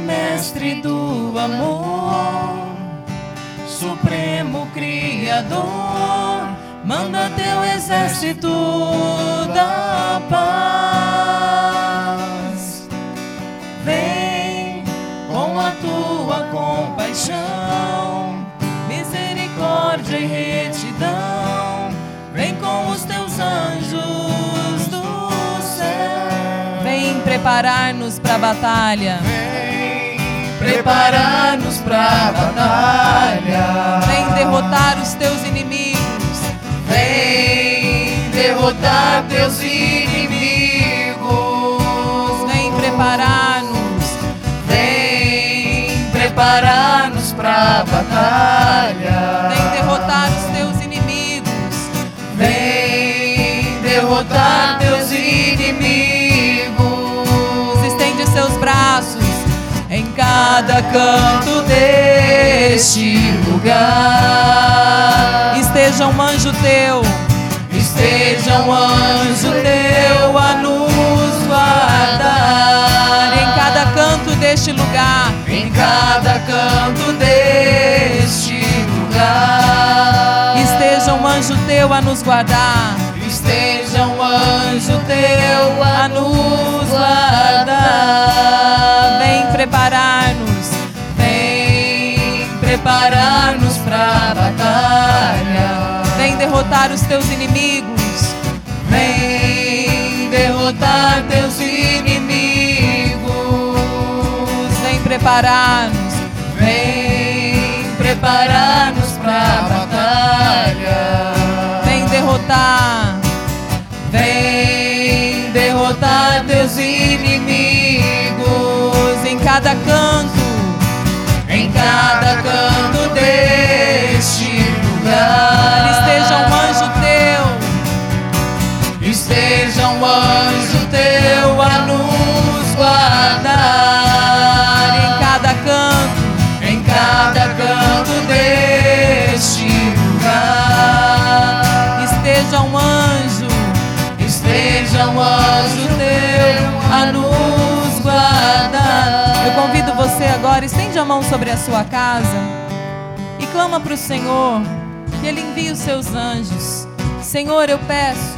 mestre 0.00 0.74
do 0.76 1.38
amor, 1.38 2.68
supremo 3.66 4.66
criador, 4.74 6.48
manda 6.84 7.30
teu 7.36 7.64
exército 7.64 8.50
da 9.54 10.20
paz. 10.28 11.60
Vem 13.84 14.84
com 15.28 15.58
a 15.58 15.70
tua 15.72 16.44
compaixão, 16.50 18.46
misericórdia 18.88 20.16
e 20.18 20.26
retidão. 20.26 21.90
Vem 22.32 22.54
com 22.56 22.88
os 22.90 23.04
teus 23.04 23.38
anjos 23.38 24.86
do 24.88 25.62
céu. 25.62 26.82
Vem 26.82 27.20
preparar-nos 27.20 28.18
para 28.18 28.34
a 28.34 28.38
batalha. 28.38 29.18
Preparar-nos 30.60 31.78
pra 31.78 32.32
batalha. 32.36 34.00
Vem 34.06 34.30
derrotar 34.34 35.00
os 35.00 35.14
teus 35.14 35.42
inimigos. 35.46 36.38
Vem 36.86 38.28
derrotar 38.30 39.24
teus 39.30 39.62
inimigos. 39.62 40.20
Vem 42.52 42.70
preparar-nos. 42.74 44.04
Vem 44.66 46.10
preparar-nos 46.12 47.32
pra 47.32 47.82
batalha. 47.90 49.48
Vem 49.48 49.70
derrotar 49.70 50.28
os 50.28 50.44
teus 50.54 50.84
inimigos. 50.84 51.88
Vem 52.36 53.80
derrotar 53.80 54.69
cada 60.60 60.82
canto 60.82 61.62
deste 61.62 63.16
lugar. 63.48 64.84
Esteja 65.58 66.06
um 66.06 66.20
anjo 66.20 66.52
teu. 66.60 67.00
Esteja 67.72 68.58
um 68.58 68.70
anjo 68.70 69.50
teu 69.62 70.36
a 70.36 70.52
nos 70.56 71.46
guardar. 71.46 73.32
Em 73.32 73.46
cada 73.58 73.86
canto 73.92 74.34
deste 74.36 74.72
lugar. 74.72 75.32
Em 75.48 75.70
cada 75.70 76.38
canto 76.40 77.12
deste 77.14 78.60
lugar. 78.94 80.56
Esteja 80.62 81.14
um 81.14 81.26
anjo 81.26 81.56
teu 81.66 81.90
a 81.90 82.02
nos 82.02 82.22
guardar. 82.22 82.96
Esteja 83.26 84.02
um 84.04 84.22
anjo 84.22 85.00
teu 85.06 85.82
a 85.82 86.06
nos 86.08 86.86
guardar. 86.90 88.50
Vem 89.20 89.46
preparar-nos. 89.52 90.49
Preparar-nos 92.82 93.76
pra 93.76 94.32
batalha. 94.34 96.02
Vem 96.16 96.34
derrotar 96.36 96.90
os 96.90 97.02
teus 97.02 97.30
inimigos. 97.30 98.34
Vem 98.88 100.30
derrotar 100.30 101.22
teus 101.28 101.60
inimigos. 101.60 103.28
Vem 104.82 104.98
preparar-nos. 105.02 106.14
Vem 106.58 107.84
preparar-nos 107.98 109.10
pra 109.18 109.66
batalha. 109.68 111.34
Vem 111.84 112.06
derrotar. 112.06 113.20
Vem 114.10 115.50
derrotar 115.52 116.44
teus 116.46 116.78
inimigos 116.78 117.60
Em 119.26 119.38
cada 119.38 119.74
canto. 119.74 120.39
Cada 121.80 122.32
canto 122.42 123.02
deste 123.14 124.50
lugar. 124.84 125.90
Esteja 125.92 126.36
um 126.36 126.52
anjo 126.54 126.86
teu. 127.00 127.42
Esteja 129.10 129.88
um 129.88 130.04
anjo 130.04 130.80
teu 130.90 131.62
a 131.62 131.78
nos 131.80 132.74
guardar 132.76 133.50
Em 134.96 135.10
cada 135.24 135.52
canto. 135.54 136.20
em 136.62 136.82
cada 136.82 137.44
canto 137.54 138.14
deste 138.28 139.68
lugar. 139.96 141.62
Esteja 142.04 142.58
um 142.60 142.76
anjo. 142.76 143.48
Esteja 144.18 145.06
um 145.08 145.20
anjo 145.20 145.88
teu 145.98 146.29
estende 150.64 150.98
a 150.98 151.04
mão 151.04 151.22
sobre 151.22 151.50
a 151.50 151.56
sua 151.56 151.84
casa 151.84 152.36
e 153.38 153.46
clama 153.46 153.80
para 153.80 153.94
o 153.94 153.96
Senhor 153.96 154.60
que 155.20 155.26
Ele 155.26 155.40
envie 155.40 155.70
os 155.70 155.78
seus 155.78 156.14
anjos. 156.14 156.86
Senhor, 157.22 157.68
eu 157.68 157.78
peço, 157.80 158.36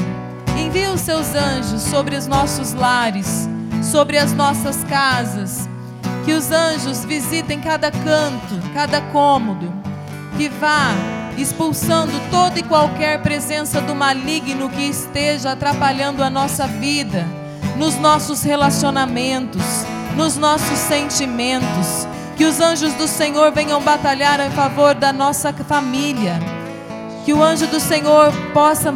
envie 0.59 0.87
os 0.89 1.01
seus 1.01 1.35
anjos 1.35 1.83
sobre 1.83 2.17
os 2.17 2.27
nossos 2.27 2.73
lares, 2.73 3.49
sobre 3.83 4.19
as 4.19 4.33
nossas 4.33 4.83
casas. 4.85 5.69
Que 6.25 6.33
os 6.33 6.51
anjos 6.53 7.05
visitem 7.05 7.61
cada 7.61 7.91
canto, 7.91 8.61
cada 8.73 9.01
cômodo, 9.01 9.73
que 10.37 10.49
vá 10.49 10.93
expulsando 11.37 12.13
toda 12.31 12.59
e 12.59 12.63
qualquer 12.63 13.23
presença 13.23 13.81
do 13.81 13.95
maligno 13.95 14.69
que 14.69 14.83
esteja 14.83 15.53
atrapalhando 15.53 16.23
a 16.23 16.31
nossa 16.31 16.67
vida, 16.67 17.27
nos 17.77 17.97
nossos 17.97 18.43
relacionamentos, 18.43 19.63
nos 20.17 20.37
nossos 20.37 20.79
sentimentos. 20.79 22.07
Que 22.43 22.47
os 22.47 22.61
anjos 22.61 22.93
do 22.95 23.07
Senhor 23.07 23.53
venham 23.53 23.81
batalhar 23.81 24.41
em 24.41 24.51
favor 24.51 24.97
da 24.97 25.13
nossa 25.13 25.53
família. 25.53 26.41
Que 27.25 27.33
o 27.33 27.41
anjo 27.41 27.69
do 27.69 27.79
Senhor 27.79 28.33
possa 28.53 28.93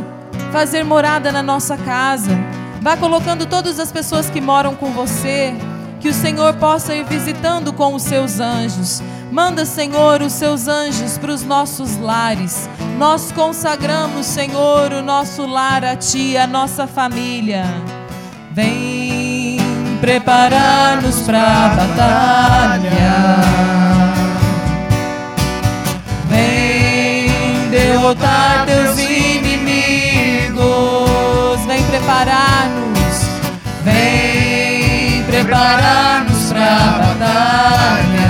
fazer 0.51 0.83
morada 0.85 1.31
na 1.31 1.45
nossa 1.45 1.77
casa. 1.77 2.37
Vá 2.83 2.97
colocando 2.97 3.47
todas 3.47 3.79
as 3.79 3.93
pessoas 3.93 4.29
que 4.29 4.41
moram 4.41 4.75
com 4.75 4.91
você. 4.91 5.55
Que 6.01 6.09
o 6.09 6.13
Senhor 6.13 6.55
possa 6.55 6.93
ir 6.93 7.05
visitando 7.05 7.73
com 7.73 7.95
os 7.95 8.03
seus 8.03 8.41
anjos. 8.41 9.01
Manda, 9.31 9.65
Senhor, 9.65 10.23
os 10.23 10.33
seus 10.33 10.67
anjos 10.67 11.17
para 11.17 11.31
os 11.31 11.45
nossos 11.45 11.97
lares. 11.99 12.69
Nós 12.99 13.31
consagramos, 13.31 14.27
Senhor, 14.27 14.93
o 14.93 15.03
nosso 15.03 15.47
lar 15.47 15.85
a 15.85 15.95
Ti, 15.95 16.37
a 16.37 16.49
nossa 16.49 16.89
família. 16.89 17.63
Vem 18.51 19.06
preparar-nos 19.97 21.21
para 21.23 21.41
a 21.41 21.69
batalha. 21.69 23.37
Vem 26.29 27.71
derrotar 27.71 28.67
teus 28.67 28.99
inimigos. 28.99 30.65
Vem 31.67 31.83
preparar-nos. 31.85 33.27
Vem 33.85 35.25
preparar-nos 35.25 36.49
pra 36.49 36.99
batalha. 36.99 38.26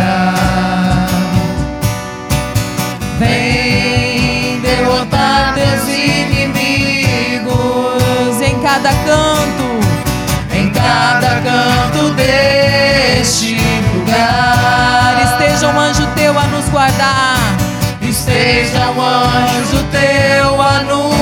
Canto 11.40 12.10
deste 12.10 13.56
lugar. 13.94 15.22
Esteja 15.22 15.68
um 15.68 15.80
anjo 15.80 16.06
teu 16.14 16.38
a 16.38 16.46
nos 16.46 16.68
guardar. 16.68 17.36
Esteja 18.02 18.90
um 18.90 19.00
anjo 19.00 19.84
teu 19.90 20.62
a 20.62 20.80
nos 20.80 21.15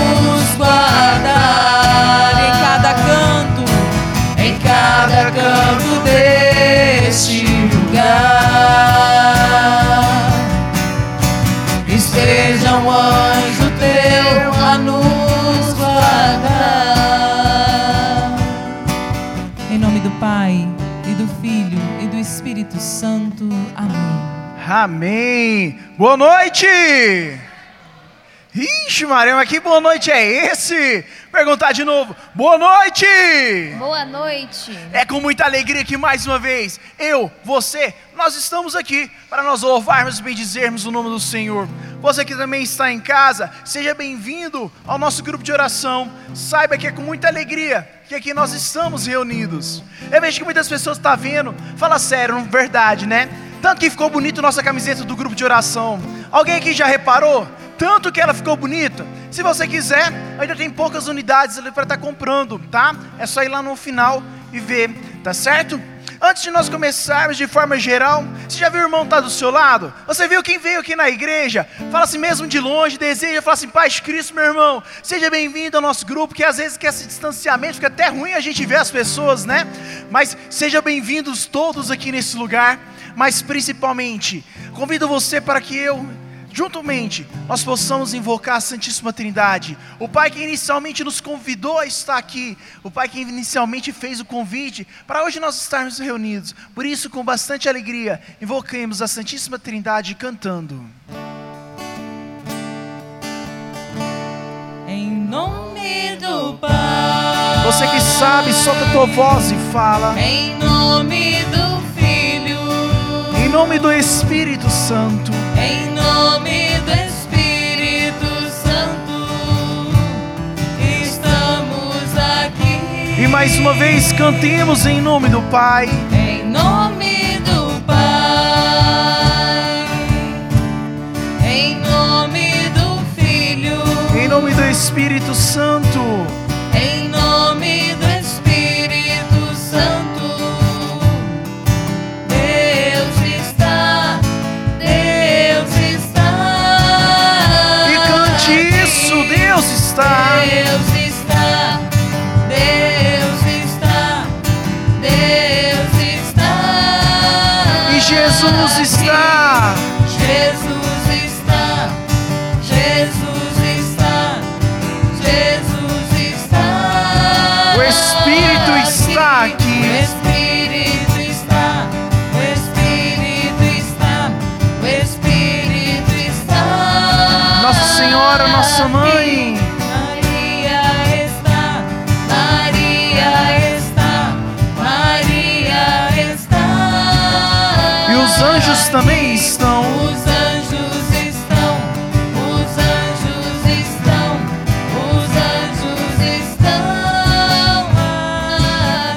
Amém. 24.74 25.78
Boa 25.96 26.16
noite. 26.16 26.66
Ixi, 28.52 29.06
Maria, 29.06 29.36
mas 29.36 29.48
que 29.48 29.60
boa 29.60 29.80
noite 29.80 30.10
é 30.10 30.48
esse? 30.50 31.04
Perguntar 31.30 31.70
de 31.70 31.84
novo. 31.84 32.16
Boa 32.34 32.58
noite. 32.58 33.06
Boa 33.78 34.04
noite. 34.04 34.76
É 34.92 35.04
com 35.04 35.20
muita 35.20 35.44
alegria 35.44 35.84
que 35.84 35.96
mais 35.96 36.26
uma 36.26 36.40
vez 36.40 36.80
eu, 36.98 37.30
você, 37.44 37.94
nós 38.16 38.34
estamos 38.34 38.74
aqui 38.74 39.08
para 39.30 39.44
nós 39.44 39.62
louvarmos 39.62 40.18
e 40.18 40.22
bendizermos 40.24 40.84
o 40.84 40.90
nome 40.90 41.08
do 41.08 41.20
Senhor. 41.20 41.68
Você 42.00 42.24
que 42.24 42.34
também 42.34 42.64
está 42.64 42.90
em 42.90 42.98
casa, 42.98 43.52
seja 43.64 43.94
bem-vindo 43.94 44.72
ao 44.84 44.98
nosso 44.98 45.22
grupo 45.22 45.44
de 45.44 45.52
oração. 45.52 46.10
Saiba 46.34 46.76
que 46.76 46.88
é 46.88 46.90
com 46.90 47.02
muita 47.02 47.28
alegria 47.28 47.88
que 48.08 48.14
aqui 48.16 48.34
nós 48.34 48.52
estamos 48.52 49.06
reunidos. 49.06 49.84
Eu 50.10 50.20
vejo 50.20 50.38
que 50.38 50.44
muitas 50.44 50.68
pessoas 50.68 50.96
estão 50.96 51.12
tá 51.12 51.16
vendo, 51.16 51.54
fala 51.76 51.96
sério, 52.00 52.42
verdade, 52.50 53.06
né? 53.06 53.28
Tanto 53.64 53.80
que 53.80 53.88
ficou 53.88 54.10
bonito 54.10 54.42
nossa 54.42 54.62
camiseta 54.62 55.04
do 55.04 55.16
grupo 55.16 55.34
de 55.34 55.42
oração. 55.42 55.98
Alguém 56.30 56.56
aqui 56.56 56.74
já 56.74 56.84
reparou? 56.84 57.48
Tanto 57.78 58.12
que 58.12 58.20
ela 58.20 58.34
ficou 58.34 58.54
bonita. 58.58 59.06
Se 59.30 59.42
você 59.42 59.66
quiser, 59.66 60.12
ainda 60.38 60.54
tem 60.54 60.68
poucas 60.68 61.08
unidades 61.08 61.56
ali 61.56 61.72
para 61.72 61.84
estar 61.84 61.96
tá 61.96 62.00
comprando, 62.02 62.58
tá? 62.70 62.94
É 63.18 63.24
só 63.24 63.42
ir 63.42 63.48
lá 63.48 63.62
no 63.62 63.74
final 63.74 64.22
e 64.52 64.60
ver, 64.60 64.90
tá 65.24 65.32
certo? 65.32 65.80
Antes 66.20 66.42
de 66.42 66.50
nós 66.50 66.68
começarmos 66.68 67.36
de 67.36 67.46
forma 67.46 67.78
geral, 67.78 68.24
você 68.48 68.58
já 68.58 68.68
viu 68.68 68.80
o 68.80 68.84
irmão 68.84 69.04
estar 69.04 69.16
tá 69.16 69.22
do 69.22 69.30
seu 69.30 69.50
lado? 69.50 69.92
Você 70.06 70.28
viu 70.28 70.42
quem 70.42 70.58
veio 70.58 70.80
aqui 70.80 70.94
na 70.94 71.08
igreja? 71.08 71.66
Fala 71.90 72.04
assim 72.04 72.18
mesmo 72.18 72.46
de 72.46 72.60
longe, 72.60 72.96
deseja, 72.98 73.42
fala 73.42 73.54
assim, 73.54 73.68
Pai 73.68 73.88
de 73.88 74.00
Cristo, 74.00 74.34
meu 74.34 74.44
irmão, 74.44 74.82
seja 75.02 75.28
bem-vindo 75.28 75.76
ao 75.76 75.82
nosso 75.82 76.06
grupo, 76.06 76.34
que 76.34 76.44
às 76.44 76.58
vezes 76.58 76.76
que 76.76 76.86
esse 76.86 77.06
distanciamento 77.06 77.74
fica 77.74 77.88
até 77.88 78.08
ruim 78.08 78.32
a 78.32 78.40
gente 78.40 78.64
ver 78.64 78.76
as 78.76 78.90
pessoas, 78.90 79.44
né? 79.44 79.66
Mas 80.10 80.36
sejam 80.50 80.80
bem-vindos 80.82 81.46
todos 81.46 81.90
aqui 81.90 82.12
nesse 82.12 82.36
lugar, 82.36 82.78
mas 83.16 83.42
principalmente, 83.42 84.44
convido 84.72 85.08
você 85.08 85.40
para 85.40 85.60
que 85.60 85.76
eu 85.76 86.06
juntamente 86.54 87.26
nós 87.48 87.64
possamos 87.64 88.14
invocar 88.14 88.56
a 88.56 88.60
Santíssima 88.60 89.12
Trindade, 89.12 89.76
o 89.98 90.08
Pai 90.08 90.30
que 90.30 90.40
inicialmente 90.40 91.02
nos 91.02 91.20
convidou 91.20 91.78
a 91.80 91.84
estar 91.84 92.16
aqui, 92.16 92.56
o 92.82 92.90
Pai 92.90 93.08
que 93.08 93.20
inicialmente 93.20 93.92
fez 93.92 94.20
o 94.20 94.24
convite 94.24 94.86
para 95.04 95.24
hoje 95.24 95.40
nós 95.40 95.60
estarmos 95.60 95.98
reunidos. 95.98 96.54
Por 96.72 96.86
isso, 96.86 97.10
com 97.10 97.24
bastante 97.24 97.68
alegria, 97.68 98.22
invoquemos 98.40 99.02
a 99.02 99.08
Santíssima 99.08 99.58
Trindade 99.58 100.14
cantando. 100.14 100.88
Em 104.86 105.10
nome 105.10 106.16
do 106.20 106.54
Pai. 106.58 107.64
Você 107.64 107.86
que 107.88 108.00
sabe, 108.00 108.52
solta 108.52 108.84
a 108.84 108.90
tua 108.92 109.06
voz 109.06 109.50
e 109.50 109.56
fala. 109.72 110.16
Em 110.20 110.56
nome 110.58 111.42
do 111.44 111.98
Filho. 111.98 112.60
Em 113.44 113.48
nome 113.48 113.80
do 113.80 113.90
Espírito 113.90 114.70
Santo. 114.70 115.43
Em 115.64 115.90
nome 115.94 116.78
do 116.84 116.92
Espírito 116.92 118.26
Santo, 118.50 119.16
estamos 121.02 122.18
aqui. 122.18 123.22
E 123.22 123.26
mais 123.26 123.56
uma 123.58 123.72
vez 123.72 124.12
cantemos 124.12 124.84
em 124.84 125.00
nome 125.00 125.30
do 125.30 125.40
Pai. 125.44 125.88
Em 126.12 126.44
nome 126.44 127.38
do 127.46 127.80
Pai. 127.86 127.96
Em 131.46 131.76
nome 131.80 132.68
do 132.74 132.98
Filho. 133.18 133.82
Em 134.22 134.28
nome 134.28 134.52
do 134.52 134.64
Espírito 134.66 135.34
Santo. 135.34 136.43
Está. 149.96 150.83
Também 188.94 189.34
estão. 189.34 189.80
Os 190.04 190.20
anjos 190.24 191.10
estão. 191.26 191.74
Os 192.46 192.70
anjos 192.78 193.56
estão. 193.82 194.38
Os 195.10 195.30
anjos 195.50 196.12
estão 196.46 197.90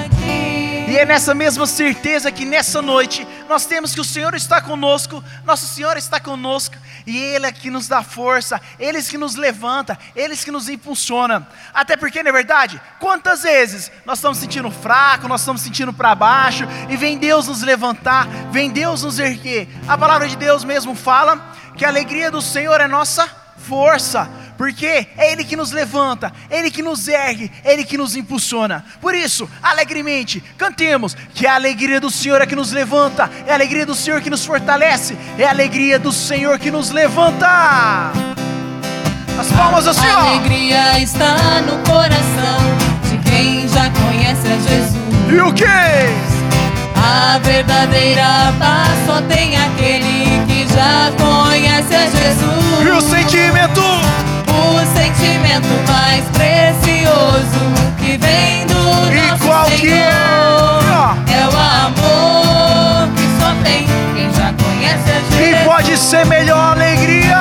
aqui. 0.03 0.91
E 0.91 0.97
é 0.97 1.05
nessa 1.05 1.35
mesma 1.35 1.67
certeza 1.67 2.31
que 2.31 2.43
nessa 2.43 2.81
noite 2.81 3.27
nós 3.47 3.67
temos 3.67 3.93
que 3.93 4.01
o 4.01 4.03
Senhor 4.03 4.33
está 4.33 4.59
conosco, 4.59 5.06
Nosso 5.47 5.65
Senhor 5.65 5.95
está 5.95 6.19
conosco 6.19 6.75
e 7.05 7.17
Ele 7.17 7.45
é 7.45 7.51
que 7.53 7.71
nos 7.71 7.87
dá 7.87 8.03
força, 8.03 8.59
Ele 8.77 8.97
é 8.97 9.01
que 9.01 9.17
nos 9.17 9.35
levanta, 9.35 9.97
Ele 10.13 10.33
é 10.33 10.37
que 10.37 10.51
nos 10.51 10.67
impulsiona. 10.67 11.47
Até 11.73 11.95
porque, 11.95 12.21
na 12.21 12.31
é 12.31 12.33
verdade, 12.33 12.81
quantas 12.99 13.43
vezes 13.43 13.89
nós 14.05 14.17
estamos 14.17 14.39
sentindo 14.39 14.69
fraco, 14.69 15.25
nós 15.29 15.39
estamos 15.39 15.61
sentindo 15.61 15.93
para 15.93 16.13
baixo, 16.13 16.65
e 16.89 16.97
vem 16.97 17.17
Deus 17.17 17.47
nos 17.47 17.61
levantar, 17.61 18.27
vem 18.51 18.69
Deus 18.69 19.03
nos 19.03 19.19
erguer. 19.19 19.69
A 19.87 19.97
palavra 19.97 20.27
de 20.27 20.35
Deus 20.35 20.65
mesmo 20.65 20.93
fala 20.93 21.55
que 21.77 21.85
a 21.85 21.87
alegria 21.87 22.29
do 22.29 22.41
Senhor 22.41 22.81
é 22.81 22.87
nossa 22.87 23.25
força 23.57 24.29
porque 24.57 25.07
é 25.17 25.31
Ele 25.31 25.43
que 25.43 25.55
nos 25.55 25.71
levanta, 25.71 26.33
é 26.49 26.59
Ele 26.59 26.71
que 26.71 26.81
nos 26.81 27.07
ergue, 27.07 27.51
é 27.63 27.73
Ele 27.73 27.83
que 27.83 27.97
nos 27.97 28.15
impulsiona. 28.15 28.83
Por 28.99 29.13
isso, 29.13 29.49
alegremente, 29.61 30.43
cantemos 30.57 31.15
que 31.33 31.45
a 31.45 31.55
alegria 31.55 32.01
do 32.01 32.09
Senhor 32.09 32.41
é 32.41 32.45
que 32.45 32.55
nos 32.55 32.71
levanta, 32.71 33.29
é 33.45 33.51
a 33.51 33.55
alegria 33.55 33.85
do 33.85 33.95
Senhor 33.95 34.21
que 34.21 34.29
nos 34.29 34.45
fortalece, 34.45 35.17
é 35.37 35.45
a 35.45 35.49
alegria 35.49 35.99
do 35.99 36.11
Senhor 36.11 36.57
que 36.57 36.71
nos 36.71 36.89
levanta. 36.89 37.47
As 39.39 39.51
palmas 39.55 39.87
assim, 39.87 40.07
ó. 40.07 40.17
A 40.17 40.29
alegria 40.29 40.99
está 40.99 41.61
no 41.61 41.77
coração 41.83 42.57
de 43.07 43.29
quem 43.29 43.67
já 43.67 43.91
conhece 43.91 44.47
a 44.47 44.57
Jesus. 44.57 44.97
E 45.29 45.39
o 45.39 45.53
que? 45.53 45.65
A 46.95 47.37
verdadeira 47.43 48.53
paz 48.57 48.89
só 49.05 49.21
tem 49.21 49.55
aquele 49.55 50.43
que 50.47 50.67
já 50.73 51.11
conhece 51.17 51.95
a 51.95 52.05
Jesus. 52.07 52.87
E 52.87 52.89
o 52.89 53.01
sentimento? 53.01 53.81
Sentimento 55.07 55.67
mais 55.87 56.23
precioso 56.25 57.61
que 57.97 58.17
vem 58.17 58.65
do 58.67 59.13
e 59.13 59.27
nosso 59.27 59.43
qual 59.45 59.65
Senhor. 59.65 59.79
Que 61.25 61.33
é? 61.33 61.37
é 61.39 61.45
o 61.45 61.57
amor 61.57 63.09
que 63.15 63.25
só 63.39 63.53
tem 63.63 63.87
quem 64.13 64.33
já 64.33 64.53
conhece 64.53 65.09
a 65.09 65.19
Jesus. 65.29 65.61
E 65.61 65.65
pode 65.65 65.97
ser 65.97 66.25
melhor 66.25 66.73
alegria. 66.73 67.37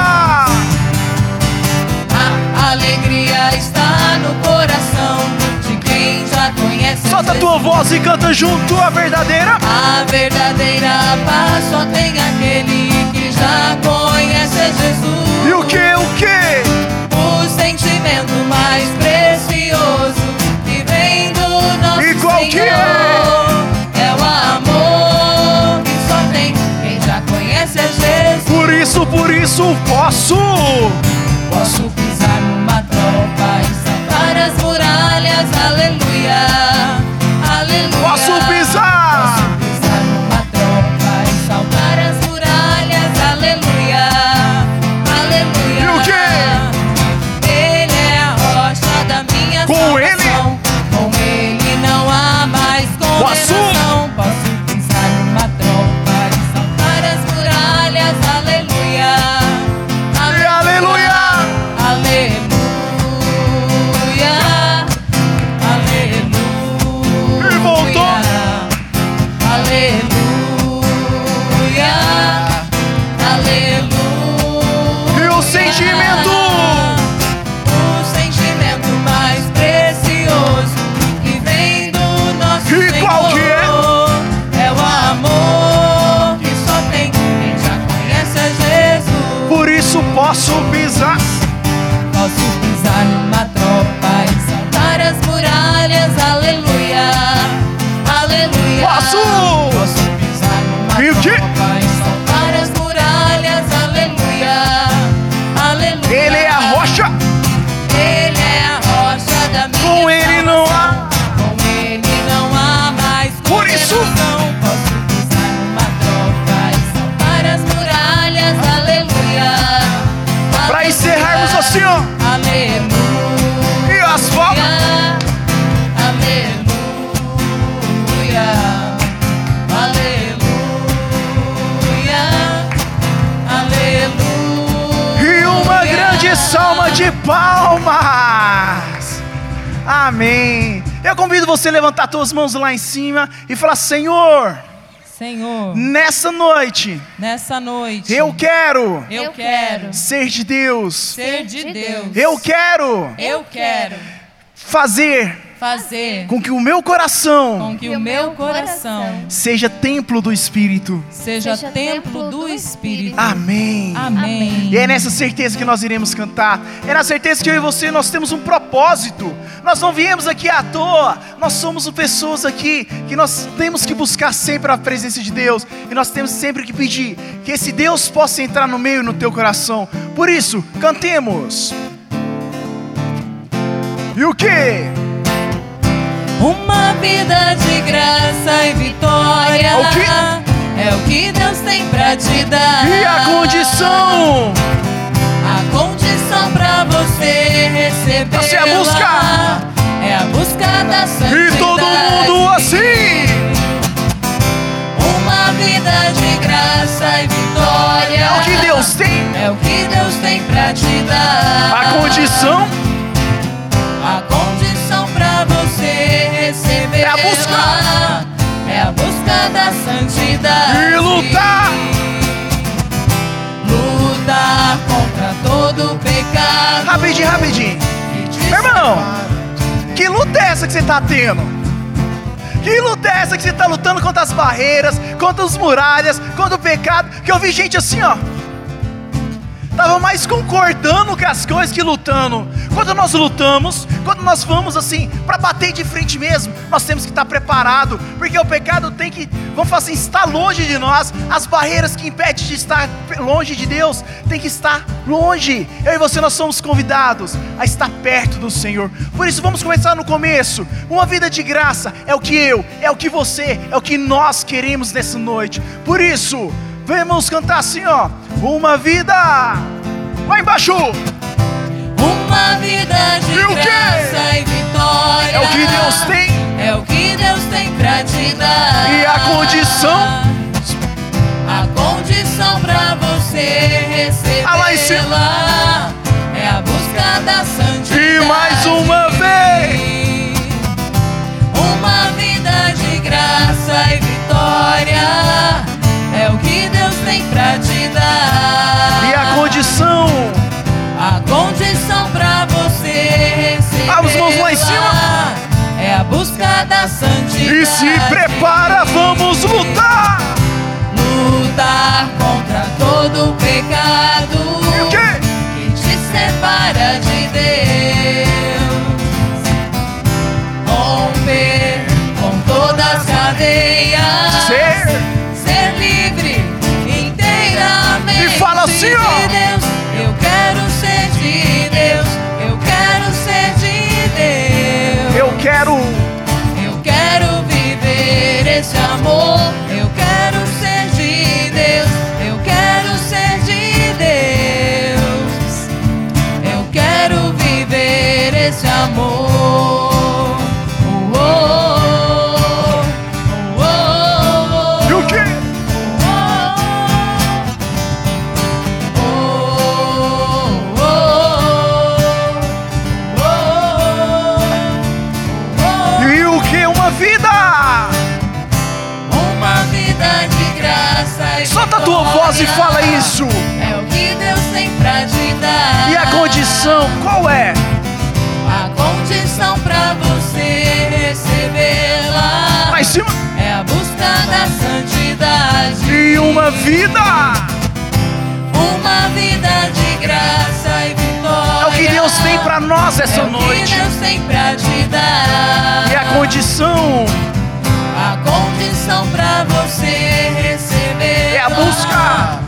A 2.15 2.71
alegria 2.71 3.57
está 3.57 4.19
no 4.23 4.35
coração 4.47 5.19
de 5.67 5.77
quem 5.79 6.25
já 6.29 6.53
conhece 6.53 7.09
Solta 7.09 7.33
a 7.33 7.35
tua 7.35 7.59
voz 7.59 7.91
e 7.91 7.99
canta 7.99 8.33
junto 8.33 8.77
a 8.77 8.91
verdadeira. 8.91 9.59
A 9.63 10.05
verdadeira 10.09 11.19
paz 11.27 11.65
só 11.71 11.85
tem 11.87 12.13
aquele 12.13 12.91
que 13.13 13.33
já 13.33 13.77
conhece 13.83 14.73
Jesus. 14.73 15.49
E 15.49 15.53
o 15.53 15.65
que? 15.65 15.95
O 15.95 16.15
que? 16.15 16.66
Sentimento 17.77 18.33
mais 18.49 18.89
precioso 18.93 20.15
que 20.65 20.83
vem 20.91 21.33
do 21.35 21.77
nosso 21.83 22.01
e 22.03 22.15
qual 22.15 22.39
Senhor. 22.39 22.51
Que 22.51 22.59
é? 22.59 24.03
é 24.03 24.15
o 24.15 24.25
amor 24.25 25.83
que 25.85 26.09
só 26.09 26.33
tem 26.33 26.55
quem 26.83 27.01
já 27.03 27.21
conhece 27.31 27.79
a 27.79 27.87
Jesus. 27.87 28.45
Por 28.47 28.73
isso, 28.73 29.07
por 29.07 29.31
isso 29.31 29.77
posso. 29.87 30.37
Posso 31.51 31.83
pisar 31.91 32.41
numa 32.41 32.83
tropa 32.83 33.61
e 33.61 33.75
saltar 33.85 34.37
as 34.39 34.63
muralhas. 34.63 35.47
Aleluia. 35.67 36.47
Aleluia. 37.59 38.09
Posso 38.09 38.33
pisar. 38.47 39.16
Palmas. 137.27 139.21
Amém. 139.87 140.83
Eu 141.05 141.15
convido 141.17 141.45
você 141.47 141.69
a 141.69 141.73
levantar 141.73 142.09
suas 142.11 142.33
mãos 142.33 142.55
lá 142.55 142.73
em 142.73 142.79
cima 142.79 143.29
e 143.49 143.57
falar: 143.57 143.77
Senhor, 143.77 144.57
Senhor, 145.05 145.77
nessa 145.77 146.31
noite 146.31 147.01
nessa 147.19 147.59
noite 147.59 148.13
eu 148.13 148.35
quero 148.35 149.05
eu 149.11 149.33
quero 149.33 149.93
ser 149.93 150.27
de 150.27 150.45
Deus. 150.45 150.95
ser 150.95 151.45
de 151.45 151.73
Deus. 151.73 152.15
Eu 152.15 152.39
quero 152.39 153.15
Eu 153.19 153.45
quero 153.51 153.97
fazer 154.55 155.46
fazer 155.59 156.27
com 156.27 156.41
que 156.41 156.51
o 156.51 156.61
meu 156.61 156.83
coração 156.83 157.59
com 157.59 157.79
que 157.79 157.89
o 157.89 157.99
meu 157.99 158.33
coração 158.33 159.25
seja 159.29 159.69
templo 159.69 160.21
do 160.21 160.33
Espírito. 160.33 161.03
seja 161.11 161.57
Seja 161.57 161.73
templo 161.73 162.31
do 162.31 162.49
Espírito. 162.49 163.19
Amém. 163.19 163.95
Amém. 163.97 164.69
E 164.71 164.77
é 164.77 164.87
nessa 164.87 165.11
certeza 165.11 165.57
que 165.57 165.65
nós 165.65 165.83
iremos 165.83 166.15
cantar. 166.15 166.61
É 166.87 166.93
na 166.93 167.03
certeza 167.03 167.43
que 167.43 167.51
eu 167.51 167.55
e 167.55 167.59
você 167.59 167.91
nós 167.91 168.11
temos 168.11 168.33
um 168.33 168.39
propósito. 168.39 169.35
Nós 169.65 169.81
não 169.81 169.93
viemos 169.93 170.27
aqui 170.27 170.49
à 170.49 170.63
toa. 170.63 171.19
Nós 171.39 171.55
somos 171.55 171.89
pessoas 171.91 172.45
aqui 172.45 172.85
que 173.09 173.17
nós 173.17 173.49
temos 173.57 173.87
que 173.87 173.95
buscar 173.95 174.33
sempre 174.33 174.71
a 174.73 174.79
presença 174.79 175.23
de 175.23 175.31
Deus 175.31 175.67
e 175.91 175.95
nós 175.95 176.11
temos 176.11 176.31
sempre 176.31 176.65
que 176.65 176.73
pedir 176.73 177.17
que 177.45 177.53
esse 177.53 177.73
Deus 177.73 178.09
possa 178.09 178.43
entrar 178.43 178.67
no 178.69 178.79
meio 178.79 179.03
no 179.03 179.15
teu 179.15 179.33
coração. 179.33 179.89
Por 180.15 180.29
isso, 180.29 180.65
cantemos. 180.81 181.73
E 184.17 184.25
o 184.25 184.35
que? 184.35 185.06
Uma 186.41 186.93
vida 187.01 187.55
de 187.55 187.81
graça 187.81 188.67
e 188.67 188.75
vitória. 188.75 189.71
Quê? 189.93 190.05
É 190.79 190.95
o 190.95 190.99
que 191.09 191.33
Deus 191.33 191.59
tem 191.59 191.87
pra 191.89 192.17
te 192.17 192.45
dar. 192.45 192.87
E 192.87 193.05
a 193.05 193.25
condição? 193.25 194.53
A 195.45 195.77
condição 195.77 196.53
pra 196.53 196.85
você 196.85 197.71
receber. 197.73 198.37
Essa 198.37 198.57
é 198.57 198.59
a 198.59 198.77
busca. 198.77 199.09
É 200.05 200.17
a 200.17 200.25
busca 200.27 200.85
da 200.85 201.07
santidade. 201.07 201.55
E 201.55 201.59
todo 201.59 201.83
mundo 201.83 202.49
assim. 202.51 203.27
Uma 205.19 205.53
vida 205.53 206.13
de 206.15 206.37
graça 206.47 207.23
e 207.23 207.27
vitória. 207.27 208.19
É 208.19 208.39
o 208.39 208.43
que 208.45 208.57
Deus 208.67 208.95
tem. 208.95 209.27
É 209.43 209.51
o 209.51 209.57
que 209.57 209.89
Deus 209.89 210.15
tem 210.17 210.43
pra 210.43 210.73
te 210.75 211.03
dar. 211.09 211.81
A 211.81 211.85
condição 212.01 212.69
É 217.57 218.01
a 218.01 218.23
busca. 218.23 218.27
É 218.69 218.81
a 218.81 218.93
busca 218.93 219.49
da 219.53 219.73
santidade. 219.73 220.79
E 220.79 220.97
lutar. 220.97 221.71
Lutar 223.69 224.79
contra 224.89 225.35
todo 225.43 225.99
pecado. 225.99 226.87
Rapidinho, 226.87 227.29
rapidinho. 227.29 227.79
te 228.31 228.53
Irmão, 228.53 228.99
que 229.95 230.09
luta 230.09 230.39
é 230.39 230.49
essa 230.49 230.67
que 230.67 230.73
você 230.73 230.81
está 230.81 231.01
tendo? 231.01 231.43
Que 232.63 232.81
luta 232.81 233.09
é 233.09 233.23
essa 233.23 233.37
que 233.37 233.43
você 233.43 233.51
está 233.51 233.67
lutando 233.67 234.01
contra 234.01 234.23
as 234.23 234.33
barreiras, 234.33 235.01
contra 235.19 235.45
as 235.45 235.57
muralhas, 235.57 236.21
contra 236.37 236.57
o 236.57 236.59
pecado? 236.59 237.09
Que 237.23 237.31
eu 237.31 237.39
vi 237.39 237.53
gente 237.53 237.77
assim, 237.77 238.03
ó. 238.03 238.17
Tava 239.77 239.99
mais 239.99 240.27
concordando 240.27 241.15
com 241.15 241.27
as 241.27 241.45
coisas 241.45 241.71
que 241.71 241.83
lutando. 241.83 242.49
Quando 242.73 242.95
nós 242.95 243.13
lutamos, 243.13 243.87
quando 244.05 244.23
nós 244.23 244.43
vamos 244.43 244.75
assim, 244.75 245.11
para 245.27 245.37
bater 245.37 245.71
de 245.71 245.85
frente 245.85 246.19
mesmo, 246.19 246.53
nós 246.71 246.83
temos 246.85 247.05
que 247.05 247.11
estar 247.11 247.27
preparado, 247.27 248.01
porque 248.17 248.39
o 248.39 248.45
pecado 248.45 248.91
tem 248.91 249.11
que, 249.11 249.29
vamos 249.55 249.69
falar 249.69 249.83
assim, 249.83 249.93
estar 249.93 250.25
longe 250.25 250.65
de 250.65 250.79
nós. 250.79 251.13
As 251.31 251.47
barreiras 251.47 251.95
que 251.95 252.09
impedem 252.09 252.47
de 252.47 252.55
estar 252.55 252.89
longe 253.19 253.55
de 253.55 253.67
Deus 253.67 254.03
tem 254.27 254.41
que 254.41 254.47
estar 254.47 254.83
longe. 255.07 255.69
Eu 255.85 255.93
e 255.93 255.99
você 255.99 256.23
nós 256.23 256.33
somos 256.33 256.59
convidados 256.59 257.35
a 257.59 257.65
estar 257.67 257.91
perto 258.03 258.39
do 258.39 258.51
Senhor. 258.51 258.91
Por 259.15 259.29
isso 259.29 259.43
vamos 259.43 259.63
começar 259.63 259.95
no 259.95 260.07
começo. 260.07 260.67
Uma 260.89 261.05
vida 261.05 261.29
de 261.29 261.43
graça 261.43 261.93
é 262.07 262.15
o 262.15 262.21
que 262.21 262.35
eu, 262.35 262.65
é 262.81 262.91
o 262.91 262.97
que 262.97 263.11
você, 263.11 263.61
é 263.71 263.77
o 263.77 263.83
que 263.83 263.99
nós 263.99 264.43
queremos 264.43 264.91
nessa 264.91 265.19
noite. 265.19 265.61
Por 265.85 266.01
isso, 266.01 266.51
vamos 266.87 267.29
cantar 267.29 267.59
assim, 267.59 267.85
ó. 267.85 268.09
Uma 268.43 268.77
vida. 268.77 269.15
Lá 270.29 270.41
embaixo. 270.41 270.75
Uma 270.75 272.59
vida 272.61 273.19
de 273.21 273.33
E 273.33 273.55
graça 273.55 274.39
e 274.39 274.45
vitória. 274.45 275.31
É 275.33 275.41
o 275.41 275.49
que 275.49 275.67
Deus 275.67 276.01
tem. 276.03 276.31
É 276.67 276.75
o 276.75 276.83
que 276.83 277.17
Deus 277.17 277.41
tem 277.51 277.73
pra 277.75 278.05
te 278.05 278.35
dar. 278.35 278.91
E 278.93 279.07
a 279.07 279.19
condição? 279.21 279.99
A 281.49 281.67
condição 281.75 282.61
pra 282.61 282.97
você 282.97 283.87
receber. 283.89 284.45
Ah, 284.47 284.57
lá 284.57 284.75
em 284.75 284.77
cima. 284.77 285.93
É 286.35 286.49
a 286.49 286.61
busca 286.61 287.21
da 287.25 287.45
santidade. 287.45 288.01
E 288.01 288.21
mais 288.27 288.67
uma 288.67 289.09
vez. 289.11 290.37
Uma 291.55 292.11
vida 292.13 292.75
de 292.75 292.99
graça 292.99 293.86
tem 297.07 297.23
pra 297.29 297.57
te 297.61 297.89
dar. 297.95 299.01
E 299.09 299.15
a 299.15 299.35
condição. 299.37 300.09
A 300.99 301.21
condição 301.21 302.11
pra 302.11 302.47
você 302.47 302.89
receber. 302.89 303.89
Ah, 303.89 304.01
as 304.01 304.17
mãos 304.17 304.37
lá 304.39 304.53
em 304.53 304.57
cima. 304.57 305.35
É 305.79 305.95
a 305.95 306.05
busca 306.05 306.65
da 306.69 306.89
santidade. 306.89 307.63
E 307.63 307.65
se 307.65 308.01
prepara, 308.09 308.85
vamos 308.85 309.45
lutar. 309.45 310.19
Lutar 310.97 312.09
contra 312.19 312.67
todo 312.77 313.31
o 313.31 313.35
pecado. 313.37 314.39
E 314.77 314.81
o 314.81 314.89
quê? 314.89 315.21
Que 315.55 315.71
te 315.71 315.97
separa 316.11 316.99
de 316.99 317.06
Fala 328.77 328.93
assim, 329.17 329.23
de 329.23 329.35
Deus. 329.35 329.65
Eu 330.05 330.15
quero 330.21 330.71
ser 330.71 331.11
de 331.13 331.71
Deus. 331.71 332.09
Eu 332.47 332.59
quero 332.59 333.11
ser 333.15 333.55
de 333.55 334.09
Deus. 334.15 335.17
Eu 335.17 335.33
quero. 335.39 335.73
Eu 336.63 336.79
quero 336.83 337.43
viver 337.45 338.59
esse 338.59 338.77
amor. 338.77 339.55
Eu 339.71 339.91
quero 339.97 340.47
ser 340.61 340.91
de 340.91 341.51
Deus. 341.51 341.89
Eu 342.27 342.39
quero 342.45 342.99
ser 342.99 343.41
de 343.47 343.95
Deus. 343.97 345.69
Eu 346.53 346.67
quero 346.71 347.33
viver 347.33 348.35
esse 348.49 348.67
amor. 348.67 349.16
Condição, 376.67 376.91
qual 377.03 377.31
é? 377.31 377.53
A 378.49 378.69
condição 378.71 379.59
pra 379.61 379.95
você 380.01 380.89
recebê-la 380.91 382.71
Lá 382.73 382.81
em 382.81 382.85
cima. 382.85 383.07
é 383.39 383.53
a 383.55 383.63
busca 383.63 384.09
da 384.27 384.47
santidade. 384.49 385.89
E 385.93 386.19
uma 386.19 386.51
vida. 386.51 387.01
Uma 388.53 389.09
vida 389.15 389.49
de 389.73 390.07
graça 390.07 390.87
e 390.87 390.95
vitória. 390.95 391.63
É 391.63 391.67
o 391.67 391.73
que 391.73 391.89
Deus 391.89 392.13
tem 392.19 392.39
pra 392.41 392.59
nós 392.59 392.99
essa 392.99 393.21
É 393.21 393.25
o 393.25 393.31
noite. 393.31 393.73
que 393.73 393.81
Deus 393.81 393.95
tem 393.97 394.21
pra 394.23 394.57
te 394.57 394.83
dar. 394.91 395.85
E 395.91 395.95
a 395.95 396.05
condição 396.17 397.05
A 397.97 398.17
condição 398.29 399.07
pra 399.09 399.45
você 399.45 400.33
receber 400.43 401.35
É 401.35 401.41
a 401.41 401.51
busca. 401.51 402.46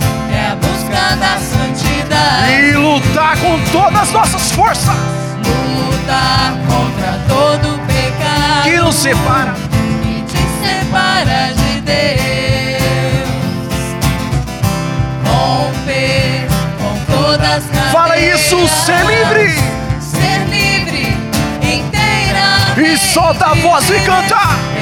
lutar 3.19 3.37
com 3.39 3.59
todas 3.73 4.03
as 4.03 4.13
nossas 4.13 4.53
forças. 4.53 4.95
Lutar 5.75 6.55
contra 6.69 7.19
todo 7.27 7.79
pecado 7.87 8.63
que 8.63 8.77
nos 8.77 8.95
separa. 8.95 9.55
Que 10.03 10.23
te 10.23 10.39
separa 10.63 11.53
de 11.53 11.81
Deus. 11.81 12.79
Romper 15.25 16.47
com 16.79 17.13
todas 17.13 17.51
as 17.51 17.65
cadeias. 17.65 17.93
Fala 17.93 18.19
isso, 18.19 18.69
ser 18.69 19.05
livre. 19.05 19.53
Ser 20.01 20.47
livre 20.49 21.17
inteiramente. 21.61 22.81
E 22.81 22.97
solta 22.97 23.47
a 23.47 23.55
voz 23.55 23.91
e 23.91 23.99
canta. 24.01 24.78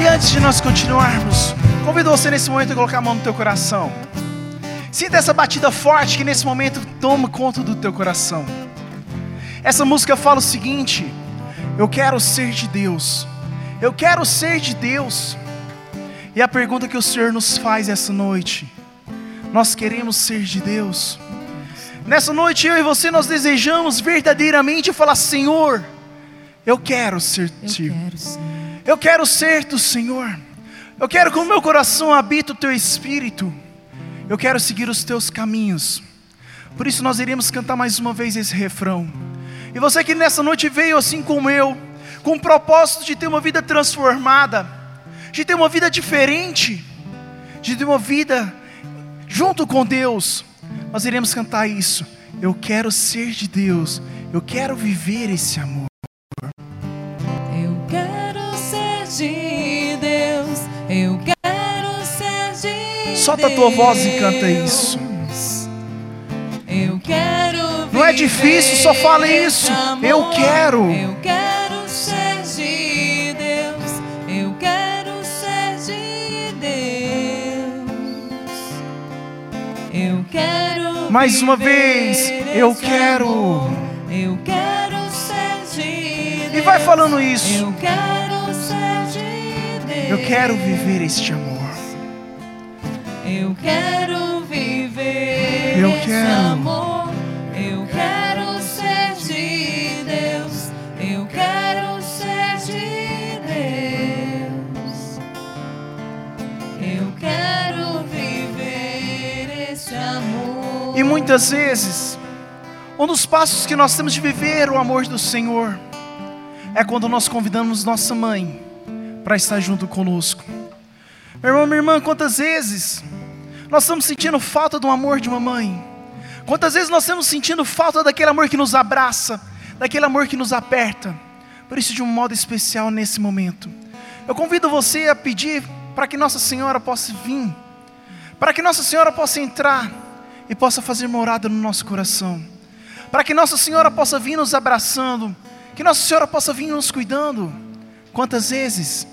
E 0.00 0.06
antes 0.08 0.30
de 0.30 0.40
nós 0.40 0.60
continuarmos, 0.60 1.54
convido 1.84 2.10
você 2.10 2.30
nesse 2.30 2.50
momento 2.50 2.72
a 2.72 2.74
colocar 2.74 2.98
a 2.98 3.00
mão 3.00 3.14
no 3.14 3.20
teu 3.20 3.32
coração. 3.32 3.92
Sinta 4.90 5.16
essa 5.16 5.32
batida 5.32 5.70
forte 5.70 6.18
que 6.18 6.24
nesse 6.24 6.44
momento 6.44 6.80
toma 7.00 7.28
conta 7.28 7.62
do 7.62 7.74
teu 7.74 7.92
coração. 7.92 8.44
Essa 9.62 9.84
música 9.84 10.16
fala 10.16 10.38
o 10.38 10.42
seguinte: 10.42 11.06
Eu 11.78 11.88
quero 11.88 12.18
ser 12.18 12.50
de 12.50 12.68
Deus. 12.68 13.26
Eu 13.80 13.92
quero 13.92 14.24
ser 14.24 14.60
de 14.60 14.74
Deus. 14.74 15.36
E 16.34 16.42
a 16.42 16.48
pergunta 16.48 16.88
que 16.88 16.96
o 16.96 17.02
Senhor 17.02 17.32
nos 17.32 17.56
faz 17.56 17.88
essa 17.88 18.12
noite: 18.12 18.72
Nós 19.54 19.72
queremos 19.72 20.16
ser 20.16 20.42
de 20.42 20.60
Deus? 20.60 21.16
Nessa 22.04 22.32
noite 22.32 22.66
eu 22.66 22.76
e 22.76 22.82
você 22.82 23.08
nós 23.08 23.28
desejamos 23.28 24.00
verdadeiramente 24.00 24.92
falar: 24.92 25.14
Senhor, 25.14 25.80
eu 26.66 26.76
quero 26.76 27.20
ser 27.20 27.52
Eu 27.62 27.68
Ti. 27.68 27.88
quero, 27.88 28.18
Senhor. 28.18 28.80
Eu 28.84 28.98
quero 28.98 29.24
ser 29.24 29.64
do 29.64 29.78
Senhor. 29.78 30.36
Eu 30.98 31.08
quero 31.08 31.30
que 31.30 31.38
o 31.38 31.44
meu 31.44 31.62
coração 31.62 32.12
habite 32.12 32.50
o 32.50 32.54
teu 32.56 32.72
espírito. 32.72 33.54
Eu 34.28 34.36
quero 34.36 34.58
seguir 34.58 34.88
os 34.88 35.04
teus 35.04 35.30
caminhos. 35.30 36.02
Por 36.76 36.88
isso 36.88 37.04
nós 37.04 37.20
iremos 37.20 37.48
cantar 37.48 37.76
mais 37.76 38.00
uma 38.00 38.12
vez 38.12 38.34
esse 38.34 38.56
refrão. 38.56 39.08
E 39.72 39.78
você 39.78 40.02
que 40.02 40.16
nessa 40.16 40.42
noite 40.42 40.68
veio 40.68 40.96
assim 40.96 41.22
como 41.22 41.48
eu, 41.48 41.78
com 42.24 42.32
o 42.32 42.40
propósito 42.40 43.04
de 43.04 43.14
ter 43.14 43.28
uma 43.28 43.40
vida 43.40 43.62
transformada, 43.62 44.66
de 45.30 45.44
ter 45.44 45.54
uma 45.54 45.68
vida 45.68 45.88
diferente, 45.88 46.84
de 47.62 47.76
ter 47.76 47.84
uma 47.84 48.00
vida 48.00 48.52
junto 49.34 49.66
com 49.66 49.84
Deus, 49.84 50.44
nós 50.92 51.04
iremos 51.04 51.34
cantar 51.34 51.66
isso. 51.68 52.06
Eu 52.40 52.54
quero 52.54 52.90
ser 52.92 53.32
de 53.32 53.48
Deus. 53.48 54.00
Eu 54.32 54.40
quero 54.40 54.76
viver 54.76 55.28
esse 55.28 55.58
amor. 55.58 55.86
Eu 56.40 57.76
quero 57.88 58.56
ser 58.56 59.06
de 59.16 59.96
Deus. 59.96 60.60
Eu 60.88 61.18
quero 61.18 62.04
ser 62.06 62.52
de 62.68 63.04
Deus. 63.06 63.18
Solta 63.18 63.48
a 63.48 63.50
tua 63.50 63.70
voz 63.70 64.06
e 64.06 64.18
canta 64.18 64.48
isso. 64.48 64.98
Eu 66.68 67.00
quero 67.00 67.58
Não 67.92 68.04
é 68.04 68.12
difícil, 68.12 68.76
só 68.76 68.94
fala 68.94 69.26
isso. 69.28 69.70
amor. 69.72 70.04
Eu 70.04 70.30
quero. 70.30 70.90
Eu 70.90 71.16
quero 71.22 71.88
ser 71.88 72.42
de 72.53 72.53
Eu 80.08 80.24
quero 80.30 81.10
Mais 81.10 81.40
uma 81.42 81.56
vez, 81.56 82.30
eu 82.54 82.74
quero. 82.74 83.26
amor. 83.28 83.70
Eu 84.10 84.38
quero 84.44 84.96
ser 85.10 85.64
de 85.82 86.40
Deus. 86.50 86.54
E 86.54 86.60
vai 86.60 86.78
falando 86.80 87.20
isso. 87.20 87.62
Eu 87.64 87.72
quero 87.80 88.54
ser 88.54 89.06
de 89.12 89.86
Deus. 89.86 90.10
Eu 90.10 90.18
quero 90.26 90.56
viver 90.56 91.02
este 91.02 91.32
amor. 91.32 91.54
Eu 93.26 93.56
quero 93.62 94.40
viver 94.42 95.78
Eu 95.78 95.92
quero. 96.04 96.52
amor. 96.52 96.83
Muitas 111.14 111.52
vezes, 111.52 112.18
um 112.98 113.06
dos 113.06 113.24
passos 113.24 113.66
que 113.66 113.76
nós 113.76 113.96
temos 113.96 114.12
de 114.12 114.20
viver 114.20 114.68
o 114.68 114.76
amor 114.76 115.06
do 115.06 115.16
Senhor 115.16 115.78
é 116.74 116.82
quando 116.82 117.08
nós 117.08 117.28
convidamos 117.28 117.84
nossa 117.84 118.16
mãe 118.16 118.60
para 119.22 119.36
estar 119.36 119.60
junto 119.60 119.86
conosco. 119.86 120.42
Meu 121.40 121.52
irmão, 121.52 121.66
minha 121.68 121.76
irmã, 121.76 122.00
quantas 122.00 122.38
vezes 122.38 123.04
nós 123.70 123.84
estamos 123.84 124.04
sentindo 124.06 124.40
falta 124.40 124.80
do 124.80 124.90
amor 124.90 125.20
de 125.20 125.28
uma 125.28 125.38
mãe? 125.38 125.84
Quantas 126.46 126.74
vezes 126.74 126.88
nós 126.88 127.04
estamos 127.04 127.28
sentindo 127.28 127.64
falta 127.64 128.02
daquele 128.02 128.30
amor 128.30 128.48
que 128.48 128.56
nos 128.56 128.74
abraça, 128.74 129.40
daquele 129.78 130.06
amor 130.06 130.26
que 130.26 130.36
nos 130.36 130.52
aperta? 130.52 131.14
Por 131.68 131.78
isso, 131.78 131.94
de 131.94 132.02
um 132.02 132.06
modo 132.06 132.34
especial 132.34 132.90
nesse 132.90 133.20
momento, 133.20 133.70
eu 134.26 134.34
convido 134.34 134.68
você 134.68 135.06
a 135.06 135.14
pedir 135.14 135.62
para 135.94 136.08
que 136.08 136.16
Nossa 136.16 136.40
Senhora 136.40 136.80
possa 136.80 137.12
vir, 137.24 137.54
para 138.36 138.52
que 138.52 138.60
Nossa 138.60 138.82
Senhora 138.82 139.12
possa 139.12 139.40
entrar 139.40 140.02
e 140.48 140.54
possa 140.54 140.82
fazer 140.82 141.06
morada 141.06 141.48
no 141.48 141.56
nosso 141.56 141.84
coração, 141.84 142.44
para 143.10 143.24
que 143.24 143.34
Nossa 143.34 143.56
Senhora 143.56 143.90
possa 143.90 144.18
vir 144.18 144.36
nos 144.36 144.54
abraçando, 144.54 145.34
que 145.74 145.82
Nossa 145.82 146.06
Senhora 146.06 146.26
possa 146.26 146.52
vir 146.52 146.68
nos 146.68 146.90
cuidando. 146.90 147.52
Quantas 148.12 148.50
vezes 148.50 149.06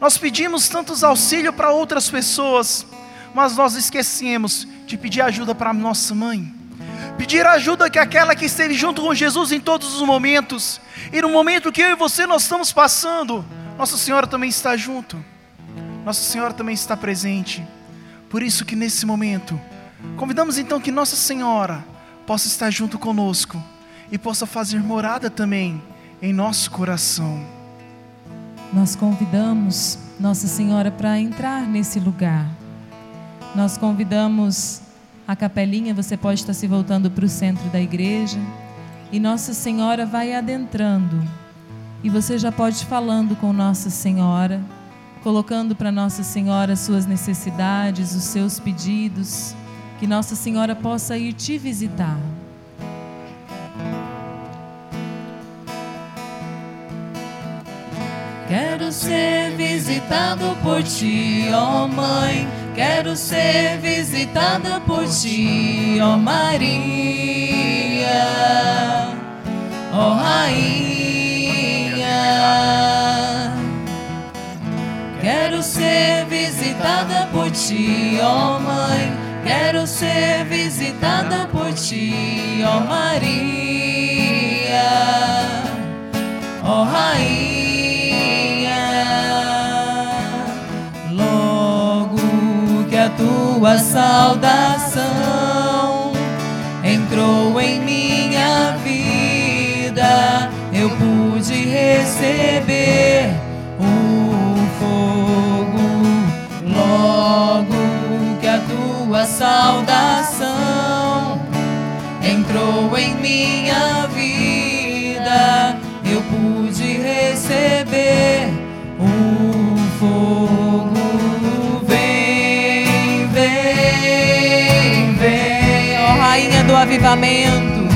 nós 0.00 0.18
pedimos 0.18 0.68
tantos 0.68 1.02
auxílios 1.02 1.54
para 1.54 1.70
outras 1.70 2.08
pessoas, 2.08 2.86
mas 3.34 3.56
nós 3.56 3.74
esquecemos 3.74 4.66
de 4.86 4.96
pedir 4.96 5.22
ajuda 5.22 5.54
para 5.54 5.72
nossa 5.72 6.14
mãe. 6.14 6.54
Pedir 7.18 7.46
ajuda 7.46 7.88
que 7.88 7.98
aquela 7.98 8.34
que 8.34 8.44
esteve 8.44 8.74
junto 8.74 9.02
com 9.02 9.14
Jesus 9.14 9.52
em 9.52 9.60
todos 9.60 9.94
os 9.94 10.02
momentos, 10.02 10.80
e 11.12 11.20
no 11.20 11.30
momento 11.30 11.72
que 11.72 11.80
eu 11.80 11.90
e 11.90 11.94
você 11.94 12.26
nós 12.26 12.42
estamos 12.42 12.72
passando, 12.72 13.44
Nossa 13.78 13.96
Senhora 13.96 14.26
também 14.26 14.50
está 14.50 14.76
junto. 14.76 15.22
Nossa 16.04 16.22
Senhora 16.22 16.54
também 16.54 16.74
está 16.74 16.96
presente. 16.96 17.66
Por 18.28 18.42
isso 18.42 18.64
que 18.64 18.76
nesse 18.76 19.06
momento, 19.06 19.60
convidamos 20.16 20.58
então 20.58 20.80
que 20.80 20.90
Nossa 20.90 21.16
Senhora 21.16 21.84
possa 22.26 22.46
estar 22.48 22.70
junto 22.70 22.98
conosco 22.98 23.62
e 24.10 24.18
possa 24.18 24.46
fazer 24.46 24.80
morada 24.80 25.30
também 25.30 25.82
em 26.20 26.32
nosso 26.32 26.70
coração. 26.70 27.44
Nós 28.72 28.96
convidamos 28.96 29.98
Nossa 30.18 30.46
Senhora 30.46 30.90
para 30.90 31.18
entrar 31.18 31.62
nesse 31.62 32.00
lugar. 32.00 32.46
Nós 33.54 33.76
convidamos 33.76 34.82
a 35.26 35.34
capelinha, 35.34 35.94
você 35.94 36.16
pode 36.16 36.40
estar 36.40 36.52
se 36.52 36.66
voltando 36.66 37.10
para 37.10 37.24
o 37.24 37.28
centro 37.28 37.68
da 37.70 37.80
igreja, 37.80 38.38
e 39.10 39.18
Nossa 39.18 39.54
Senhora 39.54 40.04
vai 40.04 40.34
adentrando. 40.34 41.22
E 42.02 42.10
você 42.10 42.38
já 42.38 42.52
pode 42.52 42.76
ir 42.82 42.86
falando 42.86 43.34
com 43.36 43.52
Nossa 43.52 43.90
Senhora, 43.90 44.60
colocando 45.22 45.74
para 45.74 45.90
Nossa 45.90 46.22
Senhora 46.22 46.74
as 46.74 46.80
suas 46.80 47.06
necessidades, 47.06 48.14
os 48.14 48.24
seus 48.24 48.60
pedidos, 48.60 49.54
que 49.98 50.06
Nossa 50.06 50.36
Senhora 50.36 50.74
possa 50.74 51.16
ir 51.16 51.32
te 51.32 51.56
visitar. 51.58 52.18
Quero 58.48 58.92
ser 58.92 59.56
visitado 59.56 60.56
por 60.62 60.82
ti, 60.82 61.48
ó 61.52 61.88
Mãe. 61.88 62.46
Quero 62.74 63.16
ser 63.16 63.78
visitada 63.78 64.80
por 64.80 65.08
ti, 65.08 65.98
ó 66.00 66.16
Maria, 66.16 66.44
ó 69.92 70.14
Rainha. 70.14 72.06
Quero 75.20 75.62
ser 75.62 76.26
visitada 76.26 77.28
por 77.32 77.50
ti, 77.50 78.18
ó 78.22 78.60
Mãe. 78.60 79.25
Quero 79.46 79.86
ser 79.86 80.44
visitada 80.46 81.46
por 81.52 81.72
ti, 81.72 82.64
ó 82.66 82.80
Maria, 82.80 83.22
ó 86.64 86.82
Rainha. 86.82 87.54
Logo 91.12 92.18
que 92.90 92.96
a 92.96 93.08
tua 93.10 93.78
saudação 93.78 95.04
entrou 96.82 97.60
em 97.60 97.78
minha 97.80 98.76
vida, 98.82 100.50
eu 100.72 100.90
pude 100.90 101.54
receber 101.54 103.45
saudação 109.26 110.46
entrou 112.22 112.96
em 112.96 113.14
minha 113.16 114.06
vida, 114.14 115.76
eu 116.04 116.22
pude 116.22 116.98
receber 116.98 118.48
o 118.98 119.76
fogo. 119.98 120.94
Vem, 121.82 123.26
vem, 123.28 125.12
vem, 125.14 125.98
ó 126.00 126.14
Rainha 126.20 126.62
do 126.64 126.74
Avivamento, 126.76 127.88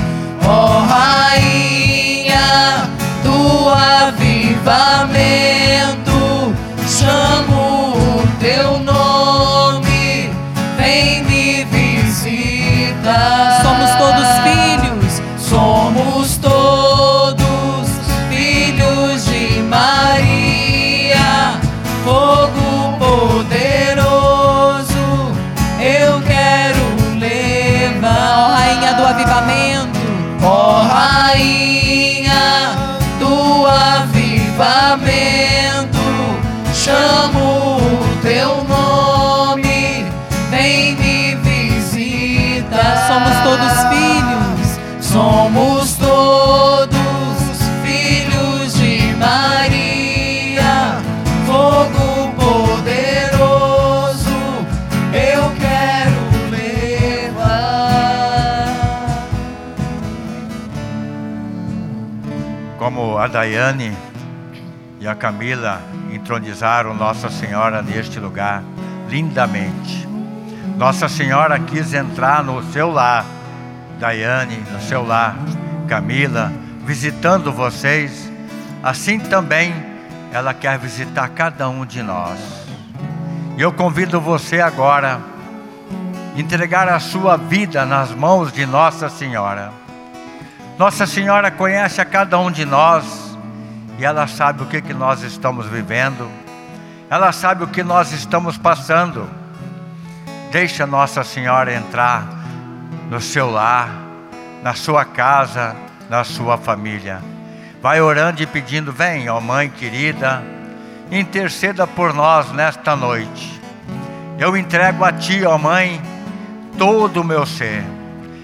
ó 0.45 0.81
Rainha 0.81 2.91
do 3.23 3.69
Avivamento, 3.69 4.11
a 63.21 63.27
Daiane 63.27 63.95
e 64.99 65.07
a 65.07 65.15
Camila 65.15 65.83
entronizaram 66.11 66.95
Nossa 66.95 67.29
Senhora 67.29 67.83
neste 67.83 68.19
lugar 68.19 68.63
lindamente. 69.09 70.09
Nossa 70.77 71.07
Senhora 71.07 71.59
quis 71.59 71.93
entrar 71.93 72.43
no 72.43 72.63
seu 72.73 72.91
lar, 72.91 73.27
Daiane, 73.99 74.65
no 74.73 74.81
seu 74.81 75.07
lar, 75.07 75.37
Camila, 75.87 76.51
visitando 76.87 77.53
vocês. 77.53 78.31
Assim 78.83 79.19
também 79.19 79.75
ela 80.33 80.55
quer 80.55 80.79
visitar 80.79 81.29
cada 81.29 81.69
um 81.69 81.85
de 81.85 82.03
nós. 82.03 82.39
E 83.59 83.61
eu 83.61 83.71
convido 83.71 84.19
você 84.19 84.63
agora 84.63 85.21
entregar 86.37 86.89
a 86.89 86.99
sua 86.99 87.37
vida 87.37 87.85
nas 87.85 88.15
mãos 88.15 88.51
de 88.51 88.65
Nossa 88.65 89.11
Senhora. 89.11 89.80
Nossa 90.81 91.07
Senhora 91.07 91.51
conhece 91.51 92.01
a 92.01 92.07
cada 92.07 92.39
um 92.39 92.51
de 92.51 92.65
nós 92.65 93.37
e 93.99 94.05
ela 94.07 94.27
sabe 94.27 94.63
o 94.63 94.67
que, 94.67 94.81
que 94.81 94.95
nós 94.95 95.23
estamos 95.23 95.67
vivendo, 95.67 96.27
ela 97.11 97.33
sabe 97.33 97.65
o 97.65 97.69
que 97.69 97.83
nós 97.83 98.13
estamos 98.13 98.57
passando. 98.57 99.29
Deixa 100.51 100.87
Nossa 100.87 101.23
Senhora 101.23 101.75
entrar 101.75 102.27
no 103.11 103.21
seu 103.21 103.51
lar, 103.51 103.91
na 104.63 104.73
sua 104.73 105.05
casa, 105.05 105.77
na 106.09 106.25
sua 106.25 106.57
família. 106.57 107.21
Vai 107.83 108.01
orando 108.01 108.43
e 108.43 108.47
pedindo: 108.47 108.91
Vem, 108.91 109.29
ó 109.29 109.39
Mãe 109.39 109.69
querida, 109.69 110.43
interceda 111.13 111.87
por 111.87 112.15
nós 112.15 112.53
nesta 112.53 112.97
noite. 112.97 113.61
Eu 114.39 114.57
entrego 114.57 115.05
a 115.05 115.13
Ti, 115.13 115.45
ó 115.45 115.59
Mãe, 115.59 116.01
todo 116.79 117.21
o 117.21 117.25
meu 117.25 117.45
ser. 117.45 118.00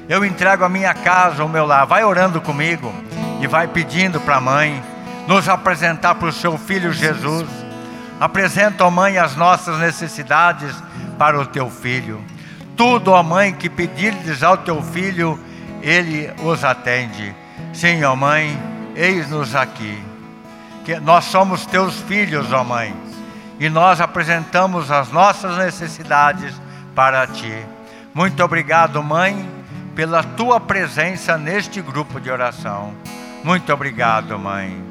Eu 0.09 0.25
entrego 0.25 0.65
a 0.65 0.69
minha 0.69 0.95
casa, 0.95 1.45
o 1.45 1.49
meu 1.49 1.67
lar. 1.67 1.87
Vai 1.87 2.05
orando 2.05 2.41
comigo 2.41 2.95
e 3.41 3.47
vai 3.47 3.67
pedindo 3.67 4.21
para 4.21 4.37
a 4.37 4.41
mãe 4.41 4.83
nos 5.27 5.49
apresentar 5.49 6.15
para 6.15 6.29
o 6.29 6.33
seu 6.33 6.57
filho 6.57 6.93
Jesus. 6.93 7.49
Apresenta, 8.21 8.85
ó 8.85 8.91
mãe, 8.91 9.19
as 9.19 9.35
nossas 9.35 9.79
necessidades 9.79 10.75
para 11.19 11.39
o 11.41 11.47
teu 11.47 11.69
filho. 11.69 12.23
Tudo, 12.77 13.11
ó 13.11 13.23
mãe, 13.23 13.53
que 13.53 13.69
pedirdes 13.69 14.43
ao 14.43 14.57
teu 14.59 14.81
filho, 14.81 15.39
ele 15.83 16.33
os 16.43 16.65
atende. 16.65 17.35
Sim, 17.73 18.05
ó 18.05 18.15
mãe, 18.15 18.57
eis-nos 18.95 19.57
aqui. 19.57 20.03
Que 20.85 21.01
nós 21.01 21.25
somos 21.25 21.67
teus 21.67 21.99
filhos, 22.03 22.53
ó 22.53 22.63
mãe, 22.63 22.95
e 23.59 23.69
nós 23.69 24.01
apresentamos 24.01 24.91
as 24.91 25.11
nossas 25.11 25.59
necessidades 25.59 26.55
para 26.95 27.27
ti. 27.27 27.53
Muito 28.15 28.43
obrigado, 28.45 29.03
mãe, 29.03 29.56
pela 29.97 30.23
tua 30.23 30.61
presença 30.61 31.37
neste 31.39 31.81
grupo 31.81 32.21
de 32.21 32.31
oração. 32.31 32.93
Muito 33.43 33.73
obrigado, 33.73 34.39
mãe. 34.39 34.85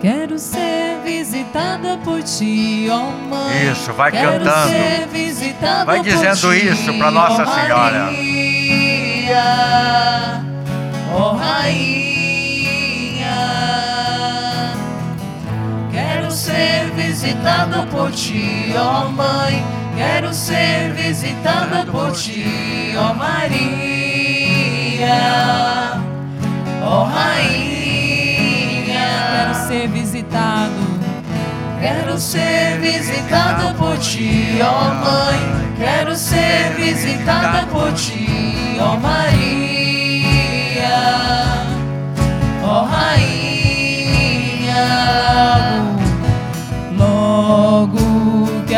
Quero 0.00 0.38
ser 0.38 1.00
visitada 1.04 1.98
por 2.04 2.22
ti, 2.22 2.86
ó 2.88 3.10
mãe. 3.28 3.72
Isso, 3.72 3.92
vai 3.92 4.12
Quero 4.12 4.44
cantando. 4.44 4.72
Vai 5.84 6.00
dizendo 6.00 6.52
ti, 6.52 6.68
isso 6.68 6.94
pra 6.94 7.10
Nossa 7.10 7.42
ó 7.42 7.46
Senhora. 7.46 8.04
Maria, 8.04 9.44
ó 11.12 11.32
rainha. 11.32 12.54
Quero 15.90 16.30
ser 16.30 16.92
visitada 16.94 17.84
por 17.86 18.12
ti, 18.12 18.72
ó 18.78 19.08
mãe. 19.08 19.87
Quero 19.98 20.32
ser 20.32 20.92
visitada 20.92 21.84
por 21.90 22.12
ti, 22.12 22.94
ó 22.96 23.12
Maria, 23.14 23.50
ó 26.84 27.04
rainha. 27.04 28.68
Quero 29.32 29.54
ser 29.66 29.88
visitado. 29.88 30.98
Quero 31.80 32.16
ser 32.16 32.78
visitada 32.78 33.74
por 33.74 33.98
ti, 33.98 34.60
ó 34.62 34.94
mãe. 35.04 35.38
Quero 35.76 36.14
ser 36.14 36.74
visitada 36.76 37.66
por 37.66 37.92
ti, 37.94 38.78
ó 38.80 38.96
Maria, 38.96 39.87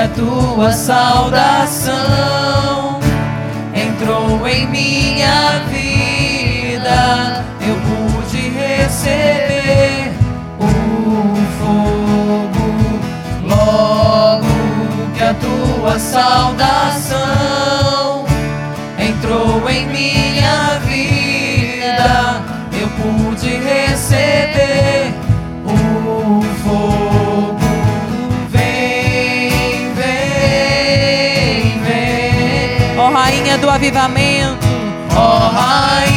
a 0.03 0.09
tua 0.09 0.73
saudação 0.73 1.95
entrou 3.75 4.49
em 4.49 4.67
minha 4.69 5.61
vida, 5.69 7.45
eu 7.61 7.77
pude 7.85 8.49
receber 8.49 10.15
o 10.59 10.67
fogo. 11.59 12.67
Logo 13.45 14.47
que 15.15 15.23
a 15.23 15.35
tua 15.35 15.99
saudação 15.99 17.19
entrou 18.99 19.69
em 19.69 19.87
minha 19.87 20.20
Avivamento, 33.91 34.67
ó 35.17 35.51
Rainha 35.51 36.10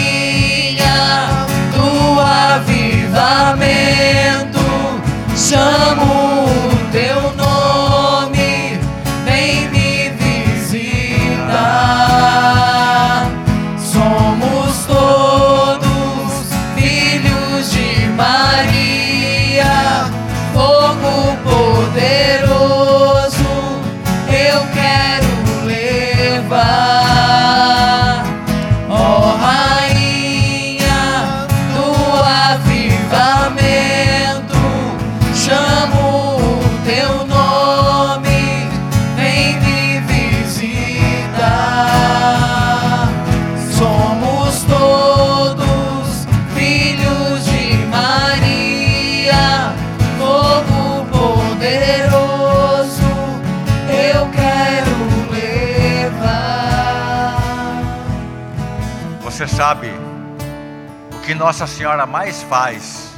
que 61.34 61.40
Nossa 61.40 61.66
Senhora 61.66 62.06
mais 62.06 62.44
faz 62.44 63.12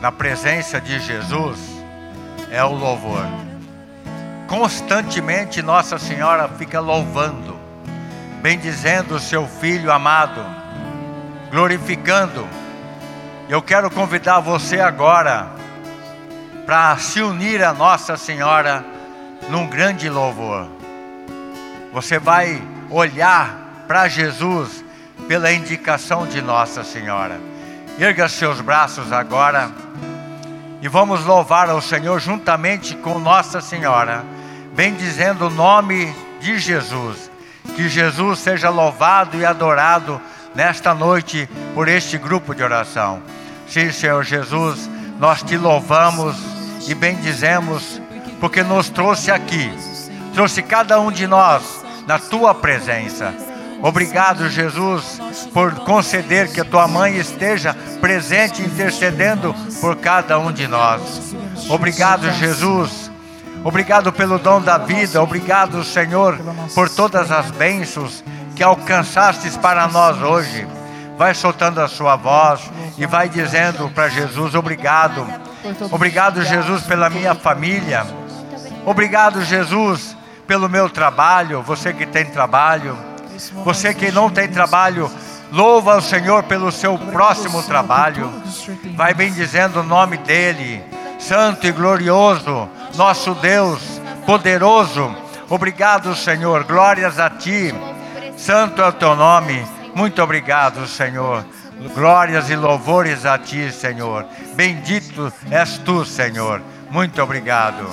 na 0.00 0.10
presença 0.10 0.80
de 0.80 0.98
Jesus 0.98 1.60
é 2.50 2.64
o 2.64 2.72
louvor. 2.72 3.24
Constantemente 4.48 5.62
Nossa 5.62 5.96
Senhora 5.96 6.48
fica 6.48 6.80
louvando, 6.80 7.56
bendizendo 8.42 9.14
o 9.14 9.20
seu 9.20 9.46
filho 9.46 9.92
amado, 9.92 10.44
glorificando. 11.48 12.48
Eu 13.48 13.62
quero 13.62 13.92
convidar 13.92 14.40
você 14.40 14.80
agora 14.80 15.46
para 16.66 16.96
se 16.98 17.22
unir 17.22 17.62
a 17.62 17.72
Nossa 17.72 18.16
Senhora 18.16 18.84
num 19.48 19.68
grande 19.68 20.10
louvor. 20.10 20.66
Você 21.92 22.18
vai 22.18 22.60
olhar 22.90 23.84
para 23.86 24.08
Jesus 24.08 24.84
pela 25.26 25.52
indicação 25.52 26.26
de 26.26 26.40
Nossa 26.40 26.84
Senhora. 26.84 27.38
Erga 27.98 28.28
seus 28.28 28.60
braços 28.60 29.12
agora 29.12 29.70
e 30.82 30.88
vamos 30.88 31.24
louvar 31.24 31.68
ao 31.68 31.80
Senhor 31.80 32.20
juntamente 32.20 32.94
com 32.96 33.18
Nossa 33.18 33.60
Senhora, 33.60 34.24
bendizendo 34.74 35.46
o 35.46 35.50
nome 35.50 36.14
de 36.40 36.58
Jesus. 36.58 37.30
Que 37.74 37.88
Jesus 37.88 38.38
seja 38.38 38.70
louvado 38.70 39.36
e 39.36 39.44
adorado 39.44 40.20
nesta 40.54 40.94
noite 40.94 41.48
por 41.74 41.88
este 41.88 42.16
grupo 42.16 42.54
de 42.54 42.62
oração. 42.62 43.22
Sim, 43.66 43.90
Senhor 43.90 44.22
Jesus, 44.22 44.88
nós 45.18 45.42
te 45.42 45.56
louvamos 45.56 46.36
e 46.86 46.94
bendizemos 46.94 48.00
porque 48.40 48.62
nos 48.62 48.88
trouxe 48.88 49.30
aqui, 49.30 49.72
trouxe 50.34 50.62
cada 50.62 51.00
um 51.00 51.10
de 51.10 51.26
nós 51.26 51.84
na 52.06 52.18
tua 52.18 52.54
presença. 52.54 53.34
Obrigado, 53.82 54.48
Jesus, 54.48 55.20
por 55.52 55.74
conceder 55.80 56.50
que 56.50 56.60
a 56.60 56.64
tua 56.64 56.88
mãe 56.88 57.16
esteja 57.16 57.74
presente, 58.00 58.62
intercedendo 58.62 59.54
por 59.80 59.96
cada 59.96 60.38
um 60.38 60.50
de 60.50 60.66
nós. 60.66 61.34
Obrigado, 61.68 62.30
Jesus. 62.32 63.10
Obrigado 63.62 64.12
pelo 64.12 64.38
dom 64.38 64.60
da 64.60 64.78
vida. 64.78 65.22
Obrigado, 65.22 65.82
Senhor, 65.84 66.38
por 66.74 66.88
todas 66.88 67.30
as 67.30 67.50
bênçãos 67.50 68.22
que 68.54 68.62
alcançastes 68.62 69.56
para 69.56 69.86
nós 69.88 70.20
hoje. 70.22 70.66
Vai 71.18 71.34
soltando 71.34 71.80
a 71.80 71.88
sua 71.88 72.14
voz 72.16 72.70
e 72.96 73.06
vai 73.06 73.28
dizendo 73.28 73.90
para 73.90 74.08
Jesus: 74.08 74.54
Obrigado. 74.54 75.26
Obrigado, 75.90 76.42
Jesus, 76.44 76.82
pela 76.84 77.10
minha 77.10 77.34
família. 77.34 78.06
Obrigado, 78.84 79.42
Jesus, 79.42 80.16
pelo 80.46 80.68
meu 80.68 80.88
trabalho. 80.88 81.62
Você 81.62 81.92
que 81.92 82.06
tem 82.06 82.26
trabalho. 82.26 82.96
Você 83.64 83.92
que 83.94 84.10
não 84.10 84.30
tem 84.30 84.48
trabalho, 84.48 85.10
louva 85.52 85.96
o 85.96 86.02
Senhor 86.02 86.42
pelo 86.44 86.70
seu 86.72 86.98
próximo 86.98 87.62
trabalho. 87.62 88.30
Vai 88.94 89.14
bendizendo 89.14 89.80
o 89.80 89.84
nome 89.84 90.16
dEle, 90.18 90.82
Santo 91.18 91.66
e 91.66 91.72
glorioso, 91.72 92.68
nosso 92.94 93.34
Deus, 93.34 94.00
poderoso. 94.24 95.14
Obrigado, 95.48 96.14
Senhor. 96.14 96.64
Glórias 96.64 97.18
a 97.18 97.30
Ti. 97.30 97.74
Santo 98.36 98.82
é 98.82 98.88
o 98.88 98.92
Teu 98.92 99.16
nome. 99.16 99.66
Muito 99.94 100.22
obrigado, 100.22 100.86
Senhor. 100.86 101.44
Glórias 101.94 102.50
e 102.50 102.56
louvores 102.56 103.24
a 103.24 103.38
Ti, 103.38 103.72
Senhor. 103.72 104.26
Bendito 104.54 105.32
és 105.50 105.78
Tu, 105.78 106.04
Senhor. 106.04 106.60
Muito 106.90 107.22
obrigado. 107.22 107.88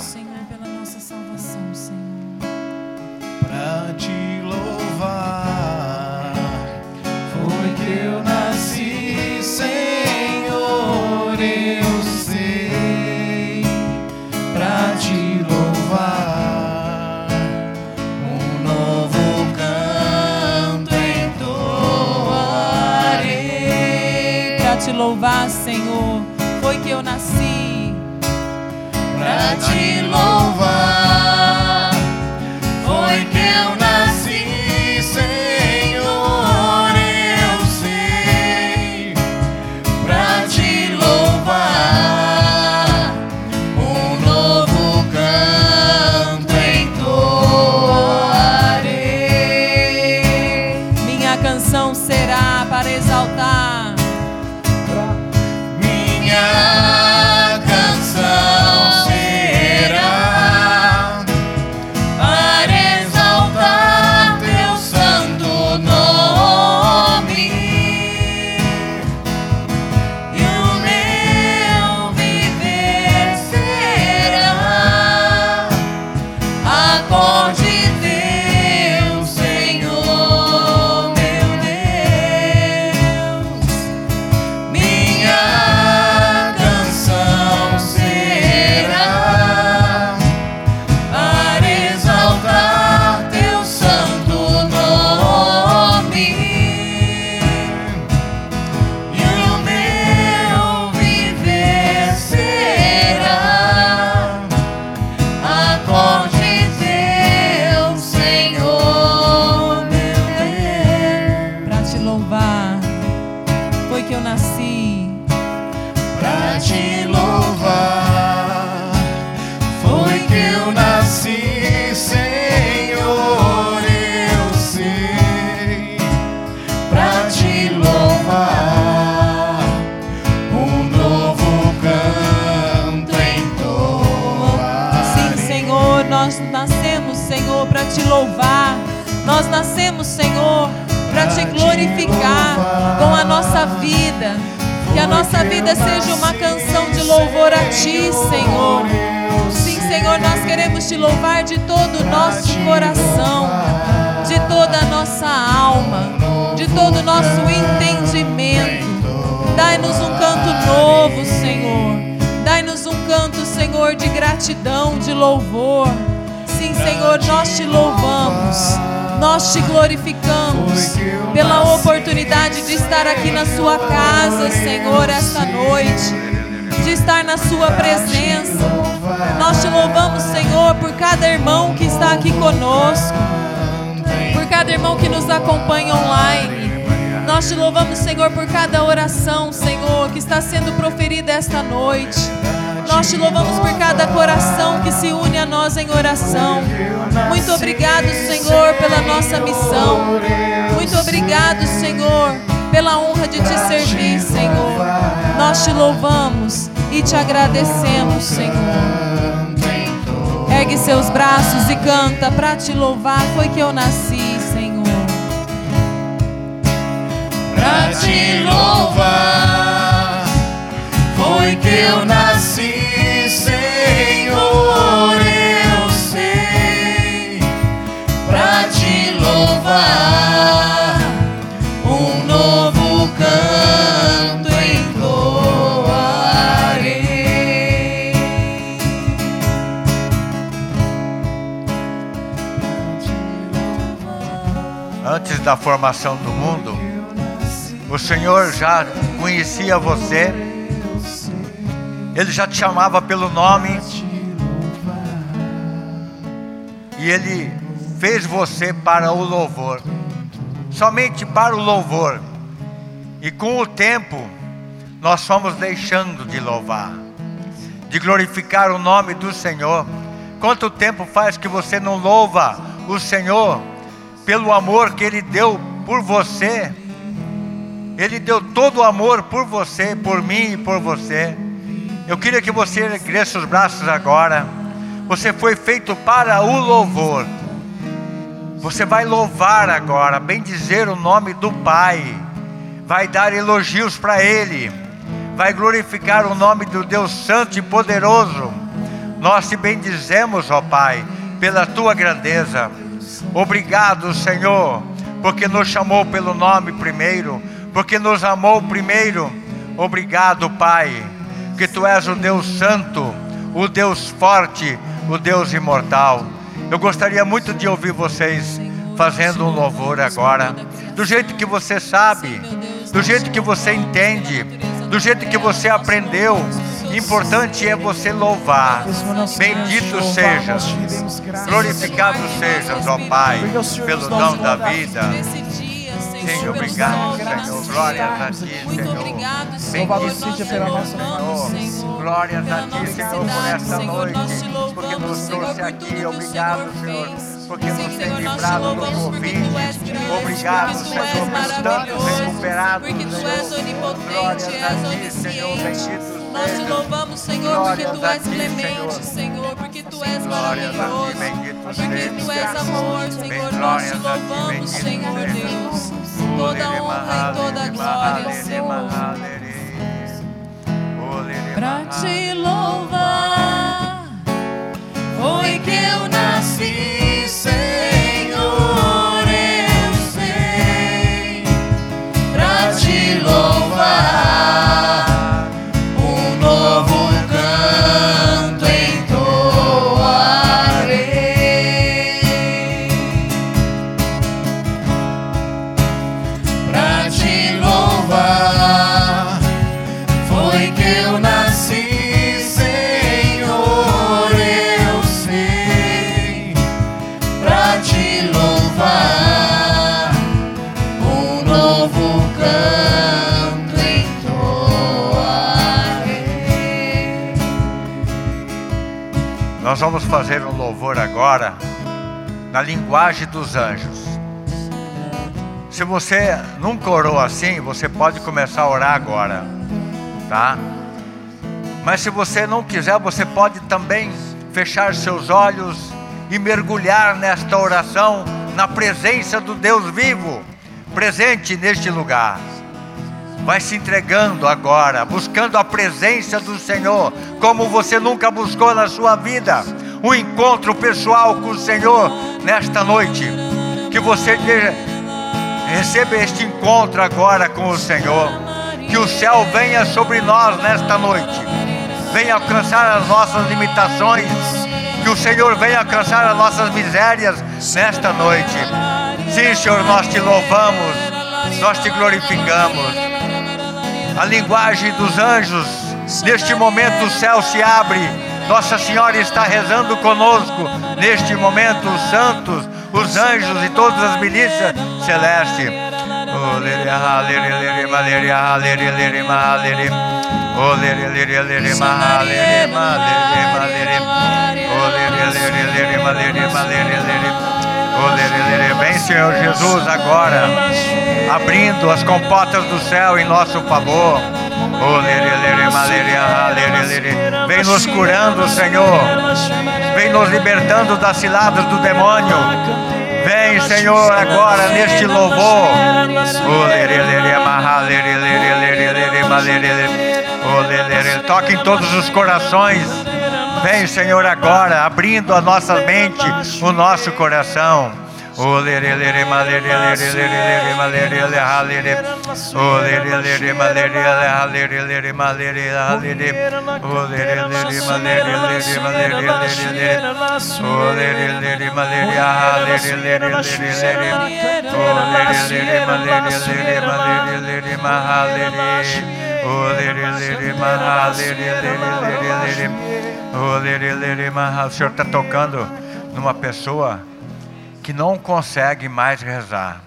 Louvar, 25.03 25.49
Senhor, 25.49 26.21
foi 26.61 26.77
que 26.77 26.89
eu 26.89 27.03
nasci. 27.03 27.93
Pra 29.17 29.55
te 29.57 30.01
louvar 30.01 30.72
Senhor, 140.03 140.69
para 141.11 141.27
te 141.27 141.45
glorificar 141.45 142.57
com 142.99 143.15
a 143.15 143.23
nossa 143.23 143.65
vida. 143.79 144.35
Que 144.93 144.99
a 144.99 145.07
nossa 145.07 145.43
vida 145.43 145.75
seja 145.75 146.13
uma 146.15 146.33
canção 146.33 146.91
de 146.91 147.01
louvor 147.01 147.51
a 147.51 147.69
ti, 147.69 148.11
Senhor. 148.11 148.83
Sim, 149.51 149.79
Senhor, 149.87 150.19
nós 150.19 150.45
queremos 150.45 150.87
te 150.87 150.97
louvar 150.97 151.43
de 151.43 151.57
todo 151.59 152.01
o 152.01 152.03
nosso 152.03 152.55
coração, 152.59 153.49
de 154.27 154.39
toda 154.41 154.77
a 154.77 154.85
nossa 154.85 155.27
alma, 155.27 156.13
de 156.55 156.67
todo 156.67 156.99
o 156.99 157.03
nosso 157.03 157.41
entendimento. 157.49 158.85
Dai-nos 159.55 159.97
um 159.97 160.13
canto 160.19 160.67
novo, 160.67 161.25
Senhor. 161.25 161.99
Dai-nos 162.43 162.85
um 162.85 163.07
canto, 163.07 163.43
Senhor, 163.45 163.95
de 163.95 164.07
gratidão, 164.09 164.99
de 164.99 165.13
louvor. 165.13 165.87
Sim, 166.45 166.75
Senhor, 166.75 167.19
nós 167.25 167.55
te 167.55 167.63
louvamos, 167.63 168.77
nós 169.23 169.53
te 169.53 169.61
glorificamos 169.61 170.97
pela 171.31 171.75
oportunidade 171.75 172.61
de 172.63 172.73
estar 172.73 173.07
aqui 173.07 173.31
na 173.31 173.45
Sua 173.45 173.79
casa, 173.79 174.51
Senhor, 174.51 175.09
esta 175.09 175.45
noite, 175.45 176.13
de 176.83 176.89
estar 176.91 177.23
na 177.23 177.37
Sua 177.37 177.71
presença. 177.71 178.59
Nós 179.39 179.61
te 179.61 179.69
louvamos, 179.69 180.23
Senhor, 180.23 180.75
por 180.75 180.91
cada 180.97 181.25
irmão 181.25 181.73
que 181.73 181.85
está 181.85 182.11
aqui 182.11 182.33
conosco, 182.33 183.17
por 184.33 184.45
cada 184.47 184.69
irmão 184.69 184.97
que 184.97 185.07
nos 185.07 185.29
acompanha 185.29 185.95
online. 185.95 186.83
Nós 187.25 187.47
te 187.47 187.55
louvamos, 187.55 187.99
Senhor, 187.99 188.29
por 188.31 188.45
cada 188.47 188.83
oração, 188.83 189.53
Senhor, 189.53 190.09
que 190.11 190.19
está 190.19 190.41
sendo 190.41 190.73
proferida 190.73 191.31
esta 191.31 191.63
noite. 191.63 192.19
Nós 192.95 193.09
te 193.09 193.17
louvamos 193.17 193.57
por 193.57 193.73
cada 193.79 194.05
coração 194.05 194.79
que 194.81 194.91
se 194.91 195.11
une 195.11 195.35
a 195.35 195.47
nós 195.47 195.77
em 195.77 195.89
oração. 195.89 196.61
Muito 197.27 197.51
obrigado, 197.51 198.07
Senhor, 198.07 198.75
pela 198.75 199.01
nossa 199.01 199.39
missão. 199.39 200.19
Muito 200.75 200.95
obrigado, 200.99 201.65
Senhor, 201.65 202.35
pela 202.71 202.99
honra 202.99 203.27
de 203.27 203.39
te 203.39 203.57
servir, 203.67 204.19
Senhor. 204.19 204.85
Nós 205.39 205.63
te 205.63 205.71
louvamos 205.71 206.69
e 206.91 207.01
te 207.01 207.15
agradecemos, 207.15 208.23
Senhor. 208.23 208.53
Ergue 210.55 210.77
seus 210.77 211.09
braços 211.09 211.67
e 211.71 211.75
canta 211.77 212.29
para 212.29 212.55
te 212.55 212.73
louvar. 212.73 213.21
Foi 213.35 213.49
que 213.49 213.59
eu 213.59 213.73
nasci, 213.73 214.37
Senhor. 214.53 214.83
Pra 217.55 217.91
te 217.91 218.43
louvar, 218.43 220.25
foi 221.17 221.55
que 221.55 221.69
eu 221.69 222.05
nasci, 222.05 222.82
da 245.43 245.57
formação 245.57 246.15
do 246.15 246.29
mundo, 246.29 246.73
o 247.89 247.99
Senhor 247.99 248.53
já 248.53 248.85
conhecia 249.19 249.77
você, 249.77 250.33
Ele 252.15 252.31
já 252.31 252.47
te 252.47 252.55
chamava 252.55 253.01
pelo 253.01 253.29
nome, 253.29 253.77
e 256.97 257.09
Ele 257.09 257.51
fez 257.99 258.25
você 258.25 258.71
para 258.71 259.11
o 259.11 259.21
louvor, 259.21 259.81
somente 260.71 261.25
para 261.25 261.53
o 261.53 261.59
louvor, 261.59 262.21
e 263.21 263.29
com 263.29 263.59
o 263.59 263.67
tempo, 263.67 264.25
nós 265.01 265.27
fomos 265.27 265.55
deixando 265.55 266.25
de 266.25 266.39
louvar, 266.39 266.93
de 267.89 267.99
glorificar 267.99 268.71
o 268.71 268.79
nome 268.79 269.13
do 269.13 269.33
Senhor. 269.33 269.85
Quanto 270.39 270.69
tempo 270.69 271.05
faz 271.05 271.35
que 271.35 271.47
você 271.49 271.81
não 271.81 271.97
louva 271.97 272.57
o 272.87 272.97
Senhor 272.97 273.72
pelo 274.25 274.51
amor 274.51 274.93
que 274.93 275.03
Ele 275.03 275.21
deu 275.21 275.59
por 275.85 276.01
você? 276.01 276.71
Ele 277.97 278.19
deu 278.19 278.41
todo 278.41 278.77
o 278.77 278.83
amor 278.83 279.23
por 279.23 279.45
você, 279.45 279.95
por 279.95 280.21
mim 280.21 280.53
e 280.53 280.57
por 280.57 280.79
você. 280.79 281.37
Eu 282.07 282.17
queria 282.17 282.41
que 282.41 282.51
você 282.51 282.81
erguesse 282.81 283.37
os 283.37 283.45
braços 283.45 283.87
agora. 283.87 284.45
Você 285.07 285.31
foi 285.31 285.55
feito 285.55 285.95
para 285.97 286.41
o 286.41 286.59
louvor. 286.59 287.25
Você 288.57 288.85
vai 288.85 289.05
louvar 289.05 289.69
agora, 289.69 290.19
bem 290.19 290.41
dizer 290.41 290.87
o 290.87 290.95
nome 290.95 291.33
do 291.33 291.51
Pai. 291.51 292.01
Vai 292.85 293.07
dar 293.07 293.33
elogios 293.33 293.97
para 293.97 294.23
Ele. 294.23 294.71
Vai 295.35 295.53
glorificar 295.53 296.25
o 296.25 296.35
nome 296.35 296.65
do 296.65 296.83
Deus 296.83 297.11
Santo 297.11 297.59
e 297.59 297.61
Poderoso. 297.61 298.53
Nós 299.19 299.49
te 299.49 299.55
bendizemos, 299.55 300.49
ó 300.49 300.61
Pai, 300.61 301.03
pela 301.39 301.65
tua 301.65 301.93
grandeza. 301.93 302.71
Obrigado, 303.33 304.13
Senhor, 304.13 304.83
porque 305.21 305.47
nos 305.47 305.67
chamou 305.67 306.05
pelo 306.05 306.33
nome 306.33 306.71
primeiro 306.73 307.41
porque 307.73 307.97
nos 307.97 308.23
amou 308.23 308.61
primeiro. 308.61 309.31
Obrigado, 309.75 310.49
Pai, 310.51 311.03
que 311.57 311.67
tu 311.67 311.85
és 311.85 312.07
o 312.07 312.15
Deus 312.15 312.45
Santo, 312.45 313.13
o 313.55 313.67
Deus 313.67 314.09
forte, 314.09 314.77
o 315.09 315.17
Deus 315.17 315.51
imortal. 315.51 316.23
Eu 316.69 316.77
gostaria 316.77 317.25
muito 317.25 317.53
de 317.53 317.67
ouvir 317.67 317.91
vocês 317.91 318.61
fazendo 318.95 319.43
um 319.45 319.49
louvor 319.49 319.99
agora, 319.99 320.55
do 320.95 321.03
jeito 321.03 321.33
que 321.33 321.45
você 321.45 321.79
sabe, 321.79 322.39
do 322.91 323.01
jeito 323.01 323.31
que 323.31 323.41
você 323.41 323.73
entende, 323.73 324.43
do 324.89 324.99
jeito 324.99 325.25
que 325.25 325.37
você 325.37 325.67
aprendeu. 325.67 326.37
Importante 326.93 327.67
é 327.67 327.75
você 327.75 328.11
louvar. 328.11 328.85
Bendito 329.37 330.03
sejas, 330.03 330.65
glorificado 331.47 332.19
sejas, 332.39 332.87
ó 332.87 332.97
Pai, 333.09 333.39
pelo 333.85 334.07
dom 334.09 334.37
da 334.37 334.55
vida. 334.55 335.01
Sim, 336.25 336.47
obrigado, 336.47 337.17
Senhor. 337.17 337.65
Glórias 337.65 338.21
a 338.21 338.31
Ti, 338.31 339.59
Senhor. 339.59 339.97
Bendito 339.99 340.15
seja 340.15 340.45
pela 340.45 340.69
nossa 340.69 340.97
Senhor. 341.49 342.01
Glórias 342.01 342.51
a 342.51 342.67
Ti, 342.67 342.87
Senhor, 342.93 343.25
por 343.25 343.47
esta 343.55 343.79
noite. 343.79 344.19
Porque 344.73 344.95
nos 344.95 345.19
trouxe 345.27 345.61
aqui. 345.61 346.05
Obrigado, 346.05 346.71
Senhor. 346.79 347.09
Porque 347.47 347.65
nos 347.65 347.95
tem 347.95 348.15
livrado 348.15 348.75
do 348.75 348.91
Covid. 348.91 349.51
Obrigado, 350.21 350.75
Senhor, 350.77 351.07
por 351.07 351.63
tantos 351.63 352.05
recuperados, 352.19 352.87
Senhor. 352.87 353.95
Glórias 354.09 354.47
a 354.47 354.89
Ti, 354.89 355.11
Senhor. 355.11 355.57
Bendito 355.57 356.22
nós 356.33 356.51
te 356.51 356.67
louvamos, 356.67 357.19
Senhor, 357.19 357.63
porque 357.67 357.85
Tu 357.85 358.05
és 358.05 358.23
clemente, 358.23 359.05
Senhor, 359.05 359.55
porque 359.55 359.83
Tu 359.83 360.03
és 360.03 360.25
maravilhoso, 360.25 361.13
porque 361.63 362.09
Tu 362.09 362.31
és 362.31 362.55
amor, 362.55 363.11
Senhor. 363.11 363.53
Nós 363.53 363.83
te 363.83 363.97
louvamos, 363.97 364.69
Senhor 364.69 365.19
Deus. 365.19 365.93
Toda 366.37 366.69
honra 366.81 367.31
e 367.31 367.37
toda 367.37 367.69
glória, 367.69 368.43
Senhor. 368.43 368.89
Pra 371.53 371.85
te 371.85 372.33
louvar, 372.33 374.07
foi 375.19 375.59
que 375.59 375.71
eu 375.71 376.09
nasci, 376.09 377.02
vamos 419.83 420.05
fazer 420.05 420.41
um 420.41 420.55
louvor 420.55 420.97
agora 420.97 421.55
na 422.53 422.61
linguagem 422.61 423.27
dos 423.27 423.53
anjos. 423.53 424.05
Se 425.69 425.83
você 425.83 426.39
nunca 426.57 426.89
orou 426.89 427.19
assim, 427.19 427.59
você 427.59 427.89
pode 427.89 428.21
começar 428.21 428.61
a 428.61 428.69
orar 428.69 428.93
agora, 428.93 429.43
tá? 430.29 430.57
Mas 431.83 431.99
se 431.99 432.09
você 432.09 432.47
não 432.47 432.63
quiser, 432.63 432.97
você 432.97 433.25
pode 433.25 433.59
também 433.63 434.09
fechar 434.53 434.95
seus 434.95 435.29
olhos 435.29 435.91
e 436.31 436.39
mergulhar 436.39 437.17
nesta 437.17 437.57
oração 437.57 438.23
na 438.55 438.69
presença 438.69 439.41
do 439.41 439.53
Deus 439.53 439.93
vivo, 439.93 440.41
presente 440.95 441.57
neste 441.57 441.89
lugar. 441.89 442.39
Vai 443.45 443.59
se 443.59 443.75
entregando 443.75 444.47
agora, 444.47 445.03
buscando 445.03 445.57
a 445.57 445.65
presença 445.65 446.39
do 446.39 446.57
Senhor, 446.57 447.11
como 447.41 447.67
você 447.67 447.99
nunca 447.99 448.31
buscou 448.31 448.73
na 448.73 448.87
sua 448.87 449.17
vida. 449.17 449.65
Um 450.01 450.13
encontro 450.13 450.73
pessoal 450.73 451.35
com 451.35 451.49
o 451.49 451.57
Senhor 451.57 452.09
nesta 452.43 452.85
noite. 452.85 453.29
Que 453.91 453.99
você 453.99 454.39
receba 455.67 456.15
este 456.15 456.45
encontro 456.45 457.01
agora 457.01 457.49
com 457.49 457.69
o 457.69 457.77
Senhor. 457.77 458.29
Que 458.89 458.97
o 458.97 459.07
céu 459.07 459.45
venha 459.51 459.85
sobre 459.85 460.21
nós 460.21 460.57
nesta 460.63 460.97
noite. 460.97 461.41
Venha 462.13 462.35
alcançar 462.35 462.97
as 462.97 463.07
nossas 463.09 463.45
limitações. 463.49 464.29
Que 465.03 465.09
o 465.09 465.17
Senhor 465.17 465.55
venha 465.57 465.79
alcançar 465.79 466.25
as 466.27 466.37
nossas 466.37 466.73
misérias 466.73 467.43
nesta 467.75 468.13
noite. 468.13 468.57
Sim, 469.33 469.53
Senhor, 469.53 469.83
nós 469.83 470.07
te 470.07 470.19
louvamos, 470.19 470.95
nós 471.59 471.79
te 471.79 471.89
glorificamos 471.89 473.12
a 474.17 474.25
linguagem 474.25 474.91
dos 474.93 475.17
anjos. 475.17 475.67
Neste 476.23 476.53
momento 476.55 477.05
o 477.05 477.09
céu 477.09 477.41
se 477.41 477.61
abre. 477.61 477.99
Nossa 478.47 478.77
Senhora 478.77 479.17
está 479.17 479.43
rezando 479.43 479.97
conosco. 479.97 480.69
Neste 480.97 481.35
momento 481.35 481.87
os 481.87 482.01
santos, 482.09 482.67
os 482.91 483.17
anjos 483.17 483.63
e 483.63 483.69
todas 483.69 484.01
as 484.03 484.19
milícias 484.19 484.73
celestes. 485.05 485.69
Oh, 486.35 486.59
Vem, 498.79 498.99
Senhor 498.99 499.33
Jesus, 499.35 499.87
agora, 499.87 500.47
abrindo 501.33 501.89
as 501.89 502.03
comportas 502.03 502.63
do 502.65 502.79
céu 502.79 503.17
em 503.17 503.25
nosso 503.25 503.61
favor. 503.61 504.19
Vem 507.47 507.63
nos 507.63 507.85
curando, 507.85 508.47
Senhor. 508.49 508.99
Vem 509.95 510.09
nos 510.11 510.29
libertando 510.29 510.97
das 510.97 511.17
ciladas 511.17 511.65
do 511.65 511.77
demônio. 511.77 512.35
Vem, 513.25 513.61
Senhor, 513.61 514.11
agora 514.11 514.67
neste 514.69 515.05
louvor. 515.05 515.69
Toque 521.25 521.53
em 521.53 521.57
todos 521.59 521.93
os 521.93 522.09
corações. 522.09 522.85
Vem, 523.63 523.87
Senhor, 523.87 524.25
agora, 524.25 524.83
abrindo 524.85 525.33
a 525.33 525.41
nossa 525.41 525.75
mente, 525.81 526.25
o 526.61 526.71
nosso 526.71 527.11
coração. 527.13 528.03
O 554.67 554.69
Senhor 554.71 554.91
está 554.91 555.05
tocando 555.05 555.67
numa 556.13 556.33
pessoa 556.33 557.01
que 557.81 557.93
não 557.93 558.17
consegue 558.17 558.87
mais 558.87 559.21
rezar. 559.21 559.81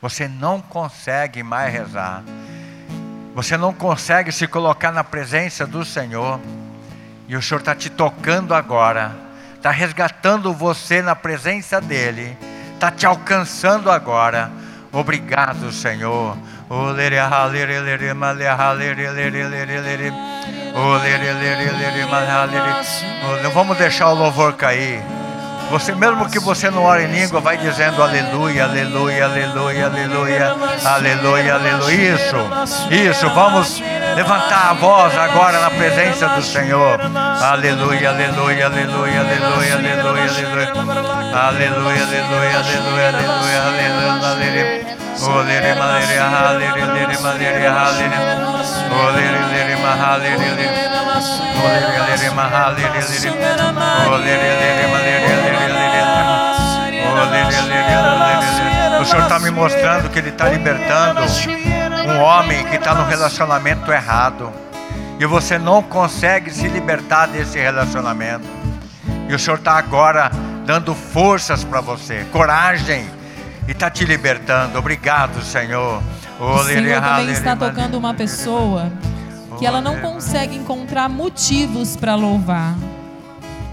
Você 0.00 0.26
não 0.26 0.60
consegue 0.60 1.42
mais 1.42 1.72
rezar. 1.72 2.22
Você 3.34 3.56
não 3.56 3.72
consegue 3.72 4.32
se 4.32 4.46
colocar 4.46 4.90
na 4.90 5.04
presença 5.04 5.66
do 5.66 5.84
Senhor. 5.84 6.40
E 7.28 7.36
o 7.36 7.42
Senhor 7.42 7.60
está 7.60 7.74
te 7.74 7.88
tocando 7.88 8.54
agora. 8.54 9.12
Está 9.54 9.70
resgatando 9.70 10.52
você 10.52 11.00
na 11.00 11.14
presença 11.14 11.80
dEle. 11.80 12.36
Está 12.74 12.90
te 12.90 13.06
alcançando 13.06 13.90
agora. 13.90 14.50
Obrigado, 14.90 15.70
Senhor. 15.70 16.36
Não 23.42 23.50
vamos 23.50 23.76
deixar 23.76 24.08
o 24.08 24.14
louvor 24.14 24.54
cair. 24.54 25.02
Você 25.72 25.94
mesmo 25.94 26.28
que 26.28 26.38
você 26.38 26.70
não 26.70 26.84
ore 26.84 27.04
em 27.04 27.06
língua, 27.06 27.40
vai 27.40 27.56
dizendo 27.56 28.02
aleluia, 28.02 28.64
aleluia, 28.64 29.24
aleluia, 29.24 29.86
aleluia, 29.86 30.54
aleluia, 30.84 31.54
aleluia. 31.54 32.14
Isso, 32.14 32.36
isso. 32.90 33.30
Vamos 33.30 33.82
levantar 34.14 34.68
a 34.68 34.74
voz 34.74 35.16
agora 35.16 35.58
na 35.60 35.70
presença 35.70 36.28
do 36.28 36.42
Senhor. 36.42 37.00
Aleluia, 37.00 38.10
aleluia, 38.10 38.66
aleluia, 38.66 39.20
aleluia, 39.20 39.74
aleluia, 39.74 40.28
aleluia. 40.28 40.72
Aleluia, 41.32 42.02
aleluia, 42.02 42.58
aleluia, 42.58 43.08
aleluia, 43.08 43.62
aleluia, 43.62 44.28
aleluia. 44.28 45.02
Olere 45.22 45.74
malere 45.74 46.18
halere 46.18 46.84
lere 46.84 47.18
malere 47.18 47.66
halere. 47.66 48.18
Olere 48.90 49.40
lere 49.52 49.76
mahalere 49.76 50.36
lere. 50.36 50.90
Olere 51.62 51.98
lere 52.08 52.30
mahalere 52.30 53.00
lere. 53.08 53.32
Olere 54.08 54.50
lere 54.60 54.86
malere 54.92 55.32
lere 55.42 55.61
O 59.00 59.04
Senhor 59.04 59.22
está 59.22 59.38
me 59.38 59.50
mostrando 59.50 60.08
que 60.10 60.18
Ele 60.18 60.28
está 60.30 60.48
libertando 60.48 61.20
um 62.08 62.20
homem 62.20 62.64
que 62.66 62.76
está 62.76 62.94
no 62.94 63.04
relacionamento 63.04 63.92
errado. 63.92 64.52
E 65.18 65.26
você 65.26 65.58
não 65.58 65.82
consegue 65.82 66.50
se 66.50 66.66
libertar 66.68 67.26
desse 67.26 67.58
relacionamento. 67.58 68.46
E 69.28 69.34
o 69.34 69.38
Senhor 69.38 69.58
está 69.58 69.78
agora 69.78 70.30
dando 70.66 70.94
forças 70.94 71.64
para 71.64 71.80
você, 71.80 72.26
coragem 72.32 73.08
e 73.66 73.72
está 73.72 73.90
te 73.90 74.04
libertando. 74.04 74.78
Obrigado, 74.78 75.42
Senhor. 75.42 76.02
O 76.40 76.58
Senhor 76.64 77.00
também 77.00 77.30
está 77.30 77.54
tocando 77.54 77.96
uma 77.96 78.14
pessoa 78.14 78.90
que 79.58 79.66
ela 79.66 79.80
não 79.80 80.00
consegue 80.00 80.56
encontrar 80.56 81.08
motivos 81.08 81.96
para 81.96 82.14
louvar, 82.14 82.74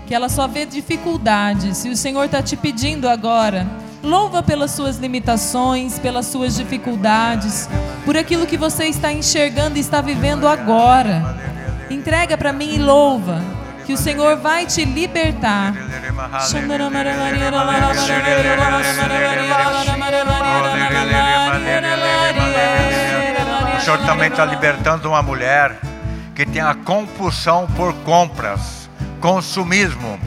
que 0.10 0.16
ela 0.16 0.28
só 0.28 0.48
vê 0.48 0.66
dificuldades. 0.66 1.86
E 1.86 1.90
o 1.90 1.96
Senhor 1.96 2.26
está 2.26 2.42
te 2.42 2.58
pedindo 2.58 3.08
agora, 3.08 3.68
louva 4.02 4.42
pelas 4.42 4.72
suas 4.72 4.98
limitações, 4.98 6.00
pelas 6.00 6.26
suas 6.26 6.56
dificuldades, 6.56 7.70
por 8.06 8.18
aquilo 8.18 8.48
que 8.48 8.58
você 8.58 8.86
está 8.86 9.14
enxergando 9.14 9.78
e 9.78 9.80
está 9.80 10.02
vivendo 10.02 10.48
agora. 10.48 11.38
Entrega 11.92 12.36
para 12.36 12.52
mim 12.52 12.74
e 12.74 12.80
louva 12.80 13.40
que 13.86 13.94
o 13.94 13.98
Senhor 13.98 14.38
vai 14.38 14.66
te 14.66 14.84
libertar. 14.84 15.76
O 23.78 23.82
Senhor 23.82 24.00
também 24.08 24.30
está 24.30 24.44
libertando 24.44 25.08
uma 25.08 25.22
mulher 25.22 25.80
que 26.34 26.48
tem 26.48 26.64
a 26.64 26.74
compulsão 26.74 27.68
por 27.76 27.94
compras, 27.98 28.79
consumismo. 29.20 30.20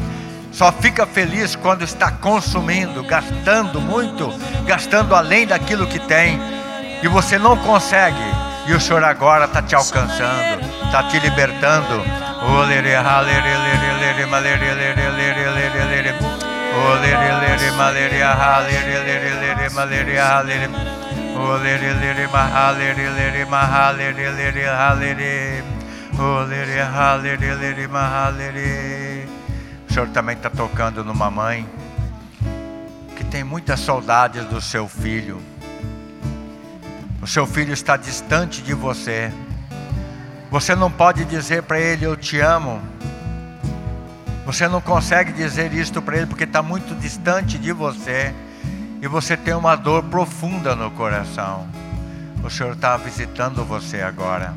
Só 0.50 0.70
fica 0.70 1.06
feliz 1.06 1.56
quando 1.56 1.82
está 1.82 2.10
consumindo, 2.10 3.02
gastando 3.02 3.80
muito, 3.80 4.32
gastando 4.66 5.14
além 5.14 5.46
daquilo 5.46 5.86
que 5.86 5.98
tem, 5.98 6.38
e 7.02 7.08
você 7.08 7.38
não 7.38 7.56
consegue. 7.56 8.22
E 8.66 8.72
o 8.74 8.80
Senhor 8.80 9.02
agora 9.02 9.46
está 9.46 9.62
te 9.62 9.74
alcançando, 9.74 10.60
está 10.84 11.02
te 11.04 11.18
libertando. 11.18 12.02
O 29.88 29.92
Senhor 29.92 30.08
também 30.08 30.36
está 30.36 30.50
tocando 30.50 31.02
numa 31.04 31.30
mãe 31.30 31.66
que 33.16 33.24
tem 33.24 33.42
muitas 33.42 33.80
saudades 33.80 34.44
do 34.44 34.60
seu 34.60 34.88
filho. 34.88 35.40
O 37.20 37.26
seu 37.26 37.46
filho 37.46 37.72
está 37.72 37.96
distante 37.96 38.62
de 38.62 38.74
você. 38.74 39.32
Você 40.50 40.74
não 40.74 40.90
pode 40.90 41.24
dizer 41.24 41.62
para 41.62 41.80
ele 41.80 42.04
eu 42.04 42.16
te 42.16 42.40
amo. 42.40 42.80
Você 44.44 44.66
não 44.68 44.80
consegue 44.80 45.32
dizer 45.32 45.72
isto 45.72 46.02
para 46.02 46.16
ele 46.16 46.26
porque 46.26 46.44
está 46.44 46.62
muito 46.62 46.94
distante 46.94 47.58
de 47.58 47.72
você 47.72 48.34
e 49.00 49.06
você 49.06 49.36
tem 49.36 49.54
uma 49.54 49.76
dor 49.76 50.02
profunda 50.04 50.74
no 50.74 50.90
coração. 50.90 51.66
O 52.44 52.50
Senhor 52.50 52.72
está 52.72 52.96
visitando 52.96 53.64
você 53.64 54.02
agora. 54.02 54.52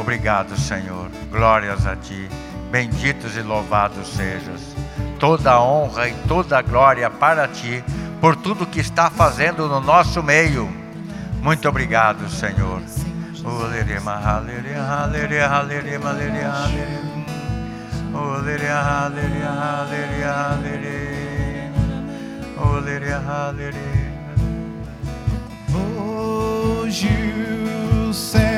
Obrigado, 0.00 0.56
Senhor. 0.58 1.10
Glórias 1.30 1.86
a 1.86 1.96
Ti. 1.96 2.28
Benditos 2.70 3.36
e 3.36 3.42
louvados 3.42 4.08
sejas. 4.08 4.74
Toda 5.18 5.60
honra 5.60 6.08
e 6.08 6.14
toda 6.26 6.62
glória 6.62 7.10
para 7.10 7.48
Ti 7.48 7.82
por 8.20 8.36
tudo 8.36 8.66
que 8.66 8.80
está 8.80 9.10
fazendo 9.10 9.68
no 9.68 9.80
nosso 9.80 10.22
meio. 10.22 10.68
Muito 11.42 11.68
obrigado, 11.68 12.28
Senhor. 12.28 12.82
Hoje 25.74 27.08
o 28.08 28.12
céu 28.12 28.57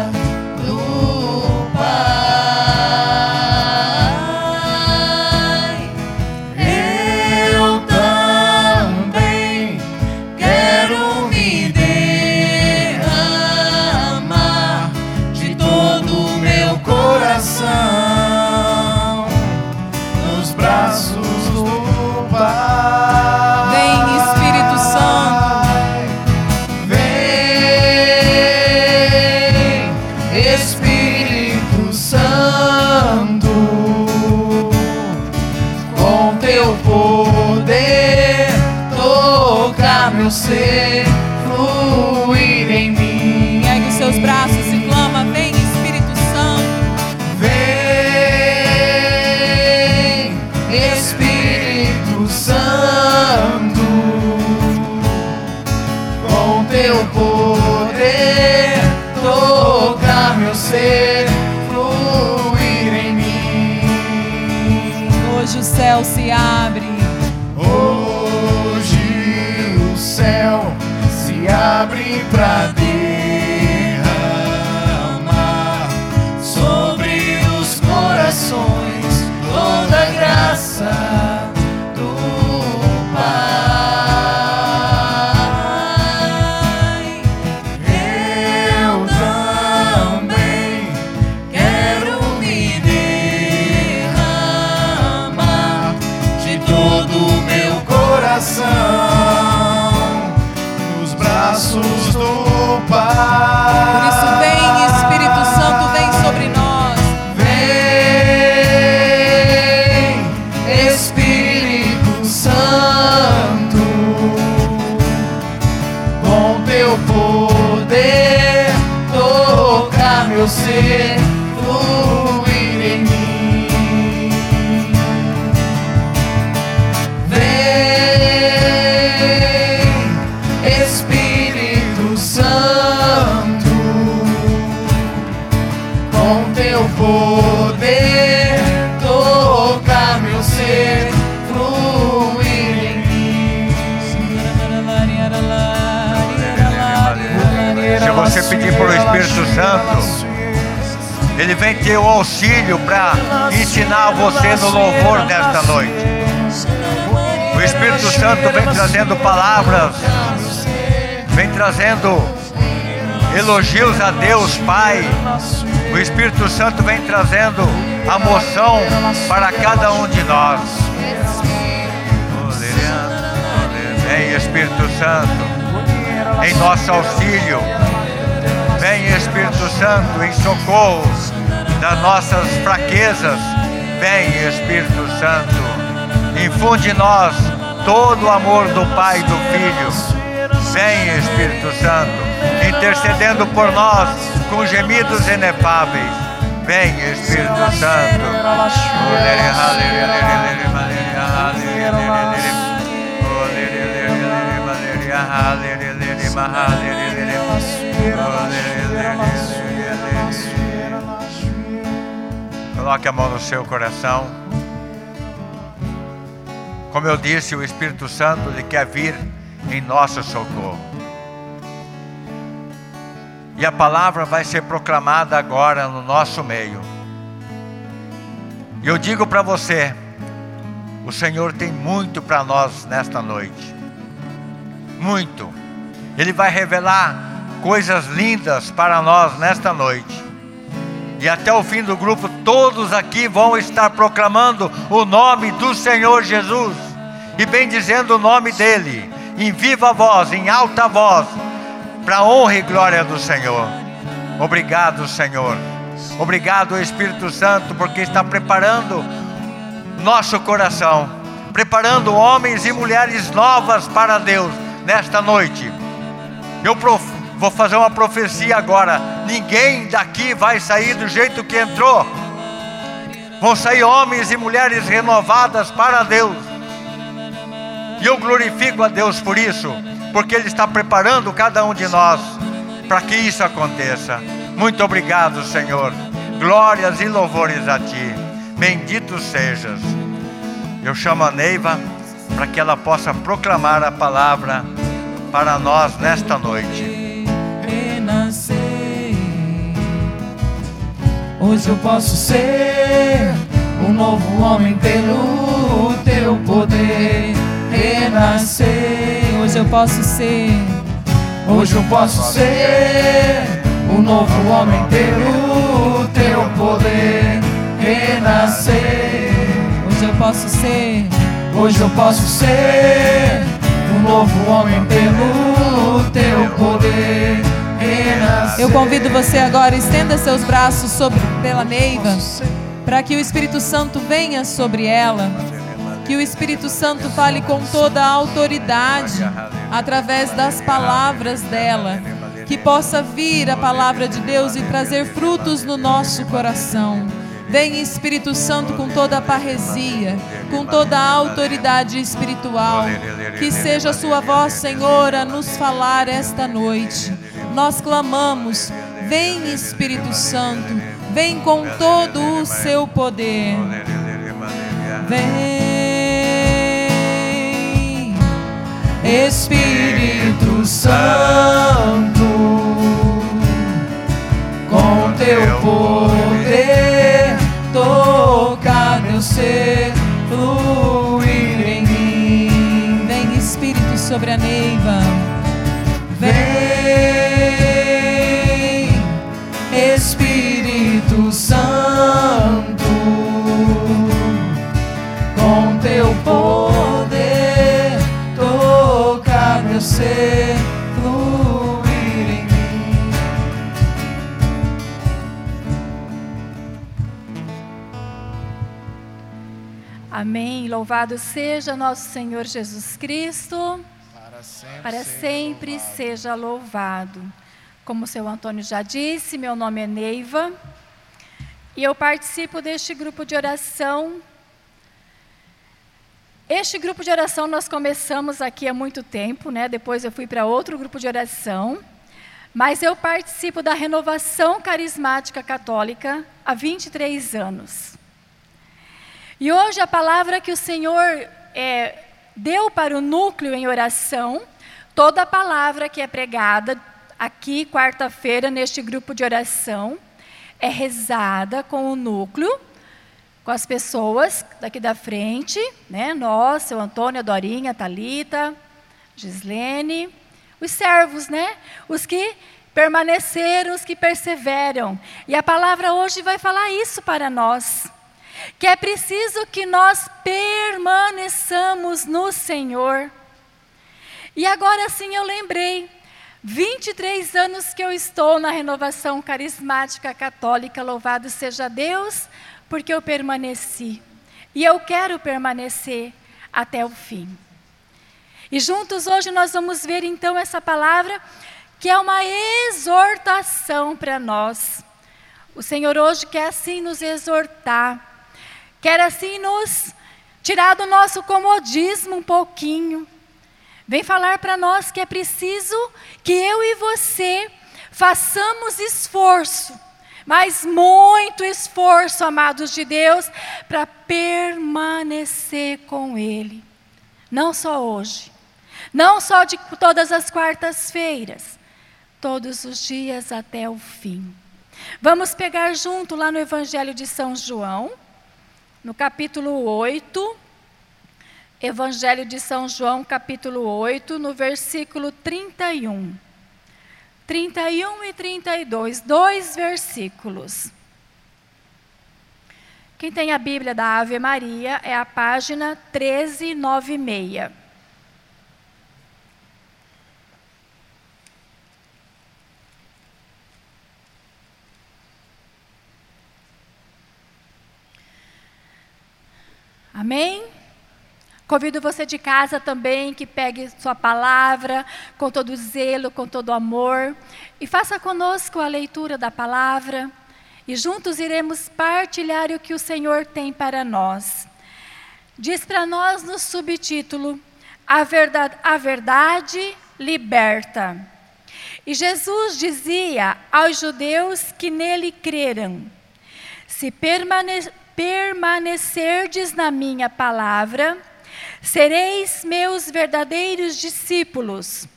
ter 151.83 151.97
o 151.97 152.07
auxílio 152.07 152.79
para 152.79 153.13
ensinar 153.51 154.11
você 154.11 154.55
no 154.55 154.69
louvor 154.69 155.19
nesta 155.25 155.61
noite. 155.63 156.05
O 157.55 157.61
Espírito 157.61 158.07
Santo 158.11 158.49
vem 158.53 158.63
trazendo 158.73 159.15
palavras, 159.17 159.95
vem 161.29 161.49
trazendo 161.51 162.21
elogios 163.37 163.99
a 163.99 164.11
Deus 164.11 164.57
Pai. 164.59 165.03
O 165.93 165.97
Espírito 165.97 166.47
Santo 166.49 166.83
vem 166.83 167.01
trazendo 167.01 167.63
a 168.07 168.19
moção 168.19 168.79
para 169.27 169.51
cada 169.51 169.91
um 169.93 170.07
de 170.07 170.23
nós. 170.23 170.61
Vem 174.07 174.33
Espírito 174.35 174.89
Santo, 174.97 176.45
em 176.45 176.53
nosso 176.55 176.91
auxílio. 176.91 177.59
Vem 178.79 179.05
Espírito 179.15 179.69
Santo 179.77 180.23
em 180.23 180.33
socorro 180.33 181.03
das 181.81 181.99
nossas 181.99 182.47
fraquezas. 182.63 183.39
Vem 183.99 184.29
Espírito 184.47 185.07
Santo, 185.19 185.55
infunde 186.39 186.91
em 186.91 186.93
nós 186.93 187.35
todo 187.83 188.25
o 188.25 188.29
amor 188.29 188.67
do 188.69 188.85
Pai 188.95 189.19
e 189.19 189.23
do 189.23 189.37
Filho. 189.51 189.91
Vem 190.71 191.17
Espírito 191.17 191.71
Santo, 191.81 192.11
intercedendo 192.67 193.45
por 193.47 193.71
nós 193.71 194.09
com 194.49 194.65
gemidos 194.65 195.27
inefáveis. 195.27 196.11
Vem 196.65 196.91
Espírito 197.11 197.71
Santo. 197.77 198.21
Coloque 212.91 213.07
a 213.07 213.11
mão 213.13 213.29
no 213.29 213.39
seu 213.39 213.63
coração. 213.63 214.27
Como 216.91 217.07
eu 217.07 217.15
disse, 217.15 217.55
o 217.55 217.63
Espírito 217.63 218.09
Santo 218.09 218.49
ele 218.49 218.63
quer 218.63 218.85
vir 218.85 219.15
em 219.69 219.79
nosso 219.79 220.21
socorro. 220.21 220.77
E 223.55 223.65
a 223.65 223.71
palavra 223.71 224.25
vai 224.25 224.43
ser 224.43 224.63
proclamada 224.63 225.37
agora 225.37 225.87
no 225.87 226.01
nosso 226.01 226.43
meio. 226.43 226.81
E 228.83 228.89
eu 228.89 228.97
digo 228.97 229.25
para 229.25 229.41
você, 229.41 229.95
o 231.05 231.13
Senhor 231.13 231.53
tem 231.53 231.71
muito 231.71 232.21
para 232.21 232.43
nós 232.43 232.83
nesta 232.83 233.21
noite. 233.21 233.73
Muito. 234.99 235.49
Ele 236.17 236.33
vai 236.33 236.51
revelar 236.51 237.15
coisas 237.61 238.07
lindas 238.07 238.69
para 238.69 239.01
nós 239.01 239.39
nesta 239.39 239.71
noite. 239.71 240.30
E 241.21 241.29
até 241.29 241.53
o 241.53 241.63
fim 241.63 241.83
do 241.83 241.95
grupo, 241.95 242.27
todos 242.43 242.91
aqui 242.91 243.27
vão 243.27 243.55
estar 243.55 243.91
proclamando 243.91 244.71
o 244.89 245.05
nome 245.05 245.51
do 245.51 245.75
Senhor 245.75 246.23
Jesus 246.23 246.75
e 247.37 247.45
bendizendo 247.45 248.15
o 248.15 248.17
nome 248.17 248.51
dele, 248.51 249.07
em 249.37 249.51
viva 249.51 249.93
voz, 249.93 250.33
em 250.33 250.49
alta 250.49 250.87
voz, 250.87 251.27
para 252.03 252.23
honra 252.23 252.55
e 252.55 252.61
glória 252.63 253.03
do 253.03 253.19
Senhor. 253.19 253.67
Obrigado, 254.39 255.07
Senhor. 255.07 255.55
Obrigado, 256.17 256.81
Espírito 256.81 257.29
Santo, 257.29 257.75
porque 257.75 258.01
está 258.01 258.23
preparando 258.23 259.05
nosso 260.03 260.39
coração, 260.39 261.07
preparando 261.53 262.15
homens 262.15 262.65
e 262.65 262.71
mulheres 262.71 263.29
novas 263.29 263.87
para 263.87 264.17
Deus 264.17 264.51
nesta 264.87 265.21
noite. 265.21 265.71
Eu 266.63 266.75
prof... 266.75 267.20
vou 267.41 267.49
fazer 267.49 267.75
uma 267.75 267.89
profecia 267.89 268.55
agora: 268.55 269.01
ninguém 269.25 269.87
daqui 269.87 270.35
vai 270.35 270.59
sair 270.59 270.93
do 270.93 271.07
jeito 271.07 271.43
que 271.43 271.57
entrou. 271.57 272.05
Vão 273.41 273.55
sair 273.55 273.83
homens 273.83 274.29
e 274.29 274.37
mulheres 274.37 274.87
renovadas 274.87 275.71
para 275.71 276.03
Deus. 276.03 276.37
E 277.99 278.05
eu 278.05 278.17
glorifico 278.19 278.83
a 278.83 278.87
Deus 278.87 279.19
por 279.19 279.39
isso, 279.39 279.73
porque 280.13 280.35
Ele 280.35 280.47
está 280.47 280.67
preparando 280.67 281.33
cada 281.33 281.65
um 281.65 281.73
de 281.73 281.87
nós 281.87 282.21
para 282.87 283.01
que 283.01 283.15
isso 283.15 283.43
aconteça. 283.43 284.19
Muito 284.55 284.83
obrigado, 284.83 285.43
Senhor. 285.43 285.91
Glórias 286.39 287.01
e 287.01 287.07
louvores 287.07 287.67
a 287.67 287.79
Ti. 287.79 288.15
Bendito 288.57 289.17
sejas. 289.17 289.79
Eu 290.83 290.93
chamo 290.93 291.23
a 291.23 291.31
Neiva 291.31 291.79
para 292.35 292.45
que 292.45 292.59
ela 292.59 292.77
possa 292.77 293.13
proclamar 293.13 293.83
a 293.83 293.91
palavra 293.91 294.63
para 295.31 295.57
nós 295.57 295.97
nesta 295.97 296.37
noite. 296.37 297.00
Hoje 301.43 301.69
eu 301.69 301.75
posso 301.77 302.15
ser 302.15 303.33
um 303.83 303.91
novo 303.91 304.43
homem 304.43 304.75
pelo 304.75 305.91
teu 306.05 306.35
poder. 306.45 307.33
Renascer. 307.71 308.67
Hoje 309.41 309.57
eu 309.57 309.65
posso 309.65 310.03
ser. 310.03 310.51
Hoje 311.49 311.75
eu 311.75 311.83
posso 311.89 312.31
ser 312.31 313.41
um 313.89 314.03
novo 314.03 314.49
homem 314.51 314.85
pelo 314.85 316.07
teu 316.09 316.43
poder. 316.55 317.39
Renascer. 317.79 319.33
Hoje 319.87 320.03
eu 320.03 320.13
posso 320.19 320.47
ser. 320.47 321.07
Hoje 321.55 321.81
eu 321.81 321.89
posso 321.89 322.21
ser 322.21 323.43
um 323.95 324.07
novo 324.07 324.51
homem 324.51 324.85
pelo 324.85 326.03
teu 326.11 326.49
poder. 326.55 327.60
Eu 328.57 328.69
convido 328.69 329.09
você 329.09 329.37
agora, 329.37 329.75
estenda 329.75 330.17
seus 330.17 330.43
braços 330.43 330.91
sobre 330.91 331.19
pela 331.41 331.63
Neiva, 331.63 332.17
para 332.85 333.01
que 333.01 333.15
o 333.15 333.19
Espírito 333.19 333.59
Santo 333.59 333.99
venha 333.99 334.45
sobre 334.45 334.85
ela. 334.85 335.31
Que 336.05 336.15
o 336.15 336.21
Espírito 336.21 336.69
Santo 336.69 337.09
fale 337.11 337.41
com 337.41 337.59
toda 337.65 338.03
a 338.03 338.07
autoridade 338.07 339.23
através 339.71 340.31
das 340.31 340.61
palavras 340.61 341.41
dela. 341.41 342.01
Que 342.45 342.57
possa 342.57 343.01
vir 343.01 343.49
a 343.49 343.57
palavra 343.57 344.07
de 344.07 344.19
Deus 344.19 344.55
e 344.55 344.61
trazer 344.63 345.05
frutos 345.05 345.63
no 345.63 345.77
nosso 345.77 346.25
coração. 346.25 347.07
Vem 347.49 347.81
Espírito 347.81 348.33
Santo 348.33 348.73
com 348.73 348.87
toda 348.89 349.17
a 349.17 349.21
parresia, 349.21 350.17
com 350.49 350.65
toda 350.65 350.97
a 350.97 351.09
autoridade 351.11 351.99
espiritual. 351.99 352.85
Que 353.39 353.51
seja 353.51 353.89
a 353.89 353.93
sua 353.93 354.19
voz, 354.19 354.53
Senhor, 354.53 355.13
a 355.13 355.25
nos 355.25 355.57
falar 355.57 356.07
esta 356.07 356.47
noite 356.47 357.13
nós 357.51 357.81
clamamos: 357.81 358.71
Vem 359.07 359.53
Espírito 359.53 360.13
Santo, 360.13 360.73
vem 361.13 361.39
com 361.41 361.63
todo 361.77 362.41
o 362.41 362.45
seu 362.45 362.87
poder. 362.87 363.57
Vem, 365.07 365.31
Espírito 369.03 370.65
Santo, 370.65 372.23
com 374.69 375.11
teu 375.17 375.59
poder, 375.59 377.37
toca 377.73 379.01
meu 379.01 379.21
ser, 379.21 379.91
fluir 380.29 381.67
em 381.67 381.85
mim. 381.85 383.05
Vem, 383.07 383.37
Espírito 383.37 383.97
sobre 383.97 384.31
a 384.31 384.37
Neiva. 384.37 385.10
Amém. 410.21 410.67
Louvado 410.67 411.17
seja 411.17 411.75
nosso 411.75 412.09
Senhor 412.09 412.45
Jesus 412.45 412.95
Cristo. 412.95 413.83
Para 414.13 414.43
sempre. 414.43 414.81
Para 414.83 415.03
sempre 415.03 415.79
seja 415.79 416.35
louvado. 416.35 417.19
Como 417.83 418.03
o 418.03 418.07
seu 418.07 418.27
Antônio 418.27 418.63
já 418.63 418.83
disse, 418.83 419.35
meu 419.35 419.55
nome 419.55 419.81
é 419.81 419.87
Neiva 419.87 420.53
e 421.75 421.83
eu 421.83 421.95
participo 421.95 422.61
deste 422.61 422.93
grupo 422.93 423.25
de 423.25 423.35
oração. 423.35 424.21
Este 426.47 426.77
grupo 426.77 427.03
de 427.03 427.09
oração 427.09 427.47
nós 427.47 427.67
começamos 427.67 428.43
aqui 428.43 428.67
há 428.67 428.73
muito 428.75 429.01
tempo, 429.01 429.49
né? 429.49 429.67
Depois 429.67 430.05
eu 430.05 430.11
fui 430.11 430.27
para 430.27 430.45
outro 430.45 430.77
grupo 430.77 430.99
de 430.99 431.07
oração, 431.07 431.79
mas 432.53 432.83
eu 432.83 432.95
participo 432.95 433.63
da 433.63 433.73
renovação 433.73 434.61
carismática 434.61 435.41
católica 435.41 436.23
há 436.45 436.53
23 436.53 437.33
anos. 437.33 437.99
E 439.41 439.51
hoje 439.51 439.81
a 439.81 439.87
palavra 439.87 440.39
que 440.39 440.51
o 440.51 440.55
Senhor 440.55 441.27
é, 441.55 441.97
deu 442.35 442.69
para 442.69 442.95
o 442.95 443.01
núcleo 443.01 443.55
em 443.55 443.67
oração, 443.67 444.39
toda 444.93 445.23
a 445.23 445.25
palavra 445.25 445.89
que 445.89 445.99
é 445.99 446.05
pregada 446.05 446.79
aqui, 447.17 447.65
quarta-feira, 447.65 448.51
neste 448.51 448.83
grupo 448.83 449.15
de 449.15 449.23
oração, 449.23 449.97
é 450.59 450.67
rezada 450.67 451.63
com 451.63 451.91
o 451.91 451.95
núcleo, 451.95 452.55
com 453.43 453.49
as 453.49 453.65
pessoas 453.65 454.45
daqui 454.59 454.79
da 454.79 454.93
frente, 454.93 455.59
né? 455.89 456.13
Nós, 456.13 456.61
seu 456.61 456.79
Antônio, 456.79 457.17
a 457.17 457.23
Dorinha, 457.23 457.71
a 457.71 457.73
Thalita, 457.73 458.53
Gislene, 459.15 460.07
os 460.61 460.69
servos, 460.69 461.29
né? 461.29 461.55
Os 461.89 462.05
que 462.05 462.35
permaneceram, 462.75 463.73
os 463.73 463.83
que 463.83 463.95
perseveram. 463.95 464.99
E 465.27 465.33
a 465.33 465.41
palavra 465.41 465.93
hoje 465.93 466.21
vai 466.21 466.37
falar 466.37 466.69
isso 466.69 467.01
para 467.01 467.27
nós 467.27 467.89
que 468.57 468.67
é 468.67 468.75
preciso 468.75 469.45
que 469.47 469.65
nós 469.65 470.09
permaneçamos 470.23 472.05
no 472.05 472.31
Senhor. 472.31 473.11
E 474.35 474.45
agora 474.45 474.89
sim 474.89 475.15
eu 475.15 475.23
lembrei, 475.23 475.89
23 476.43 477.35
anos 477.35 477.73
que 477.73 477.83
eu 477.83 477.91
estou 477.91 478.39
na 478.39 478.49
renovação 478.49 479.21
carismática 479.21 480.13
católica, 480.13 480.81
louvado 480.81 481.29
seja 481.29 481.67
Deus, 481.67 482.27
porque 482.69 482.93
eu 482.93 483.01
permaneci. 483.01 484.01
E 484.55 484.63
eu 484.63 484.79
quero 484.79 485.19
permanecer 485.19 486.13
até 486.51 486.83
o 486.83 486.89
fim. 486.89 487.37
E 488.51 488.59
juntos 488.59 489.07
hoje 489.07 489.31
nós 489.31 489.53
vamos 489.53 489.85
ver 489.85 490.03
então 490.03 490.37
essa 490.37 490.59
palavra 490.59 491.21
que 491.79 491.89
é 491.89 491.97
uma 491.97 492.23
exortação 492.23 493.95
para 493.95 494.19
nós. 494.19 494.83
O 495.55 495.63
Senhor 495.63 495.97
hoje 495.97 496.25
quer 496.27 496.47
assim 496.47 496.81
nos 496.81 497.01
exortar 497.01 498.10
quer 498.81 498.99
assim 498.99 499.39
nos 499.39 499.93
tirar 500.41 500.75
do 500.75 500.85
nosso 500.87 501.21
comodismo 501.23 502.17
um 502.17 502.23
pouquinho. 502.23 503.07
Vem 503.87 504.03
falar 504.03 504.39
para 504.39 504.57
nós 504.57 504.91
que 504.91 504.99
é 504.99 505.05
preciso 505.05 505.75
que 506.23 506.33
eu 506.33 506.63
e 506.63 506.75
você 506.75 507.49
façamos 507.91 508.79
esforço, 508.79 509.79
mas 510.25 510.65
muito 510.65 511.43
esforço, 511.43 512.23
amados 512.23 512.73
de 512.73 512.85
Deus, 512.85 513.29
para 513.67 513.85
permanecer 513.85 515.79
com 515.79 516.17
Ele. 516.17 516.63
Não 517.29 517.53
só 517.53 517.81
hoje, 517.81 518.31
não 518.93 519.21
só 519.21 519.43
de 519.43 519.57
todas 519.79 520.11
as 520.11 520.29
quartas-feiras, 520.29 521.59
todos 522.19 522.63
os 522.63 522.85
dias 522.85 523.31
até 523.31 523.69
o 523.69 523.77
fim. 523.77 524.33
Vamos 525.01 525.35
pegar 525.35 525.73
junto 525.73 526.15
lá 526.15 526.31
no 526.31 526.39
Evangelho 526.39 526.93
de 526.93 527.05
São 527.05 527.35
João, 527.35 527.91
no 528.83 528.93
capítulo 528.93 529.63
8, 529.63 530.37
Evangelho 531.61 532.25
de 532.25 532.39
São 532.39 532.67
João, 532.67 533.03
capítulo 533.03 533.61
8, 533.61 534.17
no 534.17 534.33
versículo 534.33 535.11
31. 535.11 536.15
31 537.27 538.03
e 538.05 538.13
32, 538.13 539.01
dois 539.01 539.55
versículos. 539.55 540.71
Quem 542.97 543.11
tem 543.11 543.31
a 543.31 543.37
Bíblia 543.37 543.75
da 543.75 543.99
Ave 543.99 544.17
Maria 544.17 544.81
é 544.83 544.95
a 544.95 545.05
página 545.05 545.77
1396. 545.93 547.60
Amém? 559.93 560.43
Convido 561.47 561.81
você 561.81 562.05
de 562.05 562.17
casa 562.17 562.61
também 562.61 563.13
que 563.13 563.25
pegue 563.25 563.69
sua 563.77 563.93
palavra 563.93 564.85
com 565.17 565.29
todo 565.29 565.53
zelo, 565.53 566.09
com 566.09 566.25
todo 566.25 566.53
amor 566.53 567.13
e 567.59 567.67
faça 567.67 567.99
conosco 567.99 568.61
a 568.61 568.67
leitura 568.67 569.17
da 569.17 569.29
palavra 569.29 570.09
e 570.65 570.77
juntos 570.77 571.19
iremos 571.19 571.67
partilhar 571.67 572.51
o 572.51 572.59
que 572.59 572.73
o 572.73 572.79
Senhor 572.79 573.25
tem 573.25 573.51
para 573.51 573.83
nós. 573.83 574.47
Diz 575.37 575.65
para 575.65 575.85
nós 575.85 576.23
no 576.23 576.39
subtítulo: 576.39 577.37
A 577.85 578.05
verdade, 578.05 578.57
a 578.63 578.77
verdade 578.77 579.75
liberta. 579.99 580.95
E 581.85 581.93
Jesus 581.93 582.57
dizia 582.57 583.35
aos 583.51 583.77
judeus 583.77 584.53
que 584.53 584.69
nele 584.69 585.11
creram: 585.11 585.85
Se 586.65 586.91
permanecer 586.91 587.73
permanecerdes 587.95 589.53
na 589.53 589.71
minha 589.71 590.09
palavra, 590.09 590.97
sereis 591.61 592.43
meus 592.43 592.89
verdadeiros 592.89 593.77
discípulos. 593.77 594.87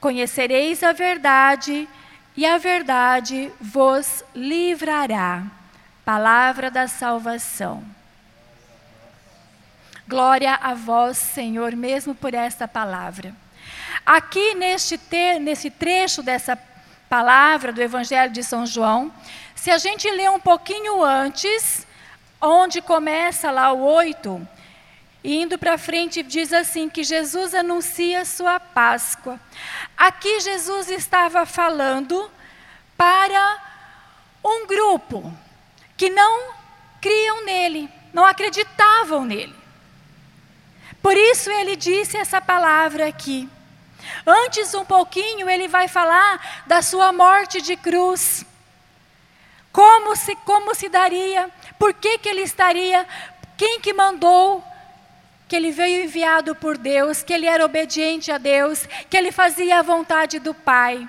Conhecereis 0.00 0.82
a 0.82 0.92
verdade 0.92 1.88
e 2.36 2.44
a 2.44 2.58
verdade 2.58 3.52
vos 3.60 4.24
livrará. 4.34 5.44
Palavra 6.04 6.70
da 6.70 6.88
salvação. 6.88 7.84
Glória 10.08 10.54
a 10.54 10.74
vós, 10.74 11.16
Senhor, 11.16 11.76
mesmo 11.76 12.14
por 12.14 12.34
esta 12.34 12.66
palavra. 12.66 13.34
Aqui 14.04 14.54
neste, 14.54 14.98
nesse 15.40 15.70
trecho 15.70 16.22
dessa 16.22 16.58
palavra 17.08 17.72
do 17.72 17.80
Evangelho 17.80 18.32
de 18.32 18.42
São 18.42 18.66
João, 18.66 19.12
se 19.54 19.70
a 19.70 19.78
gente 19.78 20.10
ler 20.10 20.28
um 20.30 20.40
pouquinho 20.40 21.04
antes, 21.04 21.86
onde 22.42 22.82
começa 22.82 23.52
lá 23.52 23.72
o 23.72 23.80
8, 23.84 24.48
indo 25.22 25.56
para 25.56 25.78
frente, 25.78 26.22
diz 26.22 26.52
assim: 26.52 26.88
que 26.88 27.04
Jesus 27.04 27.54
anuncia 27.54 28.24
sua 28.24 28.58
Páscoa. 28.58 29.38
Aqui 29.96 30.40
Jesus 30.40 30.90
estava 30.90 31.46
falando 31.46 32.28
para 32.96 33.62
um 34.44 34.66
grupo 34.66 35.32
que 35.96 36.10
não 36.10 36.52
criam 37.00 37.44
nele, 37.44 37.88
não 38.12 38.24
acreditavam 38.24 39.24
nele. 39.24 39.54
Por 41.00 41.16
isso 41.16 41.50
ele 41.50 41.76
disse 41.76 42.16
essa 42.16 42.40
palavra 42.40 43.08
aqui. 43.08 43.48
Antes, 44.26 44.74
um 44.74 44.84
pouquinho, 44.84 45.48
ele 45.48 45.68
vai 45.68 45.88
falar 45.88 46.64
da 46.66 46.82
sua 46.82 47.12
morte 47.12 47.60
de 47.60 47.76
cruz. 47.76 48.44
Como 49.72 50.14
se, 50.14 50.36
como 50.36 50.74
se 50.74 50.88
daria? 50.88 51.50
Por 51.82 51.94
que, 51.94 52.16
que 52.16 52.28
ele 52.28 52.42
estaria? 52.42 53.04
Quem 53.56 53.80
que 53.80 53.92
mandou? 53.92 54.62
Que 55.48 55.56
ele 55.56 55.72
veio 55.72 56.04
enviado 56.04 56.54
por 56.54 56.78
Deus, 56.78 57.24
que 57.24 57.32
ele 57.32 57.46
era 57.46 57.64
obediente 57.64 58.30
a 58.30 58.38
Deus, 58.38 58.86
que 59.10 59.16
ele 59.16 59.32
fazia 59.32 59.80
a 59.80 59.82
vontade 59.82 60.38
do 60.38 60.54
Pai. 60.54 61.08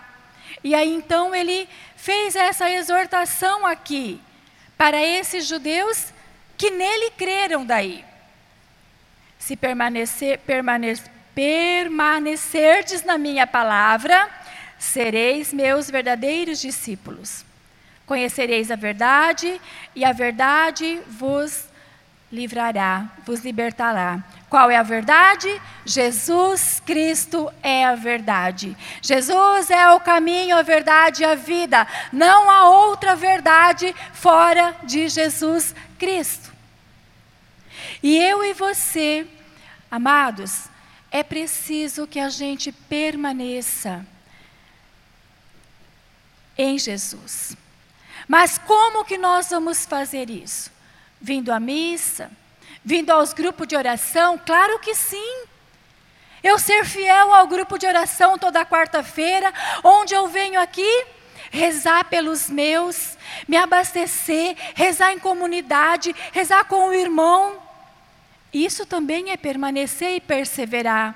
E 0.63 0.73
aí 0.73 0.91
então 0.91 1.35
ele 1.35 1.69
fez 1.95 2.35
essa 2.35 2.71
exortação 2.71 3.67
aqui 3.67 4.19
para 4.75 4.99
esses 4.99 5.45
judeus 5.45 6.11
que 6.57 6.71
nele 6.71 7.11
creram 7.11 7.63
daí. 7.63 8.03
Se 9.37 9.55
permanecer, 9.55 10.39
permanecer 10.39 11.07
permanecerdes 11.35 13.03
na 13.03 13.19
minha 13.19 13.45
palavra, 13.45 14.27
sereis 14.79 15.53
meus 15.53 15.87
verdadeiros 15.87 16.59
discípulos. 16.59 17.45
Conhecereis 18.05 18.69
a 18.69 18.75
verdade, 18.75 19.59
e 19.95 20.03
a 20.03 20.11
verdade 20.11 21.01
vos 21.07 21.65
livrará, 22.31 23.09
vos 23.25 23.41
libertará. 23.41 24.23
Qual 24.49 24.69
é 24.69 24.75
a 24.75 24.83
verdade? 24.83 25.61
Jesus 25.85 26.81
Cristo 26.83 27.51
é 27.61 27.85
a 27.85 27.95
verdade. 27.95 28.75
Jesus 29.01 29.69
é 29.69 29.89
o 29.91 29.99
caminho, 29.99 30.57
a 30.57 30.63
verdade 30.63 31.21
e 31.21 31.25
a 31.25 31.35
vida. 31.35 31.87
Não 32.11 32.49
há 32.49 32.69
outra 32.69 33.15
verdade 33.15 33.95
fora 34.13 34.75
de 34.83 35.07
Jesus 35.07 35.75
Cristo. 35.97 36.51
E 38.01 38.17
eu 38.17 38.43
e 38.43 38.53
você, 38.53 39.27
amados, 39.89 40.65
é 41.11 41.21
preciso 41.23 42.07
que 42.07 42.19
a 42.19 42.29
gente 42.29 42.71
permaneça 42.71 44.05
em 46.57 46.77
Jesus. 46.79 47.55
Mas 48.27 48.57
como 48.57 49.05
que 49.05 49.17
nós 49.17 49.49
vamos 49.49 49.85
fazer 49.85 50.29
isso? 50.29 50.71
Vindo 51.19 51.51
à 51.51 51.59
missa? 51.59 52.31
Vindo 52.83 53.11
aos 53.11 53.33
grupos 53.33 53.67
de 53.67 53.75
oração? 53.75 54.37
Claro 54.37 54.79
que 54.79 54.95
sim. 54.95 55.43
Eu 56.43 56.59
ser 56.59 56.85
fiel 56.85 57.33
ao 57.33 57.47
grupo 57.47 57.77
de 57.77 57.87
oração 57.87 58.37
toda 58.37 58.65
quarta-feira, 58.65 59.53
onde 59.83 60.13
eu 60.13 60.27
venho 60.27 60.59
aqui 60.59 61.05
rezar 61.49 62.05
pelos 62.05 62.49
meus, 62.49 63.15
me 63.47 63.55
abastecer, 63.55 64.55
rezar 64.73 65.13
em 65.13 65.19
comunidade, 65.19 66.13
rezar 66.31 66.65
com 66.65 66.87
o 66.87 66.93
irmão. 66.93 67.61
Isso 68.51 68.85
também 68.85 69.31
é 69.31 69.37
permanecer 69.37 70.15
e 70.15 70.21
perseverar. 70.21 71.15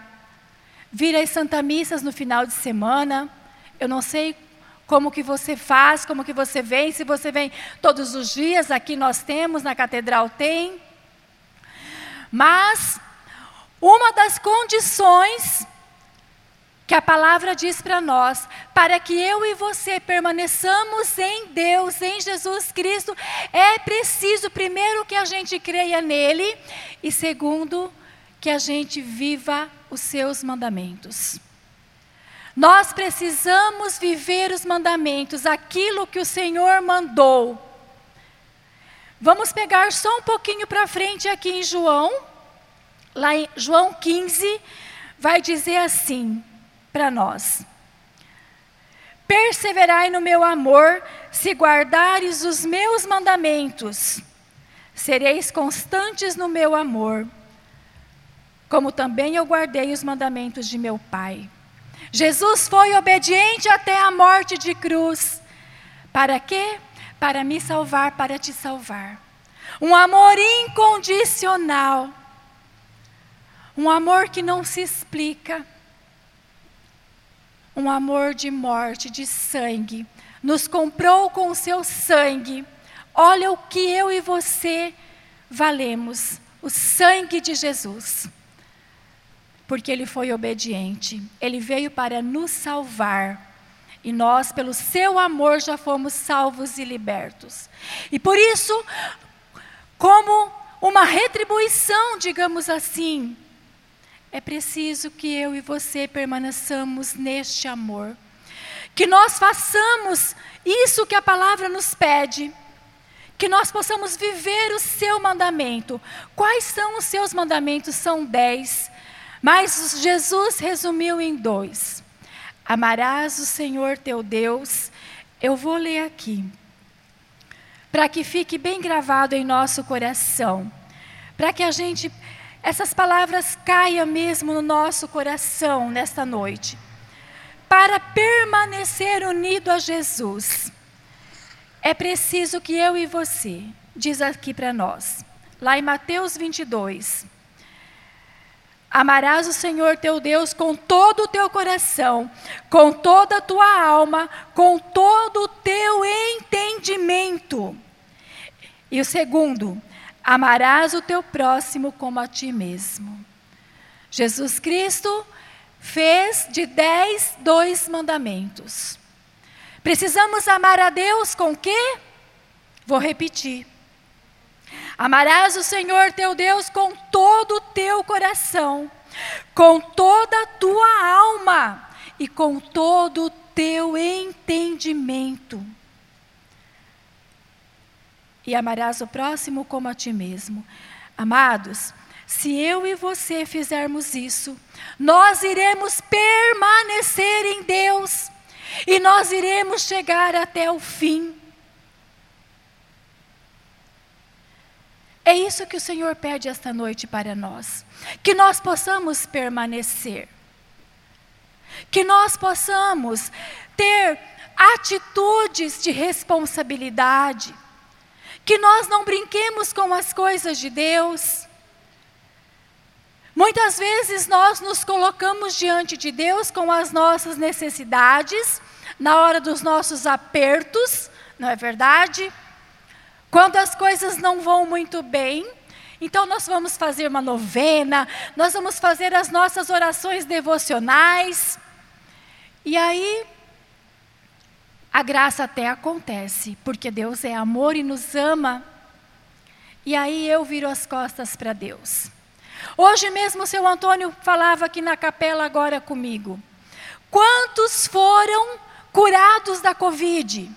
Vir 0.92 1.16
às 1.16 1.32
Santa 1.32 1.62
Missas 1.62 2.02
no 2.02 2.12
final 2.12 2.46
de 2.46 2.54
semana. 2.54 3.28
Eu 3.80 3.88
não 3.88 4.02
sei 4.02 4.36
como 4.88 5.12
que 5.12 5.22
você 5.22 5.58
faz, 5.58 6.06
como 6.06 6.24
que 6.24 6.34
você 6.34 6.62
vem, 6.62 6.92
se 6.94 7.04
você 7.04 7.32
vem 7.32 7.52
todos 7.82 8.16
os 8.16 8.34
dias, 8.34 8.72
aqui 8.72 8.96
nós 8.96 9.22
temos, 9.22 9.62
na 9.62 9.76
catedral 9.76 10.30
tem. 10.30 10.82
Mas 12.32 13.00
uma 13.82 14.12
das 14.14 14.40
condições 14.40 15.68
que 16.88 16.96
a 16.96 17.02
palavra 17.02 17.54
diz 17.54 17.82
para 17.82 18.00
nós, 18.00 18.48
para 18.74 18.98
que 18.98 19.14
eu 19.14 19.46
e 19.46 19.54
você 19.56 20.00
permaneçamos 20.00 21.20
em 21.20 21.48
Deus, 21.48 22.02
em 22.02 22.22
Jesus 22.22 22.72
Cristo, 22.72 23.16
é 23.52 23.78
preciso, 23.80 24.50
primeiro, 24.50 25.04
que 25.04 25.16
a 25.16 25.26
gente 25.26 25.60
creia 25.60 26.02
nele, 26.02 26.58
e 27.04 27.12
segundo, 27.12 27.94
que 28.40 28.50
a 28.50 28.58
gente 28.58 29.02
viva 29.02 29.70
os 29.90 30.00
seus 30.00 30.42
mandamentos. 30.42 31.42
Nós 32.58 32.92
precisamos 32.92 34.00
viver 34.00 34.52
os 34.52 34.66
mandamentos, 34.66 35.46
aquilo 35.46 36.08
que 36.08 36.18
o 36.18 36.26
Senhor 36.26 36.82
mandou. 36.82 37.56
Vamos 39.22 39.54
pegar 39.54 39.92
só 39.92 40.18
um 40.18 40.24
pouquinho 40.24 40.66
para 40.66 40.88
frente 40.88 41.30
aqui 41.30 41.52
em 41.52 41.62
João, 41.62 42.12
lá 43.14 43.36
em 43.36 43.48
João 43.56 43.94
15, 43.94 44.60
vai 45.20 45.40
dizer 45.40 45.78
assim 45.78 46.44
para 46.92 47.12
nós: 47.12 47.64
Perseverai 49.28 50.10
no 50.10 50.20
meu 50.20 50.44
amor, 50.44 51.04
se 51.32 51.52
guardares 51.52 52.44
os 52.44 52.66
meus 52.66 53.06
mandamentos, 53.06 54.20
sereis 54.96 55.52
constantes 55.52 56.36
no 56.36 56.48
meu 56.48 56.74
amor, 56.74 57.28
como 58.68 58.92
também 58.92 59.36
eu 59.36 59.46
guardei 59.46 59.94
os 59.94 60.04
mandamentos 60.04 60.68
de 60.68 60.80
meu 60.80 61.00
Pai. 61.12 61.48
Jesus 62.12 62.68
foi 62.68 62.96
obediente 62.96 63.68
até 63.70 63.98
a 63.98 64.12
morte 64.12 64.58
de 64.58 64.74
cruz. 64.74 65.42
Para 66.12 66.40
quê? 66.40 66.80
Para 67.20 67.44
me 67.44 67.60
salvar, 67.60 68.12
para 68.12 68.40
te 68.40 68.54
salvar. 68.54 69.22
Um 69.82 69.96
amor 69.96 70.36
incondicional. 70.38 72.10
Um 73.78 73.90
amor 73.90 74.30
que 74.30 74.42
não 74.42 74.64
se 74.64 74.82
explica. 74.82 75.66
Um 77.76 77.90
amor 77.90 78.34
de 78.34 78.50
morte, 78.50 79.10
de 79.10 79.26
sangue. 79.28 80.06
Nos 80.42 80.68
comprou 80.68 81.30
com 81.30 81.50
o 81.50 81.56
seu 81.56 81.84
sangue. 81.84 82.66
Olha 83.14 83.52
o 83.52 83.58
que 83.58 83.80
eu 83.80 84.12
e 84.12 84.22
você 84.22 84.94
valemos: 85.50 86.40
o 86.62 86.70
sangue 86.70 87.42
de 87.42 87.54
Jesus 87.54 88.30
porque 89.68 89.92
ele 89.92 90.06
foi 90.06 90.32
obediente. 90.32 91.22
Ele 91.42 91.60
veio 91.60 91.92
para 91.92 92.22
nos 92.22 92.52
salvar. 92.52 93.46
E 94.04 94.14
nós, 94.14 94.52
pelo 94.52 94.74
seu 94.74 95.20
amor, 95.20 95.60
já 95.60 95.78
fomos 95.78 96.14
salvos 96.14 96.78
e 96.78 96.86
libertos. 96.86 97.70
E 98.10 98.18
por 98.18 98.38
isso, 98.38 98.86
como 99.98 100.50
uma 100.82 101.04
retribuição, 101.04 102.18
digamos 102.18 102.70
assim, 102.70 103.36
é 104.32 104.40
preciso 104.40 105.12
que 105.12 105.28
eu 105.36 105.54
e 105.54 105.62
você 105.62 106.08
permaneçamos 106.08 107.14
neste 107.14 107.68
amor. 107.68 108.16
Que 108.96 109.06
nós 109.06 109.38
façamos 109.38 110.36
isso 110.66 111.06
que 111.06 111.16
a 111.16 111.22
palavra 111.22 111.68
nos 111.68 111.94
pede. 111.94 112.52
Que 113.38 113.50
nós 113.50 113.72
possamos 113.72 114.16
viver 114.16 114.74
o 114.74 114.80
seu 114.80 115.20
mandamento. 115.20 116.00
Quais 116.36 116.64
são 116.64 116.98
os 116.98 117.06
seus 117.06 117.34
mandamentos? 117.34 117.96
São 117.96 118.24
dez. 118.26 118.90
Mas 119.42 120.00
Jesus 120.02 120.60
resumiu 120.60 121.22
em 121.22 121.36
dois: 121.36 122.04
Amarás 122.66 123.40
o 123.40 123.46
Senhor 123.46 123.98
teu 123.98 124.24
Deus. 124.24 124.92
Eu 125.42 125.56
vou 125.56 125.78
ler 125.78 126.06
aqui, 126.06 126.44
para 127.92 128.10
que 128.10 128.24
fique 128.24 128.58
bem 128.58 128.82
gravado 128.82 129.36
em 129.36 129.46
nosso 129.46 129.84
coração, 129.84 130.72
para 131.38 131.54
que 131.54 131.62
a 131.62 131.70
gente, 131.70 132.12
essas 132.64 132.94
palavras 132.94 133.58
caiam 133.64 134.08
mesmo 134.08 134.54
no 134.54 134.62
nosso 134.62 135.08
coração 135.08 135.92
nesta 135.92 136.26
noite. 136.26 136.78
Para 137.70 138.00
permanecer 138.00 139.28
unido 139.28 139.70
a 139.70 139.78
Jesus, 139.78 140.72
é 141.82 141.94
preciso 141.94 142.60
que 142.60 142.74
eu 142.74 142.98
e 142.98 143.06
você, 143.06 143.64
diz 143.96 144.22
aqui 144.22 144.54
para 144.54 144.74
nós, 144.74 145.24
lá 145.62 145.78
em 145.78 145.82
Mateus 145.82 146.36
22, 146.36 147.26
Amarás 148.90 149.48
o 149.48 149.54
Senhor 149.54 149.98
teu 149.98 150.20
Deus 150.20 150.54
com 150.54 150.76
todo 150.76 151.24
o 151.24 151.28
teu 151.28 151.50
coração, 151.50 152.32
com 152.70 152.92
toda 152.92 153.38
a 153.38 153.42
tua 153.42 153.82
alma, 153.82 154.30
com 154.54 154.80
todo 154.80 155.44
o 155.44 155.48
teu 155.48 156.06
entendimento. 156.06 157.76
E 158.90 159.02
o 159.02 159.06
segundo, 159.06 159.80
amarás 160.24 160.94
o 160.94 161.02
teu 161.02 161.22
próximo 161.22 161.92
como 161.92 162.20
a 162.20 162.28
ti 162.28 162.52
mesmo. 162.52 163.26
Jesus 164.10 164.58
Cristo 164.58 165.26
fez 165.80 166.48
de 166.50 166.66
dez 166.66 167.36
dois 167.40 167.88
mandamentos. 167.88 168.98
Precisamos 169.84 170.48
amar 170.48 170.80
a 170.80 170.90
Deus 170.90 171.36
com 171.36 171.56
quê? 171.56 171.98
Vou 172.86 172.98
repetir. 172.98 173.68
Amarás 174.98 175.56
o 175.56 175.64
Senhor 175.64 176.12
teu 176.12 176.34
Deus 176.34 176.70
com 176.70 176.96
todo 177.12 177.56
o 177.56 177.62
teu 177.62 178.04
coração, 178.04 178.90
com 179.54 179.80
toda 179.80 180.42
a 180.42 180.48
tua 180.48 181.06
alma 181.06 181.90
e 182.20 182.28
com 182.28 182.60
todo 182.60 183.26
o 183.26 183.30
teu 183.30 183.98
entendimento. 183.98 185.64
E 188.46 188.56
amarás 188.56 189.02
o 189.02 189.08
próximo 189.08 189.66
como 189.66 189.90
a 189.90 189.94
ti 189.94 190.14
mesmo. 190.14 190.66
Amados, 191.18 191.94
se 192.26 192.58
eu 192.58 192.86
e 192.86 192.96
você 192.96 193.46
fizermos 193.46 194.16
isso, 194.16 194.58
nós 195.00 195.44
iremos 195.44 196.02
permanecer 196.02 197.46
em 197.46 197.64
Deus 197.64 198.30
e 198.86 199.00
nós 199.00 199.32
iremos 199.32 199.82
chegar 199.84 200.36
até 200.36 200.72
o 200.72 200.80
fim. 200.80 201.36
É 205.28 205.34
isso 205.34 205.68
que 205.68 205.76
o 205.76 205.82
Senhor 205.82 206.16
pede 206.16 206.48
esta 206.48 206.72
noite 206.72 207.06
para 207.06 207.36
nós. 207.36 207.84
Que 208.24 208.34
nós 208.34 208.62
possamos 208.62 209.26
permanecer. 209.26 210.30
Que 211.92 212.06
nós 212.06 212.38
possamos 212.38 213.30
ter 213.76 214.18
atitudes 214.56 215.84
de 215.84 215.92
responsabilidade. 215.92 217.54
Que 218.46 218.58
nós 218.58 218.88
não 218.88 219.04
brinquemos 219.04 219.74
com 219.74 219.94
as 219.94 220.14
coisas 220.14 220.58
de 220.58 220.70
Deus. 220.70 221.46
Muitas 223.36 223.78
vezes 223.78 224.28
nós 224.28 224.62
nos 224.62 224.86
colocamos 224.86 225.58
diante 225.58 225.98
de 225.98 226.10
Deus 226.10 226.50
com 226.50 226.72
as 226.72 226.94
nossas 226.94 227.36
necessidades, 227.36 228.62
na 228.98 229.18
hora 229.18 229.42
dos 229.42 229.62
nossos 229.62 230.08
apertos, 230.08 231.10
não 231.38 231.50
é 231.50 231.58
verdade? 231.58 232.32
Quando 233.30 233.58
as 233.58 233.76
coisas 233.76 234.18
não 234.18 234.42
vão 234.42 234.66
muito 234.66 235.02
bem, 235.04 235.46
Então 236.00 236.26
nós 236.28 236.46
vamos 236.46 236.78
fazer 236.78 237.08
uma 237.08 237.22
novena, 237.22 238.08
nós 238.36 238.54
vamos 238.54 238.80
fazer 238.80 239.14
as 239.16 239.30
nossas 239.30 239.70
orações 239.70 240.26
devocionais. 240.26 241.58
E 242.64 242.78
aí 242.78 243.26
a 244.94 245.02
graça 245.02 245.44
até 245.44 245.68
acontece, 245.68 246.58
porque 246.64 246.92
Deus 246.92 247.24
é 247.24 247.34
amor 247.34 247.76
e 247.76 247.84
nos 247.84 248.14
ama. 248.16 248.64
E 249.86 249.96
aí 249.96 250.30
eu 250.30 250.44
viro 250.44 250.68
as 250.68 250.86
costas 250.86 251.36
para 251.36 251.54
Deus. 251.54 252.12
Hoje 252.76 253.10
mesmo 253.10 253.44
o 253.44 253.48
seu 253.48 253.66
Antônio 253.66 254.14
falava 254.22 254.66
aqui 254.66 254.82
na 254.82 254.98
capela 254.98 255.46
agora 255.46 255.82
comigo. 255.82 256.40
Quantos 257.10 257.88
foram 257.88 258.60
curados 258.92 259.62
da 259.62 259.74
Covid? 259.74 260.52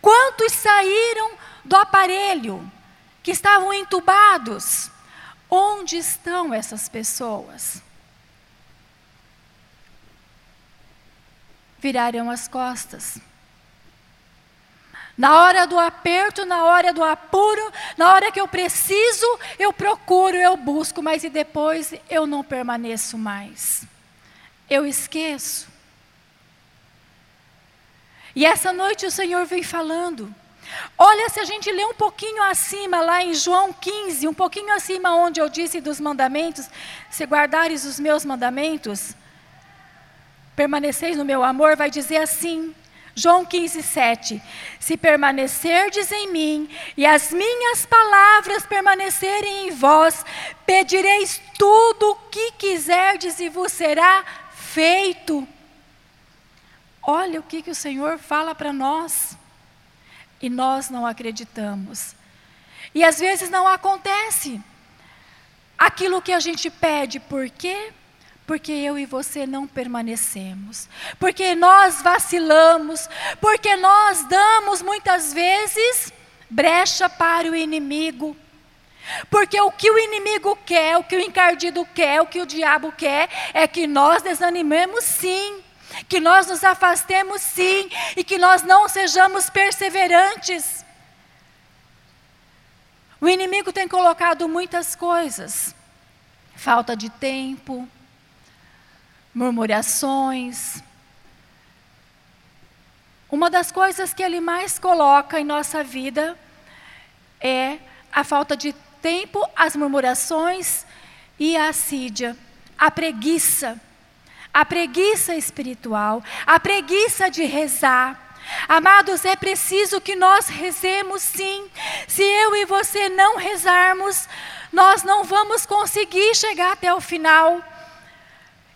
Quantos 0.00 0.52
saíram 0.52 1.32
do 1.66 1.76
aparelho? 1.76 2.70
Que 3.22 3.32
estavam 3.32 3.74
entubados? 3.74 4.90
Onde 5.50 5.96
estão 5.96 6.54
essas 6.54 6.88
pessoas? 6.88 7.82
Viraram 11.78 12.30
as 12.30 12.48
costas. 12.48 13.18
Na 15.16 15.42
hora 15.42 15.66
do 15.66 15.78
aperto, 15.78 16.44
na 16.44 16.64
hora 16.64 16.92
do 16.92 17.02
apuro, 17.02 17.72
na 17.96 18.12
hora 18.12 18.30
que 18.30 18.40
eu 18.40 18.46
preciso, 18.46 19.26
eu 19.58 19.72
procuro, 19.72 20.36
eu 20.36 20.56
busco, 20.56 21.02
mas 21.02 21.24
e 21.24 21.30
depois 21.30 21.94
eu 22.10 22.26
não 22.26 22.44
permaneço 22.44 23.16
mais. 23.16 23.84
Eu 24.68 24.84
esqueço. 24.84 25.68
E 28.34 28.44
essa 28.44 28.72
noite 28.72 29.06
o 29.06 29.10
Senhor 29.10 29.46
vem 29.46 29.62
falando. 29.62 30.32
Olha, 30.98 31.28
se 31.28 31.40
a 31.40 31.44
gente 31.44 31.70
ler 31.70 31.86
um 31.86 31.94
pouquinho 31.94 32.42
acima, 32.42 33.00
lá 33.00 33.22
em 33.22 33.34
João 33.34 33.72
15, 33.72 34.26
um 34.26 34.34
pouquinho 34.34 34.74
acima 34.74 35.14
onde 35.14 35.40
eu 35.40 35.48
disse 35.48 35.80
dos 35.80 36.00
mandamentos, 36.00 36.68
se 37.10 37.24
guardares 37.24 37.84
os 37.84 38.00
meus 38.00 38.24
mandamentos, 38.24 39.14
permaneceis 40.54 41.16
no 41.16 41.24
meu 41.24 41.44
amor, 41.44 41.76
vai 41.76 41.90
dizer 41.90 42.16
assim, 42.16 42.74
João 43.14 43.46
15, 43.46 43.82
7. 43.82 44.42
Se 44.78 44.96
permanecerdes 44.96 46.12
em 46.12 46.30
mim 46.30 46.68
e 46.96 47.06
as 47.06 47.30
minhas 47.30 47.86
palavras 47.86 48.66
permanecerem 48.66 49.68
em 49.68 49.70
vós, 49.70 50.24
pedireis 50.66 51.40
tudo 51.58 52.10
o 52.10 52.16
que 52.30 52.52
quiserdes 52.52 53.40
e 53.40 53.48
vos 53.48 53.72
será 53.72 54.22
feito. 54.52 55.48
Olha 57.02 57.40
o 57.40 57.42
que, 57.42 57.62
que 57.62 57.70
o 57.70 57.74
Senhor 57.74 58.18
fala 58.18 58.54
para 58.54 58.72
nós. 58.72 59.36
E 60.46 60.48
nós 60.48 60.90
não 60.90 61.04
acreditamos. 61.04 62.14
E 62.94 63.02
às 63.02 63.18
vezes 63.18 63.50
não 63.50 63.66
acontece 63.66 64.60
aquilo 65.76 66.22
que 66.22 66.30
a 66.30 66.38
gente 66.38 66.70
pede, 66.70 67.18
por 67.18 67.50
quê? 67.50 67.92
Porque 68.46 68.70
eu 68.70 68.96
e 68.96 69.04
você 69.06 69.44
não 69.44 69.66
permanecemos, 69.66 70.88
porque 71.18 71.56
nós 71.56 72.00
vacilamos, 72.00 73.08
porque 73.40 73.74
nós 73.74 74.22
damos 74.28 74.82
muitas 74.82 75.32
vezes 75.32 76.12
brecha 76.48 77.08
para 77.08 77.50
o 77.50 77.56
inimigo. 77.56 78.36
Porque 79.28 79.60
o 79.60 79.72
que 79.72 79.90
o 79.90 79.98
inimigo 79.98 80.56
quer, 80.64 80.96
o 80.96 81.02
que 81.02 81.16
o 81.16 81.20
encardido 81.20 81.84
quer, 81.92 82.20
o 82.20 82.26
que 82.26 82.40
o 82.40 82.46
diabo 82.46 82.92
quer, 82.92 83.28
é 83.52 83.66
que 83.66 83.88
nós 83.88 84.22
desanimemos 84.22 85.02
sim 85.02 85.60
que 86.08 86.20
nós 86.20 86.46
nos 86.46 86.62
afastemos 86.62 87.42
sim 87.42 87.88
e 88.16 88.22
que 88.22 88.38
nós 88.38 88.62
não 88.62 88.88
sejamos 88.88 89.50
perseverantes. 89.50 90.84
O 93.20 93.28
inimigo 93.28 93.72
tem 93.72 93.88
colocado 93.88 94.48
muitas 94.48 94.94
coisas: 94.94 95.74
falta 96.54 96.96
de 96.96 97.08
tempo, 97.08 97.88
murmurações. 99.34 100.82
Uma 103.30 103.50
das 103.50 103.72
coisas 103.72 104.14
que 104.14 104.22
ele 104.22 104.40
mais 104.40 104.78
coloca 104.78 105.40
em 105.40 105.44
nossa 105.44 105.82
vida 105.82 106.38
é 107.40 107.78
a 108.12 108.22
falta 108.22 108.56
de 108.56 108.72
tempo, 109.02 109.44
as 109.54 109.74
murmurações 109.74 110.86
e 111.38 111.56
a 111.56 111.68
assídia, 111.68 112.36
a 112.78 112.90
preguiça 112.90 113.80
a 114.56 114.64
preguiça 114.64 115.34
espiritual, 115.34 116.24
a 116.46 116.58
preguiça 116.58 117.30
de 117.30 117.44
rezar. 117.44 118.38
Amados, 118.66 119.22
é 119.26 119.36
preciso 119.36 120.00
que 120.00 120.16
nós 120.16 120.48
rezemos 120.48 121.20
sim. 121.20 121.70
Se 122.08 122.22
eu 122.22 122.56
e 122.56 122.64
você 122.64 123.10
não 123.10 123.36
rezarmos, 123.36 124.26
nós 124.72 125.02
não 125.02 125.24
vamos 125.24 125.66
conseguir 125.66 126.34
chegar 126.34 126.72
até 126.72 126.94
o 126.94 127.02
final. 127.02 127.62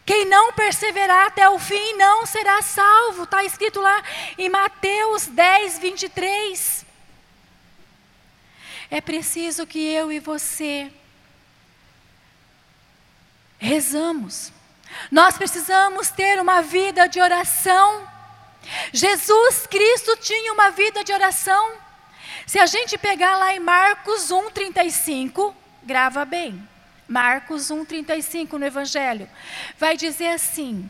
Quem 0.04 0.26
não 0.26 0.52
perseverar 0.52 1.28
até 1.28 1.48
o 1.48 1.58
fim 1.58 1.94
não 1.96 2.26
será 2.26 2.60
salvo. 2.60 3.22
Está 3.22 3.42
escrito 3.42 3.80
lá 3.80 4.02
em 4.36 4.50
Mateus 4.50 5.28
10, 5.28 5.78
23. 5.78 6.84
É 8.90 9.00
preciso 9.00 9.66
que 9.66 9.78
eu 9.78 10.12
e 10.12 10.20
você 10.20 10.92
rezamos. 13.58 14.59
Nós 15.10 15.36
precisamos 15.36 16.10
ter 16.10 16.40
uma 16.40 16.62
vida 16.62 17.08
de 17.08 17.20
oração. 17.20 18.06
Jesus 18.92 19.66
Cristo 19.66 20.16
tinha 20.16 20.52
uma 20.52 20.70
vida 20.70 21.02
de 21.02 21.12
oração. 21.12 21.72
Se 22.46 22.58
a 22.58 22.66
gente 22.66 22.98
pegar 22.98 23.36
lá 23.36 23.54
em 23.54 23.60
Marcos 23.60 24.30
1:35, 24.30 25.54
grava 25.82 26.24
bem. 26.24 26.68
Marcos 27.08 27.70
1:35 27.70 28.58
no 28.58 28.66
evangelho, 28.66 29.28
vai 29.78 29.96
dizer 29.96 30.28
assim: 30.28 30.88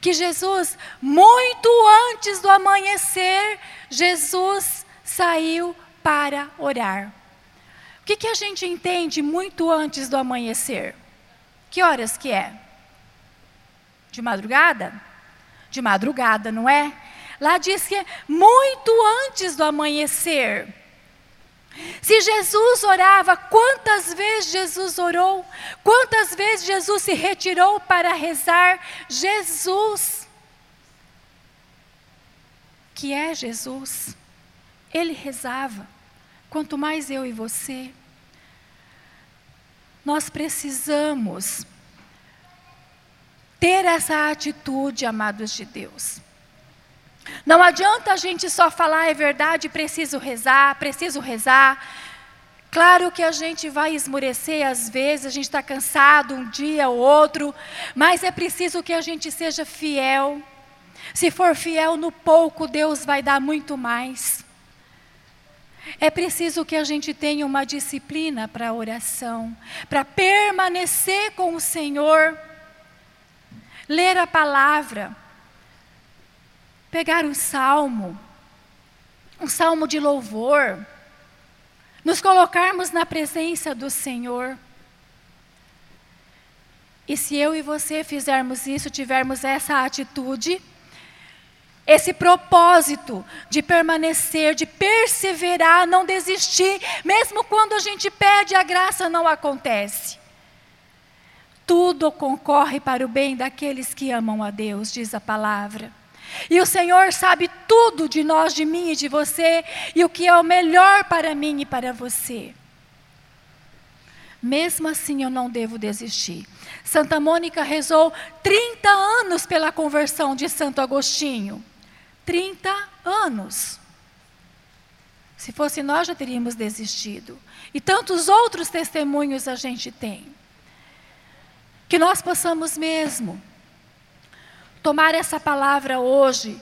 que 0.00 0.12
Jesus, 0.12 0.76
muito 1.00 1.68
antes 2.12 2.38
do 2.38 2.50
amanhecer, 2.50 3.58
Jesus 3.88 4.84
saiu 5.02 5.74
para 6.02 6.50
orar. 6.58 7.10
O 8.02 8.04
que, 8.04 8.16
que 8.16 8.26
a 8.26 8.34
gente 8.34 8.66
entende 8.66 9.22
muito 9.22 9.70
antes 9.70 10.10
do 10.10 10.18
amanhecer? 10.18 10.94
Que 11.70 11.82
horas 11.82 12.18
que 12.18 12.30
é? 12.30 12.52
De 14.14 14.22
madrugada? 14.22 14.92
De 15.72 15.82
madrugada, 15.82 16.52
não 16.52 16.68
é? 16.68 16.92
Lá 17.40 17.58
diz 17.58 17.84
que 17.84 17.96
é 17.96 18.06
muito 18.28 18.92
antes 19.26 19.56
do 19.56 19.64
amanhecer. 19.64 20.72
Se 22.00 22.20
Jesus 22.20 22.84
orava, 22.84 23.36
quantas 23.36 24.14
vezes 24.14 24.52
Jesus 24.52 24.98
orou? 25.00 25.44
Quantas 25.82 26.32
vezes 26.32 26.64
Jesus 26.64 27.02
se 27.02 27.12
retirou 27.12 27.80
para 27.80 28.14
rezar? 28.14 28.78
Jesus, 29.08 30.28
que 32.94 33.12
é 33.12 33.34
Jesus, 33.34 34.16
ele 34.92 35.12
rezava. 35.12 35.88
Quanto 36.48 36.78
mais 36.78 37.10
eu 37.10 37.26
e 37.26 37.32
você, 37.32 37.90
nós 40.04 40.30
precisamos 40.30 41.66
ter 43.64 43.86
essa 43.86 44.28
atitude, 44.30 45.06
amados 45.06 45.50
de 45.52 45.64
Deus. 45.64 46.20
Não 47.46 47.62
adianta 47.62 48.12
a 48.12 48.16
gente 48.18 48.50
só 48.50 48.70
falar 48.70 49.08
é 49.08 49.14
verdade, 49.14 49.70
preciso 49.70 50.18
rezar, 50.18 50.74
preciso 50.74 51.18
rezar. 51.18 51.82
Claro 52.70 53.10
que 53.10 53.22
a 53.22 53.32
gente 53.32 53.70
vai 53.70 53.94
esmurecer 53.94 54.66
às 54.66 54.90
vezes, 54.90 55.24
a 55.24 55.30
gente 55.30 55.44
está 55.44 55.62
cansado 55.62 56.34
um 56.34 56.50
dia 56.50 56.90
ou 56.90 56.98
outro, 56.98 57.54
mas 57.94 58.22
é 58.22 58.30
preciso 58.30 58.82
que 58.82 58.92
a 58.92 59.00
gente 59.00 59.32
seja 59.32 59.64
fiel. 59.64 60.42
Se 61.14 61.30
for 61.30 61.56
fiel 61.56 61.96
no 61.96 62.12
pouco, 62.12 62.66
Deus 62.66 63.02
vai 63.02 63.22
dar 63.22 63.40
muito 63.40 63.78
mais. 63.78 64.44
É 65.98 66.10
preciso 66.10 66.66
que 66.66 66.76
a 66.76 66.84
gente 66.84 67.14
tenha 67.14 67.46
uma 67.46 67.64
disciplina 67.64 68.46
para 68.46 68.68
a 68.68 68.74
oração, 68.74 69.56
para 69.88 70.04
permanecer 70.04 71.30
com 71.30 71.54
o 71.54 71.60
Senhor 71.60 72.38
ler 73.88 74.16
a 74.16 74.26
palavra, 74.26 75.14
pegar 76.90 77.24
um 77.24 77.34
salmo, 77.34 78.18
um 79.40 79.48
salmo 79.48 79.86
de 79.86 79.98
louvor, 79.98 80.78
nos 82.04 82.20
colocarmos 82.20 82.90
na 82.90 83.06
presença 83.06 83.74
do 83.74 83.90
Senhor. 83.90 84.58
E 87.06 87.16
se 87.16 87.36
eu 87.36 87.54
e 87.54 87.62
você 87.62 88.02
fizermos 88.02 88.66
isso, 88.66 88.90
tivermos 88.90 89.44
essa 89.44 89.84
atitude, 89.84 90.60
esse 91.86 92.14
propósito 92.14 93.24
de 93.50 93.62
permanecer, 93.62 94.54
de 94.54 94.64
perseverar, 94.64 95.86
não 95.86 96.06
desistir, 96.06 96.80
mesmo 97.04 97.44
quando 97.44 97.74
a 97.74 97.78
gente 97.78 98.10
pede, 98.10 98.54
a 98.54 98.62
graça 98.62 99.08
não 99.08 99.28
acontece. 99.28 100.23
Tudo 101.66 102.12
concorre 102.12 102.78
para 102.78 103.04
o 103.04 103.08
bem 103.08 103.36
daqueles 103.36 103.94
que 103.94 104.10
amam 104.10 104.42
a 104.42 104.50
Deus, 104.50 104.92
diz 104.92 105.14
a 105.14 105.20
palavra. 105.20 105.90
E 106.50 106.60
o 106.60 106.66
Senhor 106.66 107.12
sabe 107.12 107.50
tudo 107.68 108.08
de 108.08 108.24
nós, 108.24 108.54
de 108.54 108.64
mim 108.64 108.90
e 108.90 108.96
de 108.96 109.08
você, 109.08 109.64
e 109.94 110.04
o 110.04 110.08
que 110.08 110.26
é 110.26 110.36
o 110.36 110.42
melhor 110.42 111.04
para 111.04 111.34
mim 111.34 111.60
e 111.60 111.66
para 111.66 111.92
você. 111.92 112.54
Mesmo 114.42 114.88
assim, 114.88 115.22
eu 115.22 115.30
não 115.30 115.48
devo 115.48 115.78
desistir. 115.78 116.46
Santa 116.84 117.18
Mônica 117.18 117.62
rezou 117.62 118.12
30 118.42 118.88
anos 118.90 119.46
pela 119.46 119.72
conversão 119.72 120.36
de 120.36 120.50
Santo 120.50 120.82
Agostinho. 120.82 121.64
30 122.26 122.70
anos. 123.04 123.80
Se 125.38 125.50
fosse 125.50 125.82
nós, 125.82 126.06
já 126.06 126.14
teríamos 126.14 126.54
desistido. 126.54 127.38
E 127.72 127.80
tantos 127.80 128.28
outros 128.28 128.68
testemunhos 128.68 129.48
a 129.48 129.54
gente 129.54 129.90
tem. 129.90 130.33
Que 131.88 131.98
nós 131.98 132.22
possamos 132.22 132.76
mesmo 132.78 133.40
tomar 134.82 135.14
essa 135.14 135.40
palavra 135.40 135.98
hoje 135.98 136.60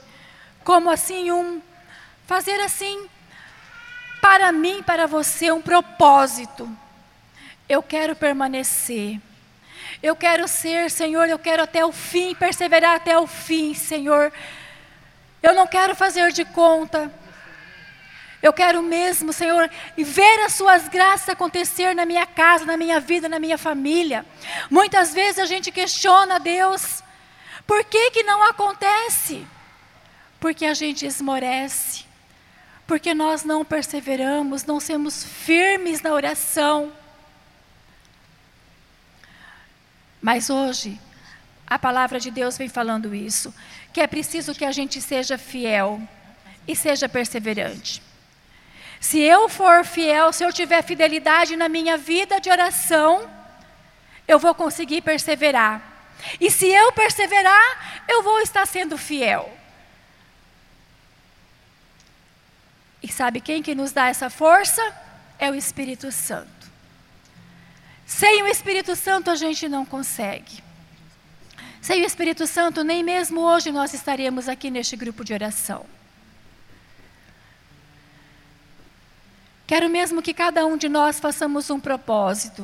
como 0.63 0.89
assim 0.89 1.31
um 1.31 1.61
fazer 2.25 2.59
assim 2.61 3.09
para 4.21 4.51
mim, 4.53 4.81
para 4.81 5.05
você 5.05 5.51
um 5.51 5.61
propósito. 5.61 6.69
Eu 7.67 7.83
quero 7.83 8.15
permanecer. 8.15 9.19
Eu 10.01 10.15
quero 10.15 10.47
ser, 10.47 10.89
Senhor, 10.89 11.27
eu 11.27 11.37
quero 11.37 11.63
até 11.63 11.85
o 11.85 11.91
fim, 11.91 12.33
perseverar 12.33 12.95
até 12.95 13.17
o 13.17 13.27
fim, 13.27 13.73
Senhor. 13.73 14.31
Eu 15.41 15.53
não 15.53 15.67
quero 15.67 15.93
fazer 15.93 16.31
de 16.31 16.45
conta. 16.45 17.11
Eu 18.43 18.51
quero 18.51 18.83
mesmo, 18.83 19.31
Senhor, 19.31 19.71
ver 19.97 20.39
as 20.41 20.51
Suas 20.51 20.89
graças 20.89 21.29
acontecer 21.29 21.95
na 21.95 22.05
minha 22.05 22.25
casa, 22.25 22.65
na 22.65 22.75
minha 22.75 22.99
vida, 22.99 23.29
na 23.29 23.39
minha 23.39 23.57
família. 23.57 24.25
Muitas 24.69 25.13
vezes 25.13 25.39
a 25.39 25.45
gente 25.45 25.71
questiona 25.71 26.41
Deus, 26.41 27.01
por 27.65 27.85
que, 27.85 28.11
que 28.11 28.21
não 28.23 28.43
acontece? 28.43 29.47
Porque 30.41 30.65
a 30.65 30.73
gente 30.73 31.05
esmorece, 31.05 32.03
porque 32.85 33.13
nós 33.13 33.45
não 33.45 33.63
perseveramos, 33.63 34.65
não 34.65 34.77
somos 34.77 35.23
firmes 35.23 36.01
na 36.01 36.11
oração. 36.11 36.91
Mas 40.21 40.49
hoje, 40.49 40.99
a 41.65 41.79
palavra 41.79 42.19
de 42.19 42.29
Deus 42.29 42.57
vem 42.57 42.67
falando 42.67 43.15
isso, 43.15 43.55
que 43.93 44.01
é 44.01 44.07
preciso 44.07 44.53
que 44.53 44.65
a 44.65 44.71
gente 44.73 45.01
seja 45.01 45.37
fiel 45.37 46.01
e 46.67 46.75
seja 46.75 47.07
perseverante. 47.07 48.01
Se 49.03 49.19
eu 49.19 49.49
for 49.49 49.83
fiel, 49.83 50.31
se 50.31 50.45
eu 50.45 50.53
tiver 50.53 50.81
fidelidade 50.81 51.57
na 51.57 51.67
minha 51.67 51.97
vida 51.97 52.39
de 52.39 52.49
oração, 52.49 53.29
eu 54.25 54.39
vou 54.39 54.55
conseguir 54.55 55.01
perseverar. 55.01 55.81
E 56.39 56.49
se 56.49 56.67
eu 56.67 56.89
perseverar, 56.93 58.05
eu 58.07 58.23
vou 58.23 58.39
estar 58.39 58.65
sendo 58.65 58.97
fiel. 58.97 59.51
E 63.03 63.11
sabe 63.11 63.41
quem 63.41 63.61
que 63.61 63.75
nos 63.75 63.91
dá 63.91 64.07
essa 64.07 64.29
força? 64.29 64.81
É 65.37 65.51
o 65.51 65.55
Espírito 65.55 66.09
Santo. 66.09 66.71
Sem 68.05 68.41
o 68.41 68.47
Espírito 68.47 68.95
Santo 68.95 69.29
a 69.29 69.35
gente 69.35 69.67
não 69.67 69.85
consegue. 69.85 70.63
Sem 71.81 72.03
o 72.03 72.05
Espírito 72.05 72.47
Santo, 72.47 72.85
nem 72.85 73.03
mesmo 73.03 73.41
hoje 73.41 73.69
nós 73.69 73.93
estaríamos 73.93 74.47
aqui 74.47 74.71
neste 74.71 74.95
grupo 74.95 75.25
de 75.25 75.33
oração. 75.33 75.85
Quero 79.73 79.89
mesmo 79.89 80.21
que 80.21 80.35
cada 80.35 80.67
um 80.67 80.77
de 80.77 80.87
nós 80.87 81.19
façamos 81.19 81.71
um 81.71 81.79
propósito. 81.79 82.63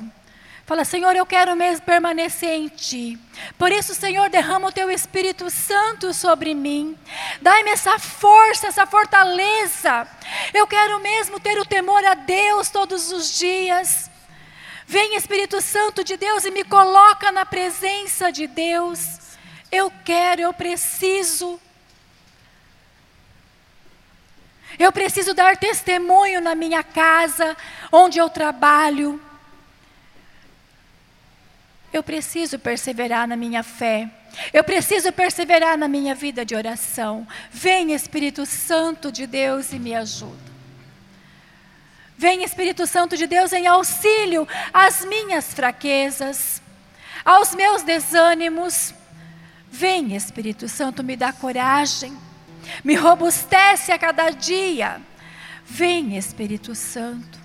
Fala, 0.63 0.85
Senhor, 0.85 1.15
eu 1.15 1.25
quero 1.25 1.55
mesmo 1.55 1.83
permanecer 1.83 2.51
em 2.51 2.67
Ti. 2.67 3.17
Por 3.57 3.71
isso, 3.71 3.95
Senhor, 3.95 4.29
derrama 4.29 4.67
o 4.67 4.71
Teu 4.71 4.91
Espírito 4.91 5.49
Santo 5.49 6.13
sobre 6.13 6.53
mim. 6.53 6.95
Dai-me 7.41 7.71
essa 7.71 7.97
força, 7.97 8.67
essa 8.67 8.85
fortaleza. 8.85 10.07
Eu 10.53 10.67
quero 10.67 10.99
mesmo 10.99 11.39
ter 11.39 11.57
o 11.57 11.65
temor 11.65 12.05
a 12.05 12.13
Deus 12.13 12.69
todos 12.69 13.11
os 13.11 13.39
dias. 13.39 14.07
Vem, 14.85 15.15
Espírito 15.15 15.59
Santo 15.61 16.03
de 16.03 16.15
Deus, 16.15 16.45
e 16.45 16.51
me 16.51 16.63
coloca 16.63 17.31
na 17.31 17.43
presença 17.43 18.31
de 18.31 18.45
Deus. 18.45 19.17
Eu 19.71 19.91
quero, 20.05 20.41
eu 20.41 20.53
preciso. 20.53 21.59
Eu 24.79 24.93
preciso 24.93 25.33
dar 25.33 25.57
testemunho 25.57 26.39
na 26.39 26.55
minha 26.55 26.81
casa, 26.81 27.55
onde 27.91 28.17
eu 28.17 28.29
trabalho. 28.29 29.21
Eu 31.91 32.01
preciso 32.01 32.57
perseverar 32.57 33.27
na 33.27 33.35
minha 33.35 33.61
fé. 33.61 34.09
Eu 34.53 34.63
preciso 34.63 35.11
perseverar 35.11 35.77
na 35.77 35.89
minha 35.89 36.15
vida 36.15 36.45
de 36.45 36.55
oração. 36.55 37.27
Vem, 37.51 37.91
Espírito 37.91 38.45
Santo 38.45 39.11
de 39.11 39.27
Deus, 39.27 39.73
e 39.73 39.79
me 39.79 39.93
ajuda. 39.93 40.49
Vem, 42.17 42.43
Espírito 42.43 42.87
Santo 42.87 43.17
de 43.17 43.27
Deus, 43.27 43.51
em 43.51 43.67
auxílio 43.67 44.47
às 44.73 45.03
minhas 45.03 45.53
fraquezas, 45.53 46.61
aos 47.25 47.53
meus 47.53 47.81
desânimos. 47.81 48.93
Vem, 49.69 50.15
Espírito 50.15 50.69
Santo, 50.69 51.03
me 51.03 51.15
dá 51.17 51.33
coragem, 51.33 52.17
me 52.83 52.95
robustece 52.95 53.91
a 53.91 53.99
cada 53.99 54.29
dia. 54.29 55.01
Vem, 55.65 56.17
Espírito 56.17 56.73
Santo. 56.73 57.39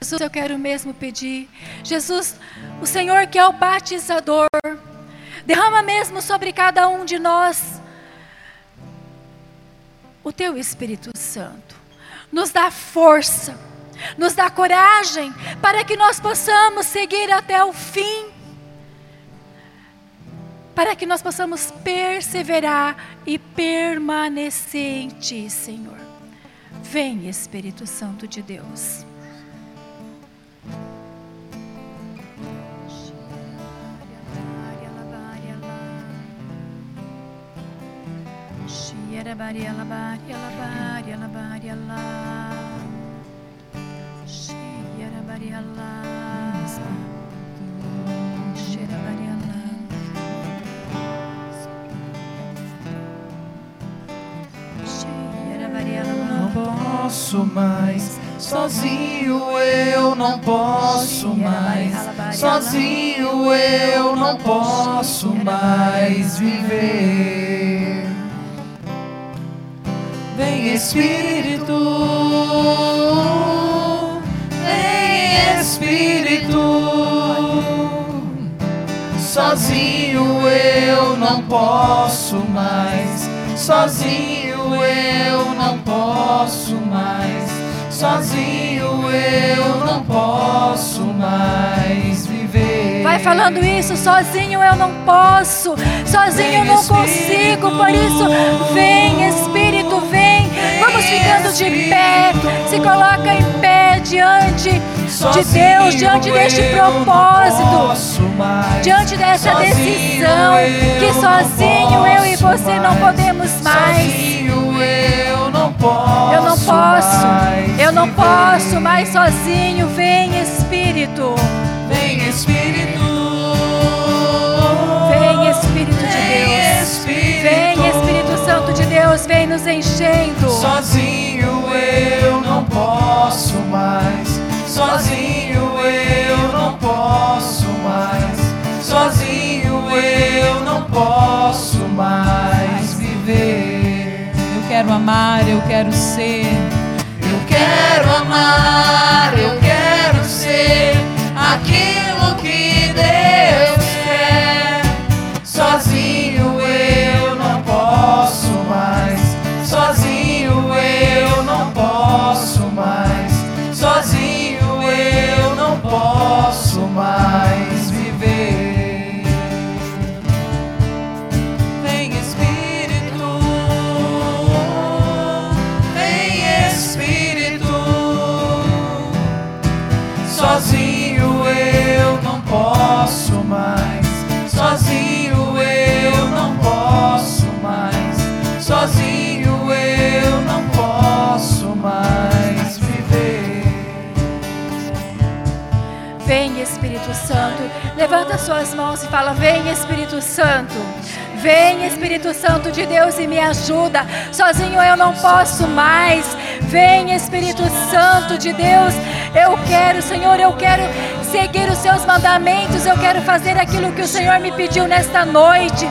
Jesus, 0.00 0.20
eu 0.20 0.30
quero 0.30 0.58
mesmo 0.58 0.92
pedir, 0.92 1.48
Jesus, 1.82 2.36
o 2.82 2.86
Senhor 2.86 3.26
que 3.26 3.38
é 3.38 3.46
o 3.46 3.52
batizador, 3.52 4.48
derrama 5.46 5.82
mesmo 5.82 6.20
sobre 6.20 6.52
cada 6.52 6.88
um 6.88 7.04
de 7.04 7.18
nós 7.18 7.80
o 10.24 10.32
teu 10.32 10.56
Espírito 10.56 11.10
Santo, 11.16 11.76
nos 12.32 12.50
dá 12.50 12.70
força, 12.70 13.58
nos 14.16 14.34
dá 14.34 14.50
coragem 14.50 15.32
para 15.60 15.84
que 15.84 15.96
nós 15.96 16.18
possamos 16.18 16.86
seguir 16.86 17.30
até 17.30 17.62
o 17.62 17.72
fim, 17.72 18.26
para 20.74 20.96
que 20.96 21.06
nós 21.06 21.22
possamos 21.22 21.70
perseverar 21.82 22.96
e 23.24 23.38
permanecer 23.38 25.02
em 25.02 25.08
Ti, 25.08 25.48
Senhor. 25.48 25.98
Vem, 26.82 27.28
Espírito 27.28 27.86
Santo 27.86 28.26
de 28.26 28.42
Deus. 28.42 29.04
Yara 39.10 39.36
Não 55.74 56.50
posso 56.52 57.44
mais, 57.44 58.20
sozinho 58.38 59.58
eu 59.58 60.14
não 60.14 60.38
posso 60.38 61.34
mais, 61.34 62.38
sozinho 62.38 63.52
eu 63.52 64.14
não 64.14 64.36
posso 64.36 65.30
mais 65.34 66.38
viver. 66.38 68.06
Vem 70.36 70.74
Espírito, 70.74 71.72
vem 74.64 75.60
Espírito. 75.60 76.84
Sozinho 79.18 80.48
eu 80.48 81.16
não 81.16 81.42
posso 81.42 82.36
mais, 82.50 83.28
sozinho 83.56 84.74
eu 84.74 85.54
não 85.54 85.78
posso 85.78 86.74
mais, 86.76 87.50
sozinho 87.90 89.10
eu 89.10 89.86
não 89.86 90.02
posso 90.04 91.02
mais 91.02 92.26
viver. 92.26 93.02
Vai 93.02 93.18
falando 93.18 93.64
isso, 93.64 93.96
sozinho 93.96 94.62
eu 94.62 94.76
não 94.76 94.90
posso, 95.04 95.74
sozinho 96.06 96.60
eu 96.60 96.64
não 96.64 96.84
consigo, 96.84 97.70
por 97.70 97.90
isso 97.90 98.72
vem 98.72 99.28
Espírito, 99.28 100.00
vem. 100.10 100.50
Vamos 100.80 101.04
ficando 101.04 101.52
de 101.52 101.88
pé, 101.88 102.32
se 102.68 102.78
coloca 102.78 103.32
em 103.32 103.60
pé 103.60 104.00
diante 104.00 104.80
de 105.32 105.44
Deus, 105.44 105.94
diante 105.94 106.30
deste 106.30 106.62
propósito, 106.62 108.32
diante 108.82 109.16
dessa 109.16 109.54
decisão 109.56 110.54
que 110.98 111.12
sozinho 111.14 112.06
eu 112.06 112.26
e 112.26 112.36
você 112.36 112.78
não 112.78 112.96
podemos 112.96 113.60
mais. 113.62 114.34
Eu 114.46 115.50
não 115.50 115.72
posso, 115.72 116.34
Eu 116.34 116.42
não 116.42 116.58
posso, 116.58 117.26
eu 117.78 117.92
não 117.92 118.10
posso 118.10 118.80
mais 118.80 119.08
sozinho. 119.10 119.88
Vem 119.88 120.40
Espírito, 120.40 121.34
Vem 121.88 122.28
Espírito, 122.28 123.00
vem 125.10 125.50
Espírito 125.50 125.96
de 125.96 126.16
Deus. 126.28 127.04
Vem 127.42 127.88
Espírito 127.88 128.44
Santo 128.44 128.72
de 128.72 128.84
Deus, 128.86 129.26
vem 129.26 129.46
nos 129.46 129.66
enchendo. 129.66 130.50
Sozinho 130.50 131.64
eu 132.24 132.40
não 132.40 132.64
posso 132.64 133.54
mais, 133.70 134.33
Sozinho 134.74 135.78
eu 135.78 136.52
não 136.52 136.76
posso 136.78 137.68
mais, 137.84 138.84
sozinho 138.84 139.88
eu 139.88 140.64
não 140.64 140.82
posso 140.82 141.78
mais 141.90 142.94
viver. 142.94 144.32
Eu 144.34 144.62
quero 144.66 144.92
amar, 144.92 145.48
eu 145.48 145.62
quero 145.68 145.92
ser. 145.92 146.46
Eu 147.22 147.38
quero 147.46 148.16
amar, 148.16 149.38
eu 149.38 149.60
quero 149.60 150.24
ser 150.24 150.96
aquilo 151.36 152.03
Vem 196.26 196.60
Espírito 196.62 197.12
Santo. 197.14 197.62
Levanta 197.96 198.38
suas 198.38 198.74
mãos 198.74 199.02
e 199.02 199.08
fala: 199.08 199.34
Vem 199.34 199.70
Espírito 199.70 200.20
Santo. 200.22 200.74
Vem 201.36 201.86
Espírito 201.86 202.32
Santo 202.32 202.72
de 202.72 202.86
Deus 202.86 203.18
e 203.18 203.26
me 203.26 203.38
ajuda. 203.38 204.06
Sozinho 204.32 204.80
eu 204.80 204.96
não 204.96 205.12
posso 205.12 205.66
mais. 205.68 206.34
Vem 206.62 207.14
Espírito 207.14 207.62
Santo 207.90 208.38
de 208.38 208.54
Deus. 208.54 208.94
Eu 209.34 209.58
quero, 209.68 210.00
Senhor, 210.00 210.40
eu 210.40 210.54
quero 210.54 210.82
seguir 211.30 211.68
os 211.68 211.78
seus 211.78 212.06
mandamentos. 212.06 212.86
Eu 212.86 212.96
quero 212.96 213.20
fazer 213.20 213.58
aquilo 213.58 213.92
que 213.92 214.00
o 214.00 214.08
Senhor 214.08 214.40
me 214.40 214.52
pediu 214.52 214.86
nesta 214.88 215.26
noite. 215.26 215.86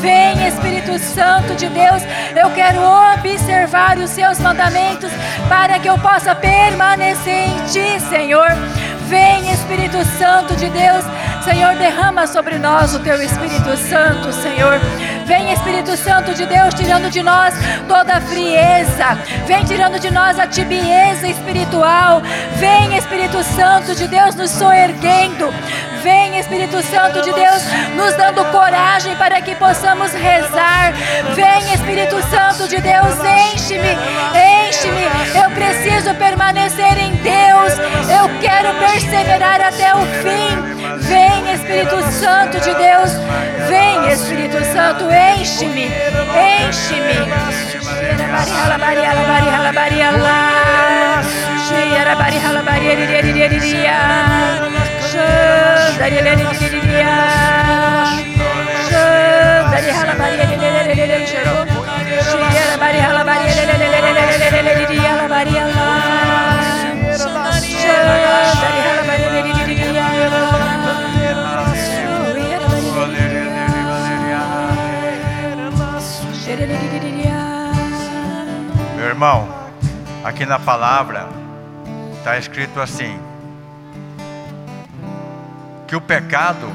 Vem 0.00 0.48
Espírito 0.48 0.98
Santo 0.98 1.54
de 1.54 1.68
Deus. 1.68 2.02
Eu 2.34 2.50
quero 2.50 2.80
observar 3.14 3.98
os 3.98 4.10
seus 4.10 4.40
mandamentos 4.40 5.12
para 5.48 5.78
que 5.78 5.88
eu 5.88 5.96
possa 5.98 6.34
permanecer 6.34 7.48
em 7.50 7.64
ti, 7.66 8.00
Senhor. 8.08 8.50
Vem 9.08 9.52
Espírito 9.52 10.04
Santo 10.18 10.56
de 10.56 10.68
Deus. 10.68 11.04
Senhor, 11.44 11.76
derrama 11.76 12.26
sobre 12.26 12.58
nós 12.58 12.94
o 12.94 12.98
teu 12.98 13.22
Espírito 13.22 13.76
Santo, 13.76 14.32
Senhor. 14.32 14.80
Vem 15.26 15.52
Espírito 15.52 15.96
Santo 15.96 16.32
de 16.34 16.46
Deus, 16.46 16.72
tirando 16.74 17.10
de 17.10 17.20
nós 17.20 17.52
toda 17.88 18.14
a 18.14 18.20
frieza. 18.20 19.18
Vem 19.46 19.64
tirando 19.64 19.98
de 19.98 20.10
nós 20.10 20.38
a 20.38 20.46
tibieza 20.46 21.26
espiritual. 21.26 22.22
Vem 22.56 22.96
Espírito 22.96 23.42
Santo 23.42 23.94
de 23.94 24.06
Deus 24.06 24.36
nos 24.36 24.52
soerguendo. 24.52 25.52
Vem 26.02 26.38
Espírito 26.38 26.80
Santo 26.82 27.20
de 27.22 27.32
Deus 27.32 27.62
nos 27.96 28.14
dando 28.14 28.44
coragem 28.52 29.16
para 29.16 29.40
que 29.40 29.56
possamos 29.56 30.12
rezar. 30.12 30.92
Vem 31.34 31.74
Espírito 31.74 32.22
Santo 32.30 32.68
de 32.68 32.80
Deus, 32.80 33.16
enche-me, 33.52 33.90
enche-me. 34.68 35.40
Eu 35.42 35.50
preciso 35.50 36.14
permanecer 36.14 36.96
em 36.98 37.10
Deus. 37.16 37.72
Eu 38.08 38.28
quero 38.40 38.72
perseverar 38.78 39.60
até 39.60 39.92
o 39.96 40.02
fim. 40.22 40.76
Vem 41.00 41.52
Espírito 41.52 42.00
Santo 42.12 42.60
de 42.60 42.72
Deus. 42.74 43.10
Vem 43.68 44.12
Espírito 44.12 44.64
Santo, 44.72 45.10
enche-me, 45.16 45.86
enche-me. 46.34 47.18
Maria 48.78 49.12
lá, 49.12 49.72
Maria 49.72 50.10
lá, 50.10 50.46
Meu 78.94 79.04
irmão, 79.04 79.48
aqui 80.22 80.46
na 80.46 80.60
palavra 80.60 81.28
está 82.16 82.38
escrito 82.38 82.80
assim: 82.80 83.18
que 85.88 85.96
o 85.96 86.00
pecado, 86.00 86.72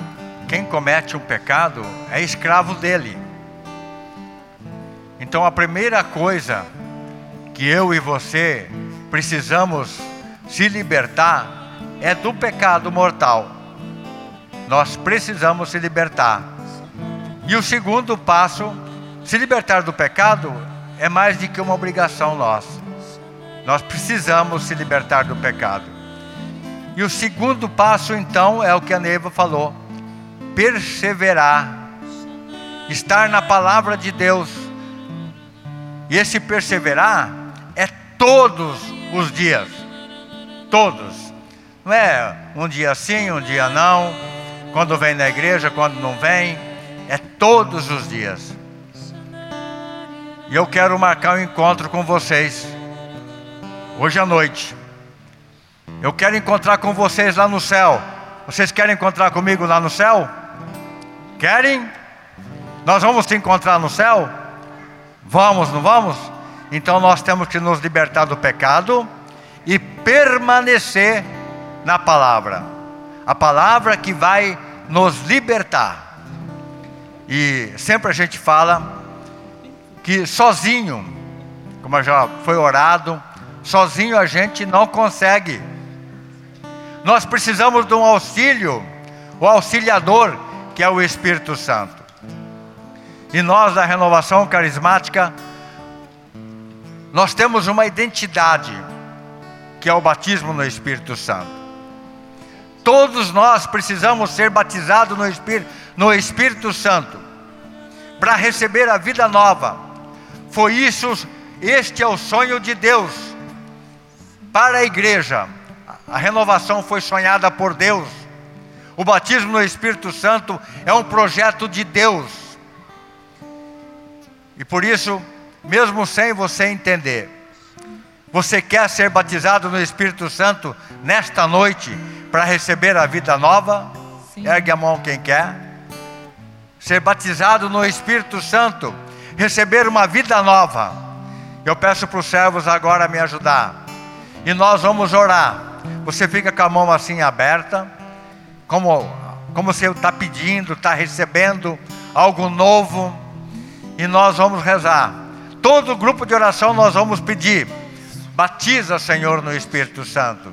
quem 0.49 0.65
comete 0.65 1.15
um 1.15 1.21
pecado, 1.21 1.85
é 2.11 2.19
escravo 2.19 2.73
dele. 2.75 3.17
Então 5.21 5.45
a 5.45 5.51
primeira 5.51 6.03
coisa 6.03 6.65
que 7.53 7.65
eu 7.65 7.93
e 7.93 7.99
você 7.99 8.69
precisamos 9.09 10.01
se 10.49 10.67
libertar 10.67 11.47
é 12.01 12.13
do 12.13 12.33
pecado 12.33 12.91
mortal. 12.91 13.49
Nós 14.67 14.97
precisamos 14.97 15.69
se 15.69 15.79
libertar. 15.79 16.43
E 17.47 17.55
o 17.55 17.63
segundo 17.63 18.17
passo, 18.17 18.90
se 19.31 19.37
libertar 19.37 19.81
do 19.81 19.93
pecado, 19.93 20.53
é 20.99 21.07
mais 21.07 21.37
do 21.37 21.47
que 21.47 21.61
uma 21.61 21.73
obrigação 21.73 22.35
nossa. 22.35 22.81
Nós 23.65 23.81
precisamos 23.81 24.63
se 24.63 24.75
libertar 24.75 25.23
do 25.23 25.37
pecado. 25.37 25.85
E 26.97 27.01
o 27.01 27.09
segundo 27.09 27.69
passo, 27.69 28.13
então, 28.13 28.61
é 28.61 28.75
o 28.75 28.81
que 28.81 28.93
a 28.93 28.99
Neiva 28.99 29.29
falou: 29.31 29.73
perseverar, 30.53 31.65
estar 32.89 33.29
na 33.29 33.41
palavra 33.41 33.95
de 33.95 34.11
Deus. 34.11 34.49
E 36.09 36.17
esse 36.17 36.37
perseverar 36.37 37.31
é 37.73 37.87
todos 38.17 38.81
os 39.13 39.31
dias, 39.31 39.69
todos. 40.69 41.33
Não 41.85 41.93
é 41.93 42.35
um 42.53 42.67
dia 42.67 42.93
sim, 42.93 43.31
um 43.31 43.39
dia 43.39 43.69
não, 43.69 44.13
quando 44.73 44.97
vem 44.97 45.15
na 45.15 45.29
igreja, 45.29 45.71
quando 45.71 46.01
não 46.01 46.19
vem, 46.19 46.59
é 47.07 47.17
todos 47.17 47.89
os 47.89 48.09
dias. 48.09 48.59
E 50.51 50.55
eu 50.57 50.67
quero 50.67 50.99
marcar 50.99 51.37
um 51.37 51.41
encontro 51.41 51.87
com 51.87 52.03
vocês 52.03 52.67
hoje 53.97 54.19
à 54.19 54.25
noite. 54.25 54.75
Eu 56.01 56.11
quero 56.11 56.35
encontrar 56.35 56.77
com 56.77 56.93
vocês 56.93 57.37
lá 57.37 57.47
no 57.47 57.61
céu. 57.61 58.01
Vocês 58.45 58.69
querem 58.69 58.95
encontrar 58.95 59.31
comigo 59.31 59.65
lá 59.65 59.79
no 59.79 59.89
céu? 59.89 60.27
Querem? 61.39 61.89
Nós 62.85 63.01
vamos 63.01 63.25
te 63.25 63.33
encontrar 63.33 63.79
no 63.79 63.89
céu? 63.89 64.29
Vamos, 65.23 65.71
não 65.71 65.81
vamos? 65.81 66.17
Então 66.69 66.99
nós 66.99 67.21
temos 67.21 67.47
que 67.47 67.57
nos 67.57 67.79
libertar 67.79 68.25
do 68.25 68.35
pecado 68.35 69.07
e 69.65 69.79
permanecer 69.79 71.23
na 71.85 71.97
palavra. 71.97 72.61
A 73.25 73.33
palavra 73.33 73.95
que 73.95 74.11
vai 74.11 74.59
nos 74.89 75.21
libertar. 75.21 76.19
E 77.29 77.73
sempre 77.77 78.09
a 78.09 78.13
gente 78.13 78.37
fala 78.37 78.99
que 80.03 80.25
sozinho, 80.25 81.05
como 81.81 82.01
já 82.01 82.27
foi 82.43 82.55
orado, 82.55 83.21
sozinho 83.63 84.17
a 84.17 84.25
gente 84.25 84.65
não 84.65 84.87
consegue. 84.87 85.61
Nós 87.03 87.25
precisamos 87.25 87.85
de 87.85 87.93
um 87.93 88.03
auxílio, 88.03 88.83
o 89.39 89.47
auxiliador, 89.47 90.35
que 90.75 90.83
é 90.83 90.89
o 90.89 91.01
Espírito 91.01 91.55
Santo. 91.55 92.01
E 93.33 93.41
nós 93.41 93.73
da 93.73 93.85
renovação 93.85 94.45
carismática, 94.45 95.33
nós 97.13 97.33
temos 97.33 97.67
uma 97.67 97.85
identidade, 97.85 98.73
que 99.79 99.89
é 99.89 99.93
o 99.93 100.01
batismo 100.01 100.53
no 100.53 100.65
Espírito 100.65 101.15
Santo. 101.15 101.61
Todos 102.83 103.31
nós 103.31 103.67
precisamos 103.67 104.31
ser 104.31 104.49
batizados 104.49 105.17
no 105.17 105.27
Espírito, 105.27 105.69
no 105.95 106.13
Espírito 106.13 106.73
Santo, 106.73 107.19
para 108.19 108.35
receber 108.35 108.89
a 108.89 108.97
vida 108.97 109.27
nova. 109.27 109.90
Foi 110.51 110.73
isso, 110.73 111.27
este 111.61 112.03
é 112.03 112.07
o 112.07 112.17
sonho 112.17 112.59
de 112.59 112.75
Deus 112.75 113.11
para 114.51 114.79
a 114.79 114.83
igreja. 114.83 115.47
A 116.07 116.17
renovação 116.17 116.83
foi 116.83 116.99
sonhada 116.99 117.49
por 117.49 117.73
Deus. 117.73 118.07
O 118.97 119.05
batismo 119.05 119.53
no 119.53 119.63
Espírito 119.63 120.11
Santo 120.11 120.59
é 120.85 120.93
um 120.93 121.03
projeto 121.03 121.67
de 121.67 121.83
Deus. 121.83 122.29
E 124.57 124.65
por 124.65 124.83
isso, 124.83 125.21
mesmo 125.63 126.05
sem 126.05 126.33
você 126.33 126.65
entender, 126.65 127.29
você 128.31 128.61
quer 128.61 128.89
ser 128.89 129.09
batizado 129.09 129.69
no 129.69 129.81
Espírito 129.81 130.29
Santo 130.29 130.75
nesta 131.03 131.47
noite 131.47 131.97
para 132.31 132.43
receber 132.43 132.97
a 132.97 133.05
vida 133.05 133.37
nova? 133.37 133.91
Sim. 134.33 134.47
Ergue 134.47 134.71
a 134.71 134.75
mão 134.75 134.99
quem 134.99 135.19
quer. 135.19 135.55
Ser 136.79 136.99
batizado 136.99 137.69
no 137.69 137.85
Espírito 137.85 138.41
Santo, 138.41 138.93
receber 139.37 139.87
uma 139.87 140.07
vida 140.07 140.41
nova. 140.41 140.93
Eu 141.63 141.75
peço 141.75 142.07
para 142.07 142.19
os 142.19 142.25
servos 142.25 142.67
agora 142.67 143.07
me 143.07 143.19
ajudar. 143.19 143.85
E 144.45 144.53
nós 144.53 144.81
vamos 144.81 145.13
orar. 145.13 145.79
Você 146.05 146.27
fica 146.27 146.51
com 146.51 146.63
a 146.63 146.69
mão 146.69 146.91
assim 146.91 147.21
aberta, 147.21 147.87
como, 148.67 149.07
como 149.53 149.71
você 149.71 149.89
está 149.89 150.11
pedindo, 150.11 150.73
está 150.73 150.93
recebendo 150.93 151.77
algo 152.13 152.49
novo. 152.49 153.15
E 153.97 154.07
nós 154.07 154.37
vamos 154.37 154.63
rezar. 154.63 155.13
Todo 155.61 155.95
grupo 155.95 156.25
de 156.25 156.33
oração 156.33 156.73
nós 156.73 156.93
vamos 156.95 157.19
pedir. 157.19 157.67
Batiza, 158.33 158.97
Senhor, 158.97 159.41
no 159.43 159.55
Espírito 159.55 160.03
Santo. 160.03 160.51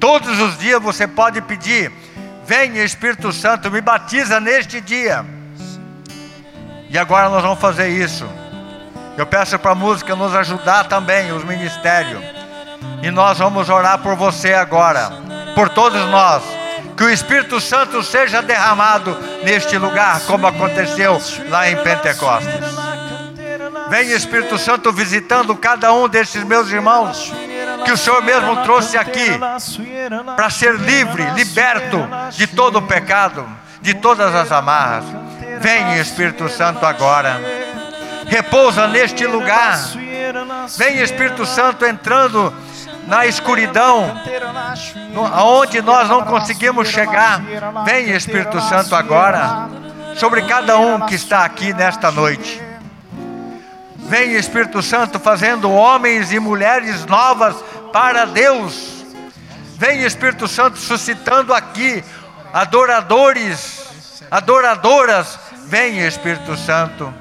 Todos 0.00 0.40
os 0.40 0.58
dias 0.58 0.82
você 0.82 1.06
pode 1.06 1.40
pedir. 1.40 1.92
Venha, 2.46 2.82
Espírito 2.82 3.32
Santo, 3.32 3.70
me 3.70 3.80
batiza 3.80 4.40
neste 4.40 4.80
dia. 4.80 5.24
E 6.94 6.98
agora 6.98 7.28
nós 7.28 7.42
vamos 7.42 7.58
fazer 7.58 7.88
isso. 7.88 8.24
Eu 9.18 9.26
peço 9.26 9.58
para 9.58 9.72
a 9.72 9.74
música 9.74 10.14
nos 10.14 10.32
ajudar 10.32 10.84
também, 10.84 11.32
os 11.32 11.42
ministérios. 11.42 12.22
E 13.02 13.10
nós 13.10 13.36
vamos 13.36 13.68
orar 13.68 13.98
por 13.98 14.14
você 14.14 14.54
agora, 14.54 15.10
por 15.56 15.68
todos 15.68 16.00
nós. 16.08 16.44
Que 16.96 17.02
o 17.02 17.10
Espírito 17.10 17.60
Santo 17.60 18.00
seja 18.00 18.40
derramado 18.40 19.18
neste 19.42 19.76
lugar, 19.76 20.20
como 20.20 20.46
aconteceu 20.46 21.20
lá 21.48 21.68
em 21.68 21.74
Pentecostes. 21.78 22.54
Vem 23.90 24.12
Espírito 24.12 24.56
Santo 24.56 24.92
visitando 24.92 25.56
cada 25.56 25.92
um 25.92 26.08
desses 26.08 26.44
meus 26.44 26.70
irmãos 26.70 27.32
que 27.84 27.90
o 27.90 27.96
Senhor 27.96 28.22
mesmo 28.22 28.62
trouxe 28.62 28.96
aqui 28.96 29.36
para 30.36 30.48
ser 30.48 30.76
livre, 30.76 31.28
liberto 31.32 32.08
de 32.30 32.46
todo 32.46 32.78
o 32.78 32.82
pecado, 32.82 33.44
de 33.82 33.94
todas 33.94 34.32
as 34.32 34.52
amarras. 34.52 35.04
Vem 35.64 35.98
Espírito 35.98 36.46
Santo 36.50 36.84
agora 36.84 37.40
repousa 38.26 38.86
neste 38.86 39.26
lugar. 39.26 39.78
Vem 40.76 41.00
Espírito 41.00 41.46
Santo 41.46 41.86
entrando 41.86 42.52
na 43.06 43.24
escuridão, 43.24 44.14
aonde 45.32 45.80
nós 45.80 46.06
não 46.06 46.22
conseguimos 46.22 46.88
chegar. 46.88 47.40
Vem 47.86 48.10
Espírito 48.10 48.60
Santo 48.60 48.94
agora 48.94 49.70
sobre 50.16 50.42
cada 50.42 50.76
um 50.76 51.00
que 51.06 51.14
está 51.14 51.46
aqui 51.46 51.72
nesta 51.72 52.10
noite. 52.10 52.60
Vem 53.96 54.34
Espírito 54.34 54.82
Santo 54.82 55.18
fazendo 55.18 55.72
homens 55.72 56.30
e 56.30 56.38
mulheres 56.38 57.06
novas 57.06 57.56
para 57.90 58.26
Deus. 58.26 59.02
Vem 59.78 60.02
Espírito 60.04 60.46
Santo 60.46 60.76
suscitando 60.76 61.54
aqui 61.54 62.04
adoradores, 62.52 63.82
adoradoras. 64.30 65.42
Vem 65.66 65.98
Espírito 66.06 66.56
Santo 66.56 67.12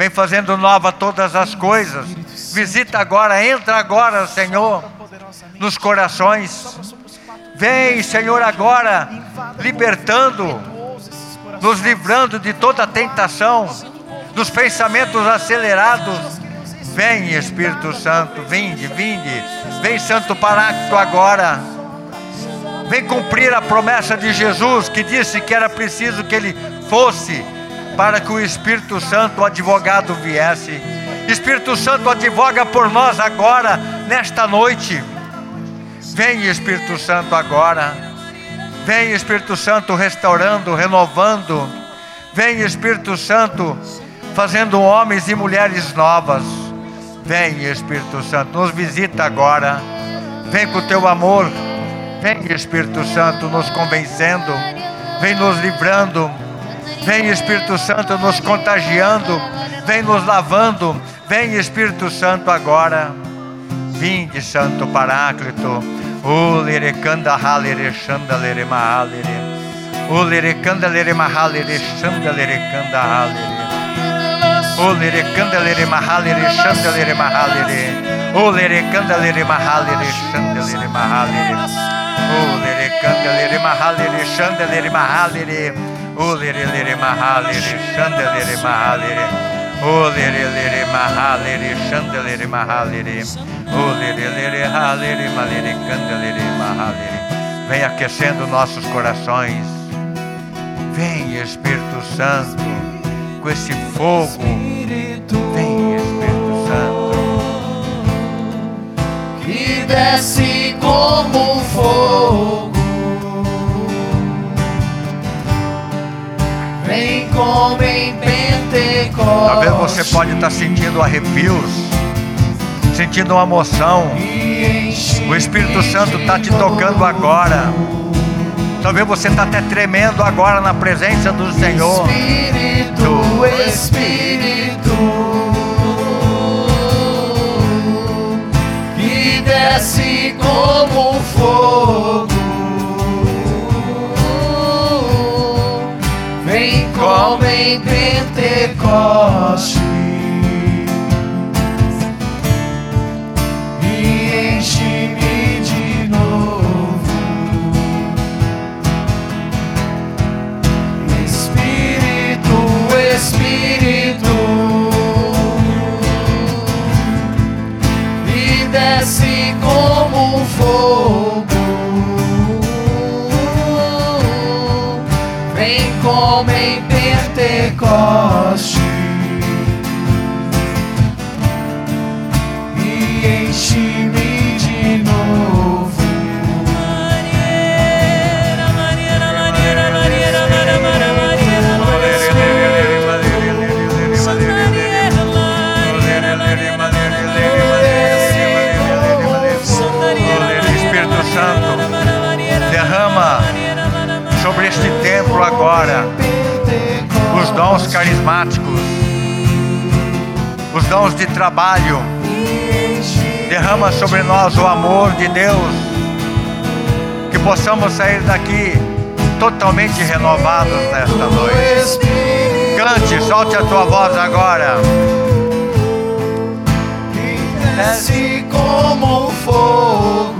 vem 0.00 0.08
fazendo 0.08 0.56
nova 0.56 0.90
todas 0.90 1.36
as 1.36 1.54
coisas. 1.54 2.06
Visita 2.54 2.98
agora, 2.98 3.44
entra 3.44 3.76
agora, 3.76 4.26
Senhor, 4.26 4.82
nos 5.58 5.76
corações. 5.76 6.96
Vem, 7.54 8.02
Senhor, 8.02 8.40
agora, 8.40 9.10
libertando, 9.58 10.58
nos 11.60 11.80
livrando 11.80 12.38
de 12.38 12.54
toda 12.54 12.86
tentação, 12.86 13.68
dos 14.34 14.48
pensamentos 14.48 15.26
acelerados. 15.26 16.40
Vem, 16.94 17.34
Espírito 17.34 17.92
Santo, 17.92 18.40
vinde, 18.44 18.86
vinde. 18.86 19.44
Vem, 19.82 19.98
Santo 19.98 20.34
Paráclito, 20.34 20.96
agora. 20.96 21.60
Vem 22.88 23.06
cumprir 23.06 23.52
a 23.52 23.60
promessa 23.60 24.16
de 24.16 24.32
Jesus 24.32 24.88
que 24.88 25.02
disse 25.02 25.42
que 25.42 25.54
era 25.54 25.68
preciso 25.68 26.24
que 26.24 26.34
ele 26.34 26.56
fosse 26.88 27.44
para 28.00 28.18
que 28.18 28.32
o 28.32 28.40
Espírito 28.40 28.98
Santo, 28.98 29.42
o 29.42 29.44
advogado, 29.44 30.14
viesse. 30.14 30.80
Espírito 31.28 31.76
Santo, 31.76 32.08
advoga 32.08 32.64
por 32.64 32.90
nós 32.90 33.20
agora, 33.20 33.76
nesta 34.08 34.48
noite. 34.48 35.04
Vem, 36.14 36.48
Espírito 36.48 36.98
Santo, 36.98 37.34
agora. 37.34 37.92
Vem, 38.86 39.12
Espírito 39.12 39.54
Santo, 39.54 39.94
restaurando, 39.94 40.74
renovando. 40.74 41.68
Vem, 42.32 42.62
Espírito 42.62 43.18
Santo, 43.18 43.76
fazendo 44.34 44.80
homens 44.80 45.28
e 45.28 45.34
mulheres 45.34 45.92
novas. 45.92 46.42
Vem, 47.22 47.64
Espírito 47.70 48.22
Santo, 48.22 48.56
nos 48.56 48.70
visita 48.70 49.24
agora. 49.24 49.78
Vem 50.46 50.66
com 50.68 50.78
o 50.78 50.88
teu 50.88 51.06
amor. 51.06 51.44
Vem, 52.22 52.50
Espírito 52.50 53.04
Santo, 53.04 53.44
nos 53.48 53.68
convencendo. 53.68 54.54
Vem 55.20 55.34
nos 55.34 55.58
livrando 55.58 56.30
Vem 57.04 57.28
Espírito 57.28 57.78
Santo 57.78 58.18
nos 58.18 58.40
contagiando, 58.40 59.40
vem 59.86 60.02
nos 60.02 60.24
lavando. 60.26 61.00
Vem 61.28 61.54
Espírito 61.54 62.10
Santo 62.10 62.50
agora. 62.50 63.12
Vinde, 63.92 64.40
Santo 64.42 64.86
Paráclito. 64.88 65.82
O 66.24 66.60
lerecanda 66.60 67.36
halere 67.36 67.92
shanda 67.92 68.36
lere 68.36 68.64
mahalere. 68.64 69.36
O 70.10 70.22
lerecanda 70.22 70.88
lere 70.88 71.14
mahalere 71.14 71.78
shanda 72.00 72.32
lerecanda 72.32 73.00
halere. 73.00 73.60
O 74.78 74.92
lerecanda 74.92 75.60
lere 75.60 75.86
mahalere 75.86 76.50
shanda 76.50 76.90
lere 76.90 77.14
mahalere. 77.14 78.32
O 78.34 78.50
lerecanda 78.50 79.16
lere 79.16 79.44
mahalere 79.44 80.10
shanda 80.32 80.64
lere 80.64 80.88
mahalere. 80.88 81.54
O 82.36 82.40
lerecanda 82.64 83.30
lere 83.38 83.58
mahalere 83.58 84.24
shanda 84.36 84.64
lere 84.64 84.90
mahalere. 84.90 85.74
O 86.20 86.34
lere 86.34 86.66
lere 86.66 86.96
mahalere 86.96 87.78
chandelere 87.94 88.56
mahalere. 88.62 89.26
O 89.82 90.08
lere 90.08 90.44
lere 90.50 90.84
mahalere 90.92 91.74
chandelere 91.88 92.46
mahalere. 92.46 93.24
O 93.72 93.92
lere 93.98 94.28
lere 94.28 94.64
halere 94.66 95.30
malere 95.30 95.72
candelere 95.88 96.44
mahalere. 96.58 97.20
Vem 97.70 97.84
aquecendo 97.84 98.46
nossos 98.48 98.84
corações. 98.88 99.64
Vem 100.92 101.40
Espírito 101.40 102.02
Santo 102.14 102.64
com 103.40 103.48
esse 103.48 103.72
fogo. 103.96 104.42
Vem 105.54 105.96
Espírito 105.96 106.66
Santo. 106.68 107.16
Que 109.42 109.86
desce 109.86 110.76
como 110.82 111.60
fogo 111.72 112.69
Vem 116.90 117.28
como 117.28 117.80
em 117.84 118.12
Pentecostes. 118.14 119.46
Talvez 119.46 119.72
você 119.74 120.04
pode 120.12 120.32
estar 120.32 120.50
sentindo 120.50 121.00
arrepios, 121.00 121.70
sentindo 122.96 123.32
uma 123.32 123.44
emoção. 123.44 124.10
O 125.28 125.36
Espírito 125.36 125.80
Santo 125.84 126.16
está 126.18 126.40
te 126.40 126.50
tocando 126.50 127.04
agora. 127.04 127.72
Talvez 128.82 129.06
você 129.06 129.28
está 129.28 129.44
até 129.44 129.62
tremendo 129.62 130.20
agora 130.20 130.60
na 130.60 130.74
presença 130.74 131.30
do 131.30 131.52
Senhor. 131.52 132.08
Espírito, 132.10 133.22
Espírito, 133.68 134.90
que 138.96 139.42
desce 139.42 140.34
como 140.40 141.20
fogo. 141.20 142.29
Como 147.00 147.44
em 147.46 147.80
Pentecoste. 147.80 149.80
E 153.82 154.58
enche-me 154.58 155.60
de 155.62 156.08
novo, 156.08 157.00
Espírito, 161.24 162.56
Espírito, 163.16 164.36
e 168.28 168.68
desce 168.68 169.54
como 169.62 170.44
fogo. 170.44 171.48
Vem 176.46 176.79
como 177.80 178.56
dons 207.70 207.86
carismáticos, 207.86 208.80
os 210.74 210.84
dons 210.86 211.14
de 211.14 211.26
trabalho, 211.26 212.00
Derrama 213.48 213.90
sobre 213.90 214.22
nós 214.22 214.56
o 214.56 214.64
amor 214.64 215.10
de 215.12 215.26
Deus. 215.28 215.74
Que 217.32 217.38
possamos 217.40 217.92
sair 217.92 218.20
daqui 218.22 218.74
totalmente 219.40 220.00
renovados 220.04 220.80
nesta 220.92 221.26
noite. 221.26 221.98
Cante, 222.76 223.20
solte 223.24 223.56
a 223.56 223.62
tua 223.62 223.84
voz 223.86 224.16
agora. 224.16 224.76
Desce 227.76 228.44
como 228.50 229.32
fogo. 229.44 230.39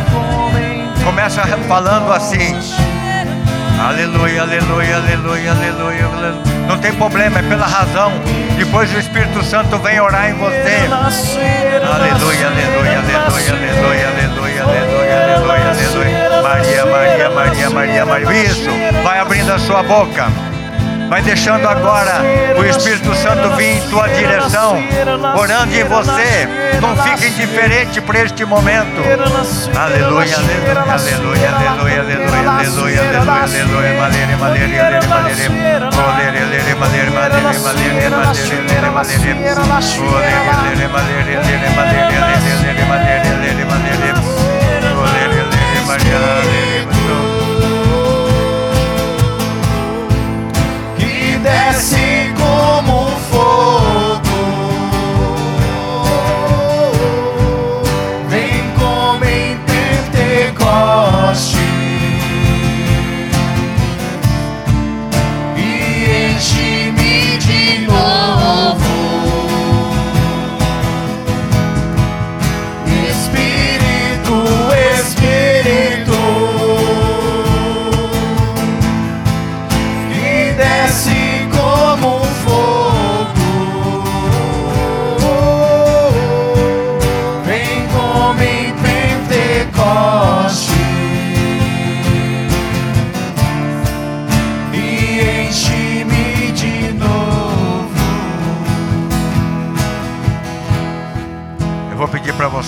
Começa 1.03 1.41
falando 1.67 2.11
assim. 2.11 2.55
Aleluia, 3.79 4.43
aleluia, 4.43 4.97
aleluia, 4.97 5.51
aleluia, 5.51 6.05
aleluia. 6.05 6.41
Não 6.67 6.77
tem 6.77 6.93
problema, 6.93 7.39
é 7.39 7.41
pela 7.41 7.65
razão. 7.65 8.11
Depois 8.55 8.93
o 8.93 8.99
Espírito 8.99 9.43
Santo 9.43 9.77
vem 9.79 9.99
orar 9.99 10.29
em 10.29 10.33
você. 10.33 10.87
Aleluia, 10.91 11.07
aleluia, 11.91 12.47
aleluia, 12.47 12.99
aleluia, 12.99 13.53
aleluia, 13.53 14.07
aleluia, 14.07 14.63
aleluia, 14.63 15.69
aleluia. 15.71 16.41
Maria, 16.41 16.85
Maria, 16.85 17.29
Maria, 17.29 17.69
Maria, 17.69 18.05
Maria. 18.05 18.43
Isso, 18.43 18.69
vai 19.03 19.19
abrindo 19.19 19.51
a 19.51 19.59
sua 19.59 19.81
boca. 19.81 20.50
Vai 21.11 21.21
deixando 21.21 21.67
agora 21.67 22.23
o 22.57 22.63
Espírito 22.63 23.13
Santo 23.15 23.49
vir 23.57 23.75
em 23.75 23.81
tua 23.89 24.07
direção, 24.07 24.81
orando 25.37 25.75
em 25.75 25.83
você. 25.83 26.47
Não 26.79 26.95
fique 27.03 27.27
indiferente 27.27 27.99
para 27.99 28.21
este 28.21 28.45
momento. 28.45 29.01
Aleluia, 29.77 30.37
aleluia, 30.37 30.79
aleluia, 30.87 31.49
aleluia, 31.51 31.99
aleluia, 31.99 31.99
aleluia, 31.99 32.55
aleluia, 32.59 33.01
aleluia, 33.41 33.93
malere, 33.99 34.37
malere, 34.37 34.67
malere, 34.77 35.05
malere, 35.05 35.49
olere, 35.99 36.45
lere, 36.45 36.75
malere, 36.75 37.09
malere, 37.11 37.59
malere, 37.59 38.09
malere, 38.09 38.55
lere, 38.71 38.89
malere, 38.89 39.35
olere, 39.99 40.47
lere, 40.63 40.87
malere, 40.87 41.35
lere, 41.43 41.69
malere, 41.75 42.07
lere, 42.07 42.41
desce 51.71 52.33
como 52.37 52.70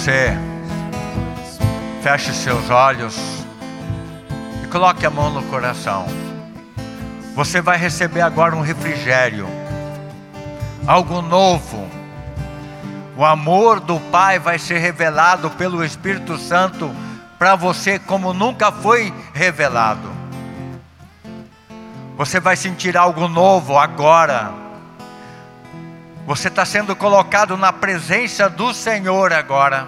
você, 0.04 0.38
feche 2.02 2.34
seus 2.34 2.70
olhos 2.70 3.16
e 4.62 4.68
coloque 4.68 5.06
a 5.06 5.10
mão 5.10 5.30
no 5.30 5.42
coração. 5.44 6.06
Você 7.34 7.62
vai 7.62 7.78
receber 7.78 8.20
agora 8.20 8.54
um 8.54 8.60
refrigério, 8.60 9.48
algo 10.86 11.22
novo. 11.22 11.88
O 13.16 13.24
amor 13.24 13.80
do 13.80 13.98
Pai 14.12 14.40
vai 14.40 14.60
ser 14.60 14.80
revelado 14.80 15.50
pelo 15.52 15.86
Espírito 15.86 16.38
Santo 16.38 16.94
para 17.40 17.56
você 17.56 17.98
como 17.98 18.34
nunca 18.34 18.74
foi 18.74 19.14
revelado. 19.34 20.12
Você 22.18 22.42
vai 22.42 22.58
sentir 22.58 22.98
algo 22.98 23.30
novo 23.30 23.78
agora. 23.78 24.63
Você 26.26 26.48
está 26.48 26.66
sendo 26.66 26.96
colocado 26.96 27.58
na 27.58 27.74
presença 27.74 28.50
do 28.50 28.74
Senhor 28.74 29.34
agora. 29.34 29.86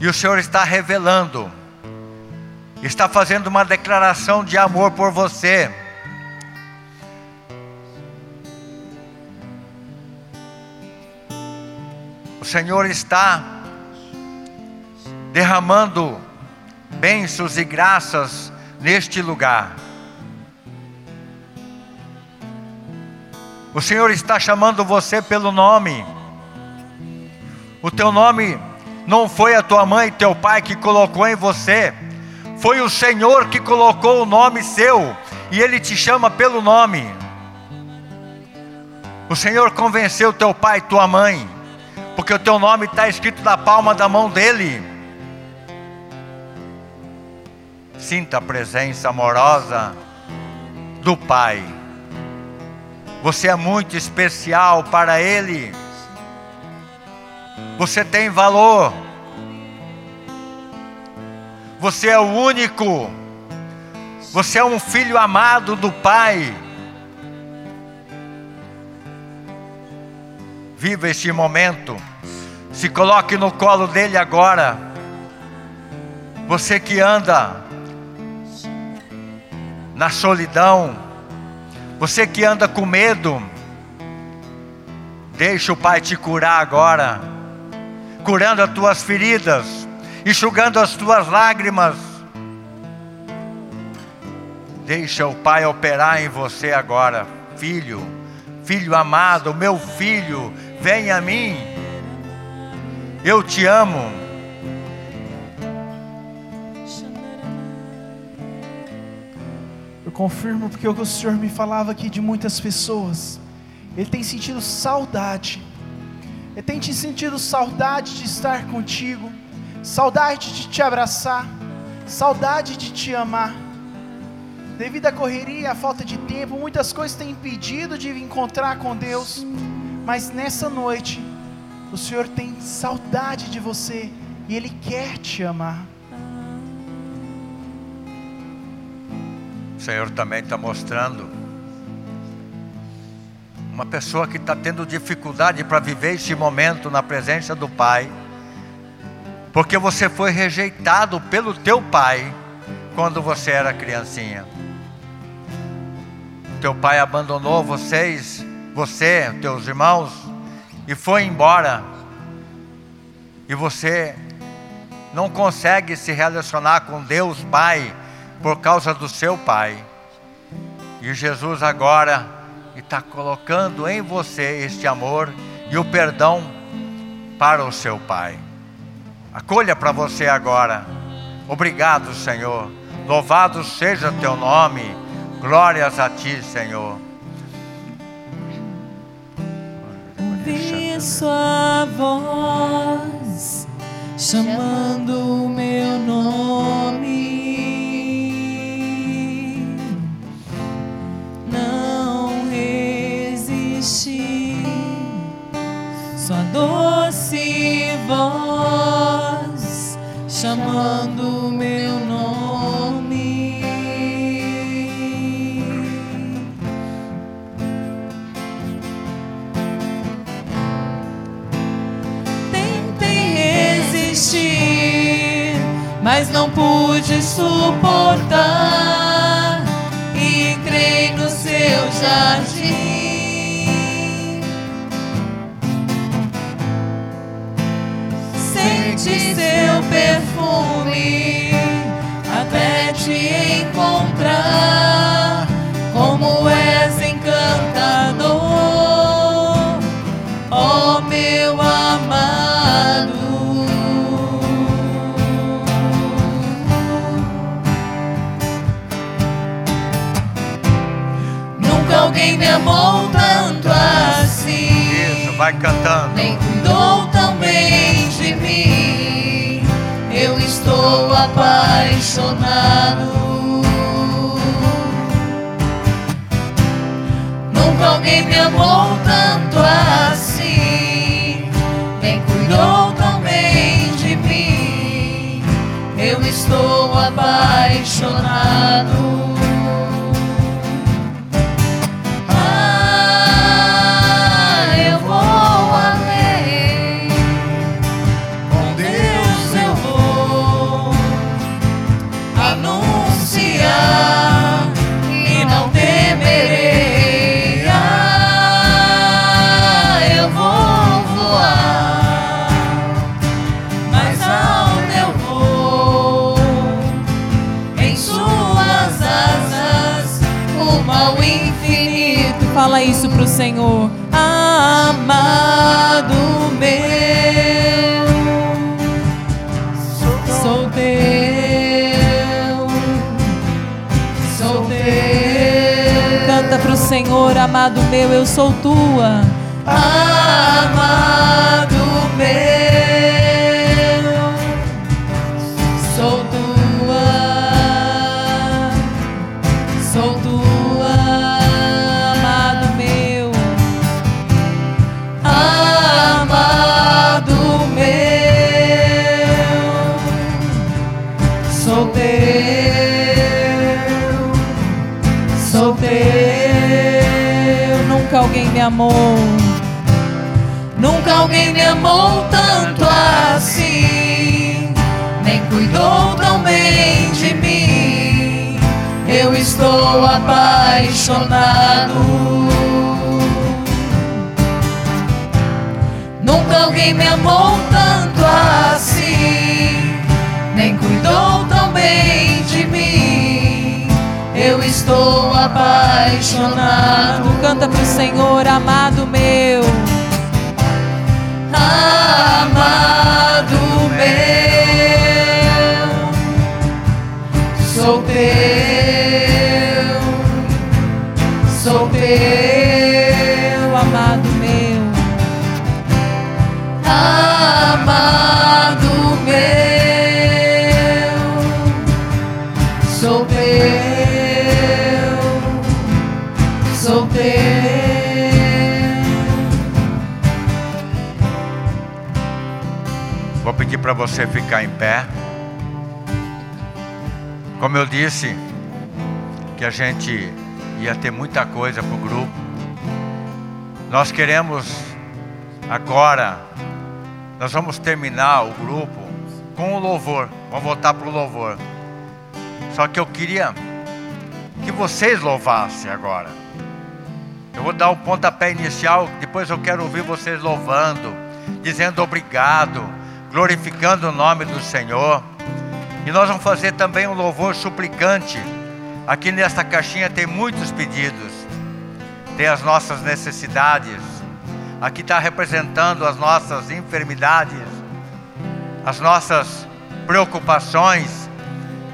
E 0.00 0.08
o 0.08 0.12
Senhor 0.12 0.38
está 0.38 0.64
revelando, 0.64 1.50
está 2.82 3.08
fazendo 3.08 3.46
uma 3.46 3.64
declaração 3.64 4.44
de 4.44 4.58
amor 4.58 4.90
por 4.90 5.12
você. 5.12 5.72
O 12.40 12.44
Senhor 12.44 12.86
está 12.86 13.42
derramando 15.32 16.20
bênçãos 16.98 17.56
e 17.56 17.64
graças 17.64 18.52
neste 18.80 19.22
lugar. 19.22 19.85
O 23.76 23.82
Senhor 23.82 24.10
está 24.10 24.40
chamando 24.40 24.82
você 24.82 25.20
pelo 25.20 25.52
nome. 25.52 26.02
O 27.82 27.90
teu 27.90 28.10
nome 28.10 28.58
não 29.06 29.28
foi 29.28 29.54
a 29.54 29.62
tua 29.62 29.84
mãe 29.84 30.08
e 30.08 30.12
teu 30.12 30.34
pai 30.34 30.62
que 30.62 30.74
colocou 30.74 31.28
em 31.28 31.36
você, 31.36 31.92
foi 32.56 32.80
o 32.80 32.88
Senhor 32.88 33.48
que 33.48 33.60
colocou 33.60 34.22
o 34.22 34.24
nome 34.24 34.62
seu 34.62 35.14
e 35.50 35.60
Ele 35.60 35.78
te 35.78 35.94
chama 35.94 36.30
pelo 36.30 36.62
nome. 36.62 37.06
O 39.28 39.36
Senhor 39.36 39.70
convenceu 39.72 40.32
teu 40.32 40.54
pai 40.54 40.78
e 40.78 40.80
tua 40.80 41.06
mãe, 41.06 41.46
porque 42.16 42.32
o 42.32 42.38
teu 42.38 42.58
nome 42.58 42.86
está 42.86 43.10
escrito 43.10 43.42
na 43.42 43.58
palma 43.58 43.94
da 43.94 44.08
mão 44.08 44.30
dele. 44.30 44.82
Sinta 47.98 48.38
a 48.38 48.40
presença 48.40 49.10
amorosa 49.10 49.94
do 51.02 51.14
Pai. 51.14 51.75
Você 53.26 53.48
é 53.48 53.56
muito 53.56 53.96
especial 53.96 54.84
para 54.84 55.20
Ele. 55.20 55.72
Você 57.76 58.04
tem 58.04 58.30
valor. 58.30 58.92
Você 61.80 62.06
é 62.06 62.20
o 62.20 62.22
único. 62.22 63.10
Você 64.32 64.60
é 64.60 64.64
um 64.64 64.78
filho 64.78 65.18
amado 65.18 65.74
do 65.74 65.90
Pai. 65.90 66.54
Viva 70.78 71.08
este 71.08 71.32
momento. 71.32 71.96
Se 72.72 72.88
coloque 72.88 73.36
no 73.36 73.50
colo 73.50 73.88
dele 73.88 74.16
agora. 74.16 74.78
Você 76.46 76.78
que 76.78 77.00
anda 77.00 77.56
na 79.96 80.10
solidão, 80.10 81.05
você 81.98 82.26
que 82.26 82.44
anda 82.44 82.68
com 82.68 82.84
medo, 82.84 83.42
deixa 85.36 85.72
o 85.72 85.76
Pai 85.76 86.00
te 86.00 86.14
curar 86.16 86.60
agora, 86.60 87.20
curando 88.22 88.62
as 88.62 88.70
tuas 88.70 89.02
feridas, 89.02 89.88
enxugando 90.24 90.78
as 90.78 90.94
tuas 90.94 91.26
lágrimas. 91.28 91.96
Deixa 94.84 95.26
o 95.26 95.34
Pai 95.34 95.64
operar 95.64 96.22
em 96.22 96.28
você 96.28 96.72
agora, 96.72 97.26
filho, 97.56 98.06
filho 98.62 98.94
amado, 98.94 99.54
meu 99.54 99.78
filho, 99.78 100.52
vem 100.80 101.10
a 101.10 101.20
mim. 101.20 101.56
Eu 103.24 103.42
te 103.42 103.64
amo. 103.64 104.25
Confirmo 110.20 110.68
porque 110.70 110.88
o 110.88 111.04
Senhor 111.04 111.36
me 111.36 111.48
falava 111.48 111.92
aqui 111.92 112.08
de 112.08 112.20
muitas 112.20 112.58
pessoas 112.58 113.38
ele 113.96 114.10
tem 114.10 114.22
sentido 114.22 114.60
saudade. 114.60 115.62
Ele 116.52 116.62
tem 116.62 116.78
te 116.78 116.92
sentido 116.92 117.38
saudade 117.38 118.18
de 118.18 118.24
estar 118.24 118.66
contigo, 118.66 119.30
saudade 119.82 120.52
de 120.52 120.68
te 120.68 120.82
abraçar, 120.82 121.46
saudade 122.06 122.76
de 122.76 122.92
te 122.92 123.14
amar. 123.14 123.54
Devido 124.76 125.06
à 125.06 125.12
correria, 125.12 125.72
à 125.72 125.74
falta 125.74 126.04
de 126.04 126.18
tempo, 126.18 126.58
muitas 126.58 126.92
coisas 126.92 127.16
têm 127.16 127.30
impedido 127.30 127.96
de 127.96 128.10
encontrar 128.10 128.78
com 128.78 128.94
Deus. 128.94 129.46
Mas 130.04 130.30
nessa 130.30 130.68
noite, 130.68 131.20
o 131.90 131.96
Senhor 131.96 132.28
tem 132.28 132.60
saudade 132.60 133.50
de 133.50 133.58
você 133.58 134.10
e 134.46 134.54
Ele 134.54 134.68
quer 134.82 135.16
te 135.16 135.42
amar. 135.42 135.86
O 139.76 139.80
Senhor 139.80 140.10
também 140.10 140.40
está 140.40 140.56
mostrando 140.56 141.28
uma 143.72 143.84
pessoa 143.84 144.26
que 144.26 144.38
está 144.38 144.56
tendo 144.56 144.86
dificuldade 144.86 145.62
para 145.62 145.78
viver 145.78 146.14
este 146.14 146.34
momento 146.34 146.90
na 146.90 147.02
presença 147.02 147.54
do 147.54 147.68
Pai, 147.68 148.10
porque 149.52 149.76
você 149.76 150.08
foi 150.08 150.30
rejeitado 150.30 151.20
pelo 151.20 151.52
teu 151.52 151.82
pai 151.82 152.32
quando 152.94 153.20
você 153.20 153.50
era 153.50 153.74
criancinha. 153.74 154.46
Teu 156.60 156.74
pai 156.74 156.98
abandonou 156.98 157.62
vocês, 157.62 158.44
você, 158.74 159.30
teus 159.42 159.68
irmãos, 159.68 160.10
e 160.88 160.94
foi 160.94 161.24
embora. 161.24 161.82
E 163.46 163.54
você 163.54 164.14
não 165.12 165.28
consegue 165.28 165.96
se 165.96 166.12
relacionar 166.12 166.80
com 166.80 167.02
Deus 167.02 167.44
Pai 167.50 167.94
por 168.42 168.60
causa 168.60 168.94
do 168.94 169.08
seu 169.08 169.36
pai. 169.38 169.76
E 171.00 171.12
Jesus 171.14 171.62
agora 171.62 172.26
está 172.74 173.00
colocando 173.00 173.88
em 173.88 174.02
você 174.02 174.64
este 174.64 174.86
amor 174.86 175.32
e 175.70 175.76
o 175.78 175.84
perdão 175.84 176.42
para 177.38 177.64
o 177.64 177.72
seu 177.72 177.98
pai. 177.98 178.38
Acolha 179.32 179.76
para 179.76 179.92
você 179.92 180.26
agora. 180.26 180.84
Obrigado, 181.48 182.14
Senhor. 182.14 182.70
Louvado 183.06 183.62
seja 183.62 184.12
teu 184.20 184.36
nome. 184.36 184.96
Glórias 185.40 185.98
a 185.98 186.08
ti, 186.08 186.42
Senhor. 186.42 187.06
Sua 190.98 191.86
voz 191.96 193.68
chamando 194.16 195.44
o 195.44 195.48
meu 195.48 195.98
nome. 195.98 197.75
Não 201.56 202.48
resisti, 202.50 203.46
sua 206.16 206.42
doce 206.52 207.92
voz 208.06 209.98
chamando 210.28 211.50
meu 211.50 211.98
nome. 212.00 213.62
Tentei 222.52 223.34
resistir, 223.92 225.54
mas 226.02 226.28
não 226.30 226.50
pude 226.50 227.22
suportar. 227.22 229.05
Seu 231.66 231.90
jardim. 232.00 232.76
Sente 238.36 239.34
seu 239.34 239.82
perfume 239.90 241.50
até 242.40 242.92
te 242.92 243.62
encontrar. 243.62 245.15
Amou 262.66 263.08
tanto 263.10 263.68
assim. 263.68 265.22
Isso, 265.22 265.32
vai 265.36 265.52
cantando. 265.52 266.14
Nem 266.14 266.36
cuidou 266.36 267.06
tão 267.08 267.36
bem 267.36 268.08
de 268.08 268.34
mim. 268.34 269.62
Eu 270.12 270.38
estou 270.38 271.12
apaixonado. 271.14 273.14
Nunca 277.52 277.86
alguém 277.86 278.24
me 278.26 278.36
amou 278.36 278.98
tanto 279.04 279.58
assim. 280.10 281.48
Nem 282.02 282.20
cuidou 282.22 282.92
tão 282.92 283.20
bem 283.20 283.94
de 283.96 284.16
mim. 284.16 285.42
Eu 285.96 286.20
estou 286.22 286.98
apaixonado. 286.98 289.25
Senhor, 323.36 323.90
amado 324.10 326.14
meu, 326.58 328.08
sou 330.40 330.70
teu, 330.70 332.66
sou 334.38 334.64
teu. 334.64 336.26
Canta 336.26 336.56
pro 336.62 336.76
Senhor, 336.78 337.36
amado 337.36 337.82
meu, 337.90 338.10
eu 338.10 338.24
sou 338.24 338.54
tua, 338.62 339.20
amado 339.66 341.75
Nunca 370.78 371.12
alguém 371.14 371.52
me 371.52 371.62
amou 371.62 372.24
tanto 372.30 372.84
assim, 373.34 374.74
nem 375.24 375.40
cuidou 375.46 376.14
tão 376.16 376.40
bem 376.42 377.10
de 377.12 377.34
mim. 377.34 378.58
Eu 379.08 379.34
estou 379.34 380.04
apaixonado. 380.04 381.94
Nunca 386.22 386.64
alguém 386.64 386.92
me 386.94 387.06
amou 387.06 387.58
tanto 387.70 388.24
assim, 388.24 388.75
estou 394.86 395.34
apaixonado. 395.34 397.28
Canta 397.40 397.68
pro 397.68 397.84
Senhor, 397.84 398.46
amado 398.46 399.04
meu 399.06 399.62
amado 401.52 402.55
para 433.86 433.92
você 433.92 434.26
ficar 434.26 434.64
em 434.64 434.68
pé. 434.68 435.06
Como 437.60 437.76
eu 437.76 437.86
disse, 437.86 438.36
que 439.56 439.64
a 439.64 439.70
gente 439.70 440.28
ia 440.80 440.92
ter 440.96 441.12
muita 441.12 441.46
coisa 441.46 441.80
para 441.84 441.94
o 441.94 441.98
grupo. 441.98 442.32
Nós 443.88 444.10
queremos 444.10 444.66
agora, 445.70 446.36
nós 447.38 447.52
vamos 447.52 447.78
terminar 447.78 448.46
o 448.46 448.50
grupo 448.54 449.00
com 449.54 449.76
o 449.76 449.78
louvor. 449.78 450.28
Vamos 450.50 450.64
voltar 450.64 450.92
para 450.92 451.06
o 451.06 451.12
louvor. 451.12 451.56
Só 452.74 452.88
que 452.88 452.98
eu 452.98 453.06
queria 453.06 453.54
que 454.64 454.72
vocês 454.72 455.20
louvassem 455.20 455.88
agora. 455.88 456.30
Eu 457.54 457.62
vou 457.62 457.72
dar 457.72 457.90
o 457.90 457.96
pontapé 457.96 458.50
inicial, 458.50 459.08
depois 459.20 459.48
eu 459.48 459.60
quero 459.60 459.84
ouvir 459.84 460.02
vocês 460.02 460.42
louvando, 460.42 461.14
dizendo 461.62 462.02
obrigado, 462.02 463.05
glorificando 463.36 464.08
o 464.08 464.12
nome 464.12 464.46
do 464.46 464.58
Senhor. 464.62 465.22
E 466.06 466.10
nós 466.10 466.26
vamos 466.26 466.42
fazer 466.42 466.72
também 466.72 467.06
um 467.06 467.12
louvor 467.12 467.54
suplicante. 467.54 468.40
Aqui 469.06 469.30
nesta 469.30 469.62
caixinha 469.62 470.08
tem 470.08 470.24
muitos 470.24 470.72
pedidos, 470.72 471.32
tem 472.38 472.46
as 472.46 472.62
nossas 472.62 473.02
necessidades. 473.02 474.00
Aqui 474.80 475.02
está 475.02 475.18
representando 475.18 476.06
as 476.06 476.16
nossas 476.16 476.70
enfermidades, 476.70 477.60
as 478.86 479.00
nossas 479.00 479.68
preocupações. 480.06 481.28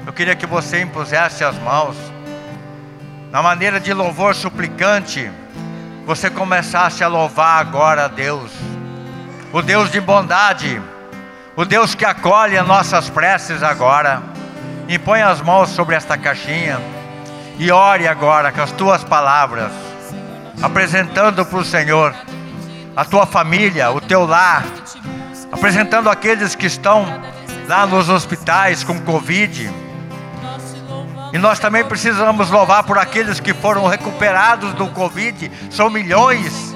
Eu 0.07 0.13
queria 0.13 0.37
que 0.37 0.45
você 0.45 0.81
impusesse 0.81 1.43
as 1.43 1.59
mãos. 1.59 1.97
Na 3.33 3.43
maneira 3.43 3.81
de 3.81 3.93
louvor 3.93 4.33
suplicante, 4.33 5.29
você 6.05 6.29
começasse 6.29 7.03
a 7.03 7.09
louvar 7.09 7.59
agora 7.59 8.05
a 8.05 8.07
Deus, 8.07 8.49
o 9.51 9.61
Deus 9.61 9.91
de 9.91 9.99
bondade, 9.99 10.81
o 11.55 11.65
Deus 11.65 11.93
que 11.93 12.05
acolhe 12.05 12.57
as 12.57 12.67
nossas 12.67 13.09
preces 13.09 13.61
agora. 13.61 14.21
Impõe 14.89 15.21
as 15.21 15.41
mãos 15.41 15.69
sobre 15.69 15.95
esta 15.95 16.17
caixinha 16.17 16.79
e 17.57 17.71
ore 17.71 18.07
agora 18.07 18.51
com 18.51 18.61
as 18.61 18.71
tuas 18.71 19.03
palavras, 19.03 19.71
apresentando 20.61 21.45
para 21.45 21.59
o 21.59 21.63
Senhor 21.63 22.13
a 22.95 23.05
tua 23.05 23.25
família, 23.25 23.91
o 23.91 24.01
teu 24.01 24.25
lar, 24.25 24.63
apresentando 25.51 26.09
aqueles 26.09 26.55
que 26.55 26.65
estão 26.65 27.05
lá 27.67 27.85
nos 27.85 28.09
hospitais 28.09 28.83
com 28.83 28.99
Covid. 29.01 29.71
E 31.31 31.37
nós 31.37 31.59
também 31.59 31.83
precisamos 31.83 32.49
louvar 32.49 32.83
por 32.83 32.97
aqueles 32.97 33.39
que 33.39 33.53
foram 33.53 33.87
recuperados 33.87 34.73
do 34.73 34.87
Covid, 34.87 35.51
são 35.71 35.89
milhões. 35.89 36.72